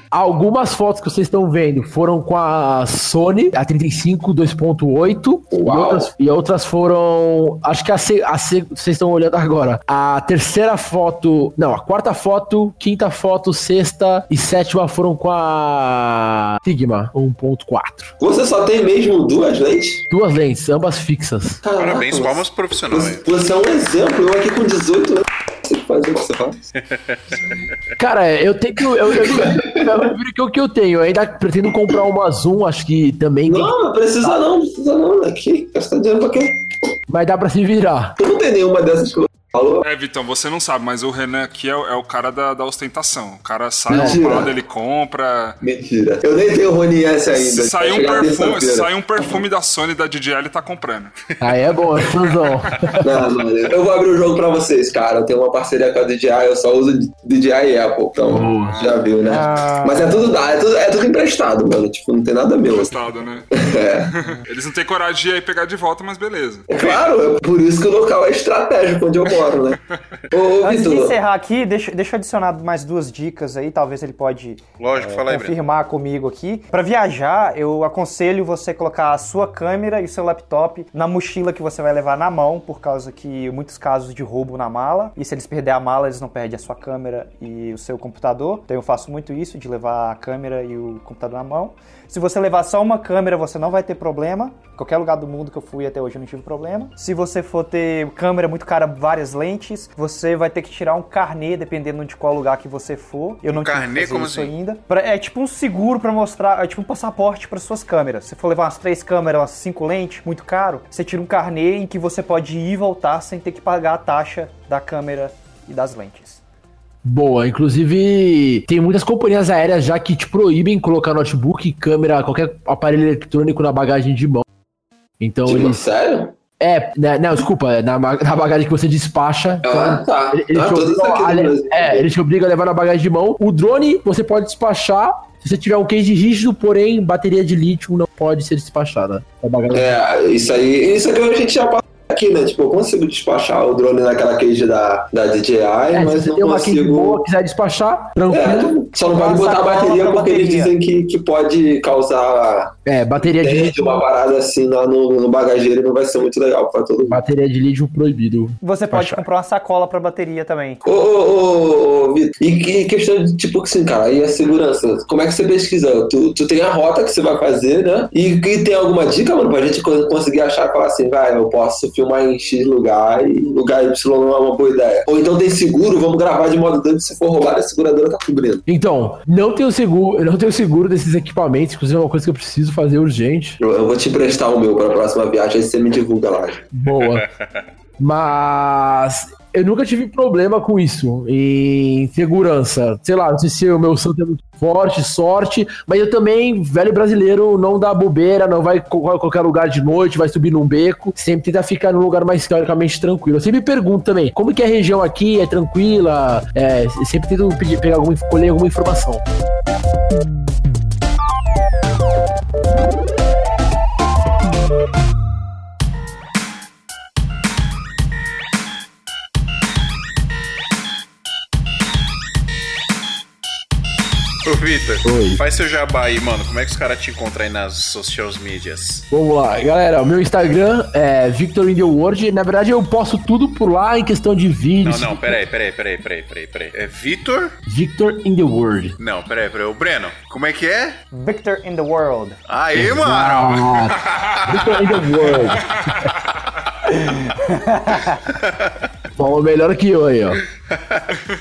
Algumas 0.09 0.73
fotos 0.73 1.01
que 1.01 1.09
vocês 1.09 1.27
estão 1.27 1.51
vendo 1.51 1.83
foram 1.83 2.21
com 2.21 2.37
a 2.37 2.85
Sony, 2.87 3.51
a 3.53 3.65
35 3.65 4.33
2.8, 4.33 5.41
e 5.51 5.55
outras, 5.69 6.15
e 6.17 6.29
outras 6.29 6.65
foram. 6.65 7.59
Acho 7.61 7.83
que 7.83 7.91
a, 7.91 7.97
C, 7.97 8.23
a 8.23 8.37
C- 8.37 8.65
vocês 8.73 8.95
estão 8.95 9.11
olhando 9.11 9.35
agora. 9.35 9.81
A 9.85 10.21
terceira 10.25 10.77
foto. 10.77 11.53
Não, 11.57 11.75
a 11.75 11.79
quarta 11.81 12.13
foto, 12.13 12.73
quinta 12.79 13.09
foto, 13.11 13.53
sexta 13.53 14.25
e 14.31 14.37
sétima 14.37 14.87
foram 14.87 15.13
com 15.13 15.29
a 15.29 16.57
Sigma 16.63 17.11
1.4. 17.13 17.81
Você 18.21 18.45
só 18.45 18.63
tem 18.63 18.85
mesmo 18.85 19.27
duas 19.27 19.59
lentes? 19.59 19.89
Duas 20.09 20.33
lentes, 20.33 20.69
ambas 20.69 20.97
fixas. 20.99 21.59
Caraca, 21.59 21.83
Parabéns, 21.83 22.17
palmas 22.17 22.49
profissionais. 22.49 23.03
Você, 23.25 23.31
você 23.31 23.51
é 23.51 23.55
um 23.57 23.65
exemplo, 23.65 24.23
eu 24.25 24.33
aqui 24.39 24.49
com 24.51 24.63
18 24.63 25.11
anos. 25.11 25.23
Fazer 25.87 26.11
o 26.11 26.13
que 26.13 26.19
você 26.19 26.33
faz. 26.33 26.73
Cara, 27.97 28.29
eu 28.41 28.53
tenho. 28.53 28.75
Eu, 28.95 29.13
eu, 29.13 29.23
eu, 29.23 30.45
o 30.45 30.51
que 30.51 30.59
eu 30.59 30.67
tenho. 30.67 30.99
Eu 30.99 31.03
ainda 31.03 31.25
pretendo 31.25 31.71
comprar 31.71 32.03
uma 32.03 32.29
Zoom, 32.29 32.65
acho 32.65 32.85
que 32.85 33.13
também. 33.13 33.49
Não, 33.49 33.85
não 33.85 33.93
precisa 33.93 34.37
não, 34.37 34.59
precisa 34.59 34.97
não. 34.97 35.23
Aqui, 35.23 35.69
gastar 35.73 35.99
dinheiro 35.99 36.19
pra 36.19 36.29
quê? 36.29 36.51
Mas 37.07 37.25
dá 37.25 37.37
pra 37.37 37.47
se 37.47 37.63
virar. 37.63 38.15
Tu 38.17 38.27
não 38.27 38.37
tem 38.37 38.51
nenhuma 38.51 38.81
dessas 38.81 39.13
que 39.13 39.26
falou? 39.57 39.81
É, 39.85 39.95
Vitão, 39.95 40.23
você 40.23 40.49
não 40.49 40.59
sabe, 40.59 40.83
mas 40.85 41.03
o 41.03 41.09
Renan 41.11 41.43
aqui 41.43 41.69
é, 41.69 41.75
o- 41.75 41.85
é 41.87 41.95
o 41.95 42.03
cara 42.03 42.31
da, 42.31 42.53
da 42.53 42.63
ostentação. 42.65 43.33
O 43.39 43.43
cara 43.43 43.69
sai 43.71 43.97
Mentira. 43.97 44.19
uma 44.21 44.29
parada, 44.29 44.49
ele 44.51 44.61
compra. 44.61 45.55
Mentira. 45.61 46.19
Eu 46.23 46.35
nem 46.35 46.53
tenho 46.53 46.71
Rony 46.71 47.03
S 47.05 47.29
ainda. 47.29 47.39
Se 47.63 47.69
sair 47.69 47.91
um 47.91 48.05
perfume, 48.05 48.61
sair 48.61 48.93
um 48.95 49.01
perfume 49.01 49.49
da 49.49 49.61
Sony 49.61 49.93
da 49.93 50.07
DJI, 50.07 50.31
ele 50.33 50.49
tá 50.49 50.61
comprando. 50.61 51.07
Aí 51.39 51.61
é 51.61 51.73
bom, 51.73 51.97
é 51.97 52.01
fusão. 52.01 52.61
Não, 53.05 53.31
não, 53.31 53.49
eu 53.57 53.83
vou 53.83 53.93
abrir 53.93 54.09
o 54.09 54.17
jogo 54.17 54.35
pra 54.35 54.47
vocês, 54.49 54.91
cara. 54.91 55.19
Eu 55.19 55.25
tenho 55.25 55.39
uma 55.39 55.51
parceria 55.51 55.91
com 55.91 55.99
a 55.99 56.03
DJI, 56.03 56.45
eu 56.45 56.55
só 56.55 56.73
uso 56.73 56.97
DJI 57.25 57.49
e 57.73 57.77
Apple. 57.77 58.05
Então, 58.05 58.69
já 58.81 58.97
viu, 58.97 59.21
né? 59.21 59.31
Ah. 59.33 59.83
Mas 59.87 59.99
é 59.99 60.07
tudo, 60.07 60.35
é, 60.35 60.57
tudo, 60.57 60.77
é 60.77 60.85
tudo 60.85 61.05
emprestado, 61.05 61.67
mano. 61.67 61.89
Tipo, 61.89 62.13
não 62.13 62.23
tem 62.23 62.33
nada 62.33 62.57
meu. 62.57 62.77
Gostado, 62.77 63.21
né? 63.21 63.39
É. 63.77 64.49
Eles 64.49 64.65
não 64.65 64.71
têm 64.71 64.83
coragem 64.85 65.21
de 65.21 65.29
ir 65.29 65.33
aí 65.33 65.41
pegar 65.41 65.65
de 65.65 65.75
volta, 65.75 66.03
mas 66.03 66.17
beleza. 66.17 66.61
Claro, 66.79 67.35
é 67.35 67.39
por 67.39 67.59
isso 67.61 67.79
que 67.81 67.87
o 67.87 67.91
local 67.91 68.25
é 68.25 68.31
estratégico 68.31 69.05
onde 69.05 69.19
eu 69.19 69.23
moro, 69.25 69.46
né? 69.55 69.79
Ô, 70.33 70.65
Antes 70.65 70.83
de 70.83 70.89
Vitor, 70.89 71.05
encerrar 71.05 71.33
aqui, 71.33 71.65
deixa, 71.65 71.91
deixa 71.91 72.15
eu 72.15 72.17
adicionar 72.17 72.53
mais 72.63 72.83
duas 72.83 73.11
dicas 73.11 73.57
aí, 73.57 73.71
talvez 73.71 74.03
ele 74.03 74.13
pode 74.13 74.57
Lógico, 74.79 75.13
fala 75.13 75.31
aí, 75.31 75.37
Breno. 75.37 75.49
confirmar 75.49 75.85
comigo 75.85 76.27
aqui. 76.27 76.63
Pra 76.69 76.81
viajar, 76.81 77.57
eu 77.57 77.83
aconselho 77.83 78.43
você 78.43 78.73
colocar 78.73 79.11
a 79.11 79.17
sua 79.17 79.47
câmera 79.47 80.01
e 80.01 80.05
o 80.05 80.07
seu 80.07 80.23
laptop 80.23 80.85
na 80.93 81.07
mochila 81.07 81.53
que 81.53 81.61
você 81.61 81.81
vai 81.81 81.93
levar 81.93 82.17
na 82.17 82.29
mão, 82.29 82.59
por 82.59 82.79
causa 82.79 83.11
que 83.11 83.49
muitos 83.51 83.77
casos 83.77 84.13
de 84.13 84.23
roubo 84.23 84.57
na 84.57 84.69
mala. 84.69 85.11
E 85.15 85.23
se 85.23 85.33
eles 85.33 85.47
perder 85.47 85.71
a 85.71 85.79
mala, 85.79 86.07
eles 86.07 86.21
não 86.21 86.29
perdem 86.29 86.55
a 86.55 86.59
sua 86.59 86.75
câmera 86.75 87.27
e 87.41 87.73
o 87.73 87.77
seu 87.77 87.97
computador. 87.97 88.61
Então 88.65 88.75
eu 88.75 88.81
faço 88.81 89.11
muito 89.11 89.33
isso, 89.33 89.57
de 89.57 89.67
levar 89.67 90.11
a 90.11 90.15
câmera 90.15 90.63
e 90.63 90.77
o 90.77 90.99
computador 91.03 91.37
na 91.37 91.43
mão. 91.43 91.71
Se 92.07 92.19
você 92.19 92.39
levar 92.39 92.63
só 92.63 92.81
uma 92.81 92.97
câmera, 92.97 93.35
você 93.35 93.59
não 93.59 93.69
vai 93.69 93.83
ter 93.83 93.95
problema. 93.95 94.51
Qualquer 94.77 94.97
lugar 94.97 95.15
do 95.17 95.27
mundo 95.27 95.51
que 95.51 95.57
eu 95.57 95.61
fui 95.61 95.85
até 95.85 96.01
hoje 96.01 96.15
eu 96.15 96.19
não 96.19 96.25
tive 96.25 96.41
problema. 96.41 96.89
Se 96.95 97.13
você 97.13 97.43
for 97.43 97.63
ter 97.63 98.09
câmera 98.11 98.47
muito 98.47 98.65
cara, 98.65 98.85
várias 98.85 99.33
lentes, 99.33 99.89
você 99.95 100.35
vai 100.35 100.49
ter 100.49 100.61
que 100.61 100.69
tirar 100.69 100.95
um 100.95 101.01
carnê, 101.01 101.57
dependendo 101.57 102.05
de 102.05 102.15
qual 102.15 102.33
lugar 102.33 102.57
que 102.57 102.67
você 102.67 102.95
for. 102.95 103.37
Eu 103.43 103.51
não 103.51 103.63
tive 103.63 103.75
que 103.75 103.81
carnê? 103.81 104.01
fazer 104.01 104.13
Como 104.13 104.25
isso 104.25 104.39
assim? 104.41 104.49
ainda. 104.49 104.77
É 105.03 105.17
tipo 105.17 105.41
um 105.41 105.47
seguro 105.47 105.99
pra 105.99 106.11
mostrar, 106.11 106.63
é 106.63 106.67
tipo 106.67 106.81
um 106.81 106.85
passaporte 106.85 107.47
para 107.47 107.59
suas 107.59 107.83
câmeras. 107.83 108.25
Se 108.25 108.35
for 108.35 108.47
levar 108.47 108.63
umas 108.63 108.77
três 108.77 109.03
câmeras, 109.03 109.41
umas 109.41 109.51
cinco 109.51 109.85
lentes, 109.85 110.21
muito 110.25 110.45
caro, 110.45 110.81
você 110.89 111.03
tira 111.03 111.21
um 111.21 111.25
carnê 111.25 111.75
em 111.77 111.87
que 111.87 111.99
você 111.99 112.23
pode 112.23 112.57
ir 112.57 112.71
e 112.71 112.77
voltar 112.77 113.19
sem 113.21 113.39
ter 113.39 113.51
que 113.51 113.59
pagar 113.61 113.95
a 113.95 113.97
taxa 113.97 114.49
da 114.69 114.79
câmera 114.79 115.31
e 115.67 115.73
das 115.73 115.93
lentes. 115.95 116.36
Boa, 117.09 117.47
inclusive 117.47 118.65
tem 118.67 118.81
muitas 118.81 119.03
companhias 119.03 119.49
aéreas 119.49 119.85
já 119.85 119.97
que 119.97 120.13
te 120.13 120.27
proíbem 120.27 120.77
colocar 120.77 121.13
notebook, 121.13 121.71
câmera, 121.73 122.21
qualquer 122.21 122.55
aparelho 122.65 123.03
eletrônico 123.03 123.63
na 123.63 123.71
bagagem 123.71 124.13
de 124.13 124.27
mão. 124.27 124.43
Então 125.19 125.45
tipo, 125.45 125.59
eles. 125.59 125.77
sério? 125.77 126.29
É, 126.59 126.91
né, 126.97 127.17
não, 127.17 127.33
desculpa, 127.33 127.71
é 127.71 127.81
na, 127.81 127.97
na 127.97 128.35
bagagem 128.35 128.65
que 128.65 128.71
você 128.71 128.87
despacha. 128.87 129.61
Ah, 129.65 130.03
tá. 130.05 130.31
Ele, 130.33 130.45
ele 130.49 130.59
Ah, 130.59 130.67
te 130.67 130.73
obriga 130.73 131.71
a 131.73 131.77
é, 131.77 131.99
ele 131.99 132.09
te 132.09 132.19
obriga 132.19 132.45
a 132.45 132.49
levar 132.49 132.65
na 132.65 132.73
bagagem 132.73 133.01
de 133.01 133.09
mão. 133.09 133.37
O 133.39 133.51
drone 133.53 134.01
você 134.03 134.23
pode 134.23 134.47
despachar 134.47 135.11
se 135.39 135.47
você 135.47 135.57
tiver 135.57 135.77
um 135.77 135.85
case 135.85 136.13
rígido, 136.13 136.53
porém 136.53 137.01
bateria 137.01 137.45
de 137.45 137.55
lítio 137.55 137.95
não 137.95 138.07
pode 138.17 138.43
ser 138.43 138.55
despachada. 138.55 139.23
na 139.41 139.49
bagagem. 139.49 139.77
É, 139.77 140.25
isso 140.25 140.51
aí, 140.51 140.95
isso 140.95 141.09
aqui 141.09 141.21
a 141.21 141.33
gente 141.33 141.53
já 141.53 141.67
passou 141.67 141.96
aqui, 142.09 142.29
né? 142.33 142.43
Tipo, 142.45 142.63
eu 142.63 142.69
consigo 142.69 143.07
despachar 143.07 143.65
o 143.67 143.73
drone 143.75 144.01
naquela 144.01 144.35
cage 144.37 144.65
da, 144.65 145.07
da 145.11 145.25
DJI, 145.27 145.55
É, 145.57 146.03
mas 146.05 146.25
não 146.25 146.35
uma 146.37 146.53
consigo. 146.53 146.93
boa, 146.95 147.23
quiser 147.23 147.43
despachar, 147.43 148.11
tranquilo. 148.15 148.87
É, 148.93 148.97
só 148.97 149.09
não 149.09 149.17
pode 149.17 149.33
Uma 149.33 149.37
botar 149.37 149.59
a 149.59 149.63
bateria 149.63 150.05
porque 150.11 150.29
eles 150.29 150.45
bateria. 150.47 150.63
dizem 150.63 150.79
que, 150.79 151.03
que 151.03 151.19
pode 151.19 151.79
causar 151.81 152.75
É, 152.87 153.03
bateria 153.05 153.43
de 153.43 153.55
lítio. 153.55 153.83
uma 153.83 153.99
parada 153.99 154.37
assim 154.37 154.67
lá 154.67 154.87
no, 154.87 155.11
no 155.19 155.29
bagageiro 155.29 155.83
não 155.83 155.93
vai 155.93 156.05
ser 156.05 156.19
muito 156.19 156.39
legal 156.39 156.69
pra 156.69 156.83
todo 156.83 156.99
mundo. 156.99 157.09
Bateria 157.09 157.47
de 157.47 157.59
lítio 157.59 157.87
proibido. 157.87 158.49
Você 158.61 158.87
pode 158.87 159.05
Achar. 159.05 159.17
comprar 159.17 159.35
uma 159.37 159.43
sacola 159.43 159.87
para 159.87 159.99
bateria 159.99 160.45
também. 160.45 160.77
Ô, 160.85 160.91
ô, 160.91 160.95
ô, 160.95 162.09
ô, 162.09 162.13
Vitor, 162.13 162.31
e 162.41 162.59
que 162.59 162.85
questão 162.85 163.23
de 163.23 163.35
tipo 163.35 163.61
assim, 163.61 163.83
cara, 163.83 164.09
e 164.11 164.23
a 164.23 164.27
segurança? 164.27 164.97
Como 165.07 165.21
é 165.21 165.27
que 165.27 165.33
você 165.33 165.43
pesquisa? 165.43 166.07
Tu, 166.09 166.33
tu 166.33 166.47
tem 166.47 166.61
a 166.61 166.71
rota 166.71 167.03
que 167.03 167.11
você 167.11 167.21
vai 167.21 167.37
fazer, 167.37 167.83
né? 167.85 168.07
E, 168.13 168.33
e 168.33 168.63
tem 168.63 168.73
alguma 168.73 169.05
dica, 169.05 169.35
mano, 169.35 169.49
pra 169.49 169.65
gente 169.65 169.81
co- 169.81 170.07
conseguir 170.07 170.41
achar 170.41 170.69
e 170.69 170.71
falar 170.71 170.85
assim, 170.87 171.09
vai, 171.09 171.35
eu 171.37 171.49
posso 171.49 171.91
filmar 171.93 172.23
em 172.25 172.39
X 172.39 172.65
lugar 172.65 173.27
e 173.29 173.33
lugar 173.39 173.83
Y 173.83 173.93
não 174.19 174.33
é 174.33 174.37
uma 174.39 174.55
boa 174.55 174.69
ideia. 174.69 175.03
Ou 175.07 175.19
então 175.19 175.37
tem 175.37 175.49
seguro, 175.49 175.99
vamos 175.99 176.17
gravar 176.17 176.47
de 176.49 176.57
modo 176.57 176.81
dano, 176.81 176.99
se 176.99 177.17
for 177.17 177.29
roubado, 177.29 177.59
a 177.59 177.63
seguradora 177.63 178.09
tá 178.09 178.17
cobrindo. 178.25 178.61
Então, 178.65 179.17
não 179.27 179.53
tenho 179.53 179.71
seguro, 179.71 180.23
não 180.23 180.37
tenho 180.37 180.51
seguro 180.51 180.87
desses 180.89 181.13
equipamentos, 181.13 181.75
inclusive 181.75 181.97
é 181.97 182.01
uma 182.01 182.09
coisa 182.09 182.25
que 182.25 182.29
eu 182.29 182.33
preciso 182.33 182.71
fazer 182.77 182.99
urgente. 182.99 183.57
Eu, 183.59 183.71
eu 183.71 183.87
vou 183.87 183.97
te 183.97 184.09
emprestar 184.09 184.53
o 184.53 184.59
meu 184.59 184.75
pra 184.75 184.89
próxima 184.89 185.25
viagem, 185.25 185.61
aí 185.61 185.63
você 185.63 185.79
me 185.79 185.89
divulga 185.89 186.29
lá. 186.29 186.47
Boa. 186.71 187.27
Mas 187.99 189.33
eu 189.51 189.65
nunca 189.65 189.83
tive 189.83 190.07
problema 190.07 190.61
com 190.61 190.79
isso 190.79 191.25
em 191.27 192.07
segurança. 192.13 192.99
Sei 193.01 193.15
lá, 193.15 193.31
não 193.31 193.39
sei 193.39 193.49
se 193.49 193.67
o 193.67 193.79
meu 193.79 193.97
santo 193.97 194.21
é 194.21 194.25
muito 194.25 194.43
forte, 194.59 195.03
sorte, 195.03 195.67
mas 195.85 195.99
eu 195.99 196.09
também, 196.09 196.61
velho 196.61 196.93
brasileiro, 196.93 197.57
não 197.57 197.79
dá 197.79 197.91
bobeira, 197.93 198.47
não 198.47 198.61
vai 198.61 198.77
a 198.77 198.81
qualquer 198.81 199.41
lugar 199.41 199.67
de 199.67 199.81
noite, 199.83 200.17
vai 200.17 200.29
subir 200.29 200.51
num 200.51 200.67
beco, 200.67 201.11
sempre 201.15 201.51
tenta 201.51 201.63
ficar 201.63 201.91
num 201.91 202.01
lugar 202.01 202.23
mais 202.23 202.47
teoricamente 202.47 203.01
tranquilo. 203.01 203.37
Eu 203.37 203.41
sempre 203.41 203.61
pergunto 203.61 204.03
também, 204.03 204.31
como 204.31 204.53
que 204.53 204.61
é 204.61 204.65
a 204.65 204.69
região 204.69 205.01
aqui? 205.01 205.39
É 205.39 205.47
tranquila? 205.47 206.43
É, 206.53 206.85
sempre 207.05 207.29
tento 207.29 207.49
pedir, 207.57 207.79
pegar 207.79 207.95
alguma, 207.95 208.15
colher 208.29 208.49
alguma 208.49 208.67
informação. 208.67 209.19
Ô, 224.49 224.53
Vitor, 224.55 224.95
Oi. 225.11 225.35
faz 225.35 225.55
seu 225.55 225.67
jabá 225.67 226.05
aí, 226.05 226.21
mano. 226.21 226.45
Como 226.45 226.57
é 226.57 226.63
que 226.63 226.71
os 226.71 226.77
caras 226.77 227.01
te 227.01 227.11
encontram 227.11 227.43
aí 227.43 227.51
nas 227.51 227.73
social 227.73 228.29
medias? 228.39 229.03
Vamos 229.11 229.35
lá, 229.35 229.59
galera. 229.59 230.01
O 230.01 230.05
meu 230.05 230.21
Instagram 230.21 230.89
é 230.93 231.29
Victor 231.29 231.69
in 231.69 231.75
the 231.75 231.83
World. 231.83 232.31
Na 232.31 232.43
verdade, 232.43 232.71
eu 232.71 232.81
posto 232.81 233.17
tudo 233.17 233.49
por 233.49 233.69
lá 233.69 233.99
em 233.99 234.05
questão 234.05 234.33
de 234.33 234.47
Não, 234.47 234.55
vídeos. 234.55 235.01
não, 235.01 235.17
peraí, 235.17 235.45
peraí, 235.45 235.73
peraí, 235.73 235.97
peraí, 235.97 236.23
peraí, 236.23 236.47
peraí. 236.47 236.71
É 236.75 236.87
Vitor? 236.87 237.51
Victor 237.67 238.21
in 238.23 238.37
the 238.37 238.43
World. 238.43 238.95
Não, 238.99 239.21
peraí, 239.21 239.49
peraí. 239.49 239.67
O 239.67 239.73
Breno, 239.73 240.07
como 240.29 240.45
é 240.45 240.53
que 240.53 240.65
é? 240.65 240.93
Victor 241.11 241.59
in 241.65 241.75
the 241.75 241.81
World. 241.81 242.33
Aí, 242.47 242.89
mano! 242.93 243.89
Ah, 243.89 244.49
Victor 244.53 244.81
in 244.81 244.87
the 244.87 245.17
World. 245.17 245.49
Falou 249.17 249.41
melhor 249.41 249.75
que 249.75 249.89
eu 249.89 250.05
aí, 250.05 250.23
ó. 250.23 250.33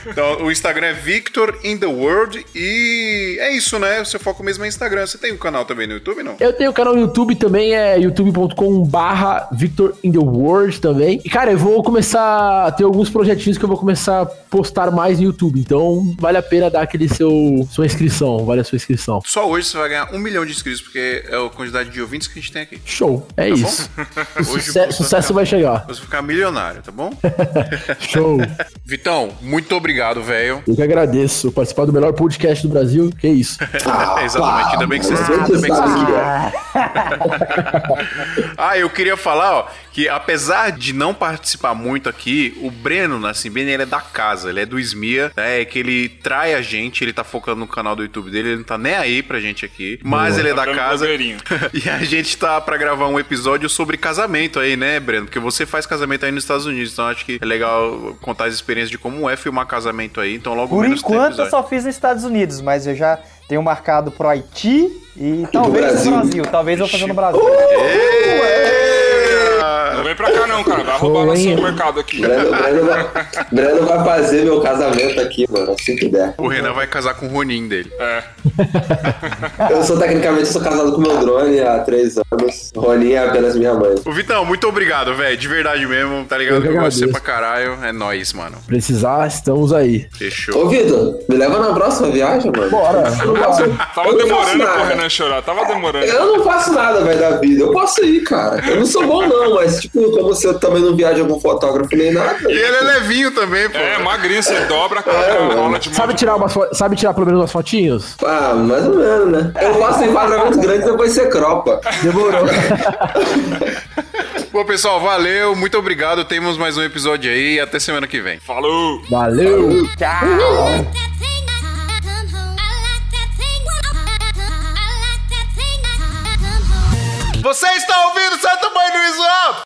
Então, 0.07 0.45
o 0.45 0.53
Instagram 0.53 0.87
é 0.87 0.93
Victor 0.93 1.59
in 1.65 1.77
the 1.79 1.87
World 1.87 2.47
e 2.55 3.37
é 3.41 3.53
isso, 3.57 3.77
né? 3.77 4.01
O 4.01 4.05
seu 4.05 4.21
foco 4.21 4.41
mesmo 4.43 4.65
é 4.65 4.69
Instagram. 4.69 5.05
Você 5.05 5.19
tem 5.19 5.33
um 5.33 5.37
canal 5.37 5.65
também 5.65 5.87
no 5.87 5.95
YouTube, 5.95 6.23
não? 6.23 6.37
Eu 6.39 6.53
tenho 6.53 6.73
canal 6.73 6.95
no 6.95 7.01
YouTube 7.01 7.35
também, 7.35 7.75
é 7.75 7.99
youtube.com 7.99 8.85
barra 8.85 9.49
Victor 9.53 9.95
in 10.05 10.13
the 10.13 10.19
World 10.21 10.81
também. 10.81 11.21
E, 11.25 11.29
cara, 11.29 11.51
eu 11.53 11.59
vou 11.59 11.83
começar 11.83 12.67
a 12.67 12.71
ter 12.71 12.85
alguns 12.85 13.11
projetinhos 13.11 13.59
que 13.59 13.65
eu 13.65 13.69
vou 13.69 13.77
começar 13.77 14.23
a 14.23 14.27
postar 14.27 14.93
mais 14.93 15.19
no 15.19 15.25
YouTube. 15.25 15.59
Então, 15.59 16.15
vale 16.21 16.39
a 16.39 16.43
pena 16.43 16.71
dar 16.71 16.83
aquele 16.83 17.09
seu 17.09 17.67
sua 17.73 17.85
inscrição, 17.85 18.45
vale 18.45 18.61
a 18.61 18.65
sua 18.65 18.77
inscrição. 18.77 19.21
Só 19.27 19.49
hoje 19.49 19.67
você 19.67 19.77
vai 19.77 19.89
ganhar 19.89 20.15
um 20.15 20.19
milhão 20.19 20.47
de 20.47 20.53
inscritos, 20.53 20.81
porque 20.81 21.25
é 21.29 21.35
a 21.37 21.49
quantidade 21.51 21.91
de 21.91 22.01
ouvintes 22.01 22.29
que 22.29 22.39
a 22.39 22.43
gente 22.43 22.53
tem 22.53 22.63
aqui. 22.63 22.81
Show, 22.85 23.27
é 23.37 23.49
Tá 23.51 23.57
bom? 23.57 23.63
isso. 23.69 23.91
O 24.37 24.53
Hoje 24.53 24.67
suce- 24.67 24.73
você 24.87 24.93
sucesso 24.93 25.35
vai 25.35 25.45
chegar. 25.45 25.81
Você 25.89 25.95
vai 25.95 26.05
ficar 26.05 26.23
milionário, 26.23 26.81
tá 26.81 26.93
bom? 26.93 27.11
Show. 28.01 28.39
Vitão, 28.85 29.31
muito 29.43 29.75
obrigado, 29.75 30.23
velho. 30.23 30.63
Eu 30.67 30.75
que 30.77 30.83
agradeço 30.83 31.51
participar 31.53 31.85
do 31.87 31.93
melhor 31.93 32.13
podcast 32.13 32.67
do 32.67 32.73
Brasil. 32.73 33.11
Que 33.19 33.29
isso. 33.29 33.59
Ah, 33.87 34.23
Exatamente, 34.25 34.73
ainda 34.75 34.87
bem 34.87 35.01
que 35.01 35.07
você 35.07 35.15
a 35.15 35.35
ainda 35.35 35.47
gente 35.47 35.61
bem 35.63 35.71
que 35.73 36.13
é. 36.13 36.53
Ah, 38.59 38.79
eu 38.79 38.89
queria 38.91 39.17
falar, 39.17 39.53
ó, 39.55 39.67
que 39.93 40.09
apesar 40.09 40.71
de 40.73 40.93
não 40.93 41.13
participar 41.15 41.75
muito 41.75 42.09
aqui, 42.09 42.57
o 42.63 42.71
Breno, 42.71 43.19
na 43.19 43.35
Simbene, 43.35 43.71
ele 43.73 43.83
é 43.83 43.87
da 43.87 44.01
casa, 44.01 44.49
ele 44.51 44.61
é 44.61 44.67
do 44.67 44.79
Smia, 44.79 45.33
né? 45.37 45.61
É 45.61 45.65
que 45.65 45.79
ele 45.79 46.09
trai 46.09 46.55
a 46.55 46.63
gente, 46.63 47.03
ele 47.03 47.13
tá 47.13 47.25
focando 47.25 47.61
no 47.61 47.67
canal 47.67 47.95
do 47.97 48.03
YouTube 48.03 48.31
dele, 48.31 48.49
ele 48.51 48.57
não 48.59 48.65
tá 48.65 48.79
nem 48.79 48.95
aí 48.95 49.23
pra 49.23 49.41
gente 49.41 49.65
aqui, 49.65 49.99
mas 50.03 50.39
ele 50.39 50.51
é 50.51 50.55
da 50.55 50.65
Tá 50.67 50.75
casa. 50.75 51.07
blogueirinho. 51.07 51.39
e 51.73 51.89
a 51.89 51.99
gente 52.05 52.37
tá 52.37 52.61
pra 52.61 52.77
gravar 52.77 53.07
um 53.09 53.19
episódio 53.19 53.69
sobre 53.69 53.97
casamento 53.97 54.59
aí, 54.59 54.77
né, 54.77 54.99
Breno? 55.01 55.27
Porque 55.27 55.39
você 55.39 55.65
faz 55.65 55.87
casamento 55.87 56.25
aí 56.25 56.33
nos 56.33 56.45
Estados 56.45 56.67
Unidos, 56.67 56.93
então 56.93 57.07
acho 57.07 57.25
que 57.25 57.39
é 57.41 57.45
legal 57.45 57.56
contar 58.21 58.47
as 58.47 58.55
experiências 58.55 58.91
de 58.91 58.99
como 58.99 59.29
é 59.29 59.37
filmar 59.37 59.67
casamento 59.67 60.21
aí, 60.21 60.35
então 60.35 60.55
logo 60.55 60.75
Por 60.75 60.83
menos 60.83 61.01
enquanto 61.01 61.41
eu 61.41 61.51
só 61.51 61.63
fiz 61.63 61.85
nos 61.85 61.95
Estados 61.95 62.25
Unidos, 62.25 62.61
mas 62.61 62.87
eu 62.87 62.95
já 62.95 63.19
tenho 63.49 63.63
marcado 63.63 64.11
pro 64.11 64.29
Haiti 64.29 64.91
e 65.17 65.47
talvez 65.53 65.85
Brasil. 65.85 66.11
no 66.11 66.17
Brasil. 66.19 66.45
Talvez 66.45 66.81
eu 66.81 66.89
fazer 66.89 67.07
no 67.07 67.15
Brasil. 67.15 67.41
Não 69.97 70.05
vem 70.05 70.15
pra 70.15 70.31
cá 70.31 70.47
não, 70.47 70.65
cara. 70.65 70.85
Vai 70.85 70.99
roubar 70.99 71.19
Foi, 71.21 71.27
nosso 71.27 71.49
hein? 71.49 71.63
mercado 71.63 72.01
aqui. 72.01 72.21
Breno, 72.21 72.51
Breno, 72.51 72.85
vai, 72.87 73.11
Breno 73.53 73.87
vai 73.87 74.05
fazer 74.05 74.45
meu 74.45 74.61
casamento 74.61 75.21
aqui, 75.21 75.47
mano, 75.51 75.73
assim 75.73 75.97
que 75.97 76.09
der. 76.09 76.35
O 76.39 76.49
Renan 76.49 76.73
vai 76.73 76.87
casar 76.87 77.15
com 77.15 77.27
o 77.27 77.29
Ronin 77.31 77.69
dele. 77.69 77.91
É. 77.99 78.23
Eu 79.71 79.83
sou, 79.83 79.99
tecnicamente, 79.99 80.47
sou 80.47 80.63
casado 80.63 80.93
com 80.93 81.01
meu 81.01 81.19
drone 81.19 81.61
há 81.61 81.81
três 81.81 82.17
anos. 82.17 82.71
Roninha 82.77 83.21
é 83.21 83.29
apenas 83.29 83.57
minha 83.57 83.75
mãe. 83.75 83.95
Ô, 84.05 84.13
Vitão, 84.13 84.45
muito 84.45 84.67
obrigado, 84.69 85.15
velho. 85.15 85.37
De 85.37 85.49
verdade 85.49 85.87
mesmo, 85.87 86.25
tá 86.25 86.39
ligado? 86.39 86.65
Eu 86.65 86.73
eu 86.77 86.81
gosto 86.81 86.99
de 86.99 87.07
você 87.07 87.11
pra 87.11 87.21
caralho. 87.21 87.79
É 87.83 87.93
nóis, 87.93 88.33
mano. 88.33 88.57
Precisar, 88.67 89.27
estamos 89.27 89.73
aí. 89.73 90.07
Fechou. 90.13 90.65
Ô, 90.65 90.69
Vitor, 90.69 91.19
me 91.29 91.37
leva 91.37 91.59
na 91.59 91.75
próxima 91.75 92.11
viagem, 92.11 92.53
mano. 92.55 92.71
Bora. 92.71 93.05
Eu 93.21 93.27
não 93.29 93.37
faço, 93.37 93.63
Tava 93.95 94.09
eu 94.09 94.17
demorando 94.17 94.65
pro. 94.65 94.85
Renan 94.85 95.09
chorar. 95.09 95.43
Tava 95.43 95.65
demorando. 95.67 96.05
Eu 96.05 96.37
não 96.37 96.45
faço 96.45 96.73
nada, 96.73 97.03
velho, 97.03 97.19
da 97.21 97.31
vida. 97.39 97.63
Eu 97.63 97.73
posso 97.73 98.05
ir, 98.05 98.23
cara. 98.23 98.63
Eu 98.69 98.77
não 98.77 98.87
sou 98.87 99.07
bom, 99.07 99.27
não, 99.27 99.51
mas, 99.57 99.81
tipo, 99.81 100.11
como 100.11 100.29
você 100.29 100.53
também 100.55 100.83
não 100.83 100.95
viaja 100.95 101.25
com 101.25 101.41
fotógrafo 101.41 101.97
nem 101.97 102.13
nada. 102.13 102.39
E 102.43 102.53
ele 102.53 102.77
é 102.77 102.81
levinho 102.83 103.31
também, 103.31 103.69
pô. 103.69 103.79
É, 103.79 103.99
magrinho, 103.99 104.43
você 104.43 104.59
dobra 104.67 105.01
a 105.01 105.03
É, 105.03 105.03
cara, 105.03 105.55
rola 105.55 105.79
de 105.79 105.95
Sabe 105.95 106.15
tirar, 106.15 106.37
umas 106.37 106.55
sabe 106.73 106.97
tirar 106.97 107.15
pelo 107.15 107.27
menos 107.27 107.41
umas 107.41 107.53
fotinhos? 107.53 108.17
Ah, 108.23 108.55
mais 108.55 108.87
ou 108.87 108.97
menos, 108.97 109.29
né? 109.29 109.53
Eu 109.61 109.75
faço 109.75 110.05
enquadramento 110.05 110.59
grande 110.61 110.83
e 110.83 110.91
depois 110.91 111.13
você 111.13 111.27
cropa. 111.29 111.81
Demorou. 112.03 112.47
Pô, 114.53 114.65
pessoal, 114.65 115.01
valeu. 115.01 115.55
Muito 115.55 115.77
obrigado. 115.79 116.25
Temos 116.25 116.57
mais 116.57 116.77
um 116.77 116.83
episódio 116.83 117.31
aí. 117.31 117.61
Até 117.61 117.79
semana 117.79 118.07
que 118.07 118.21
vem. 118.21 118.39
Falou! 118.41 119.03
Valeu. 119.11 119.87
Você 127.47 127.69
está 127.75 128.09
ouvindo 128.09 128.41
Santo 128.41 128.75
Mãe 128.75 128.91
do 128.91 128.99
Visual? 128.99 129.63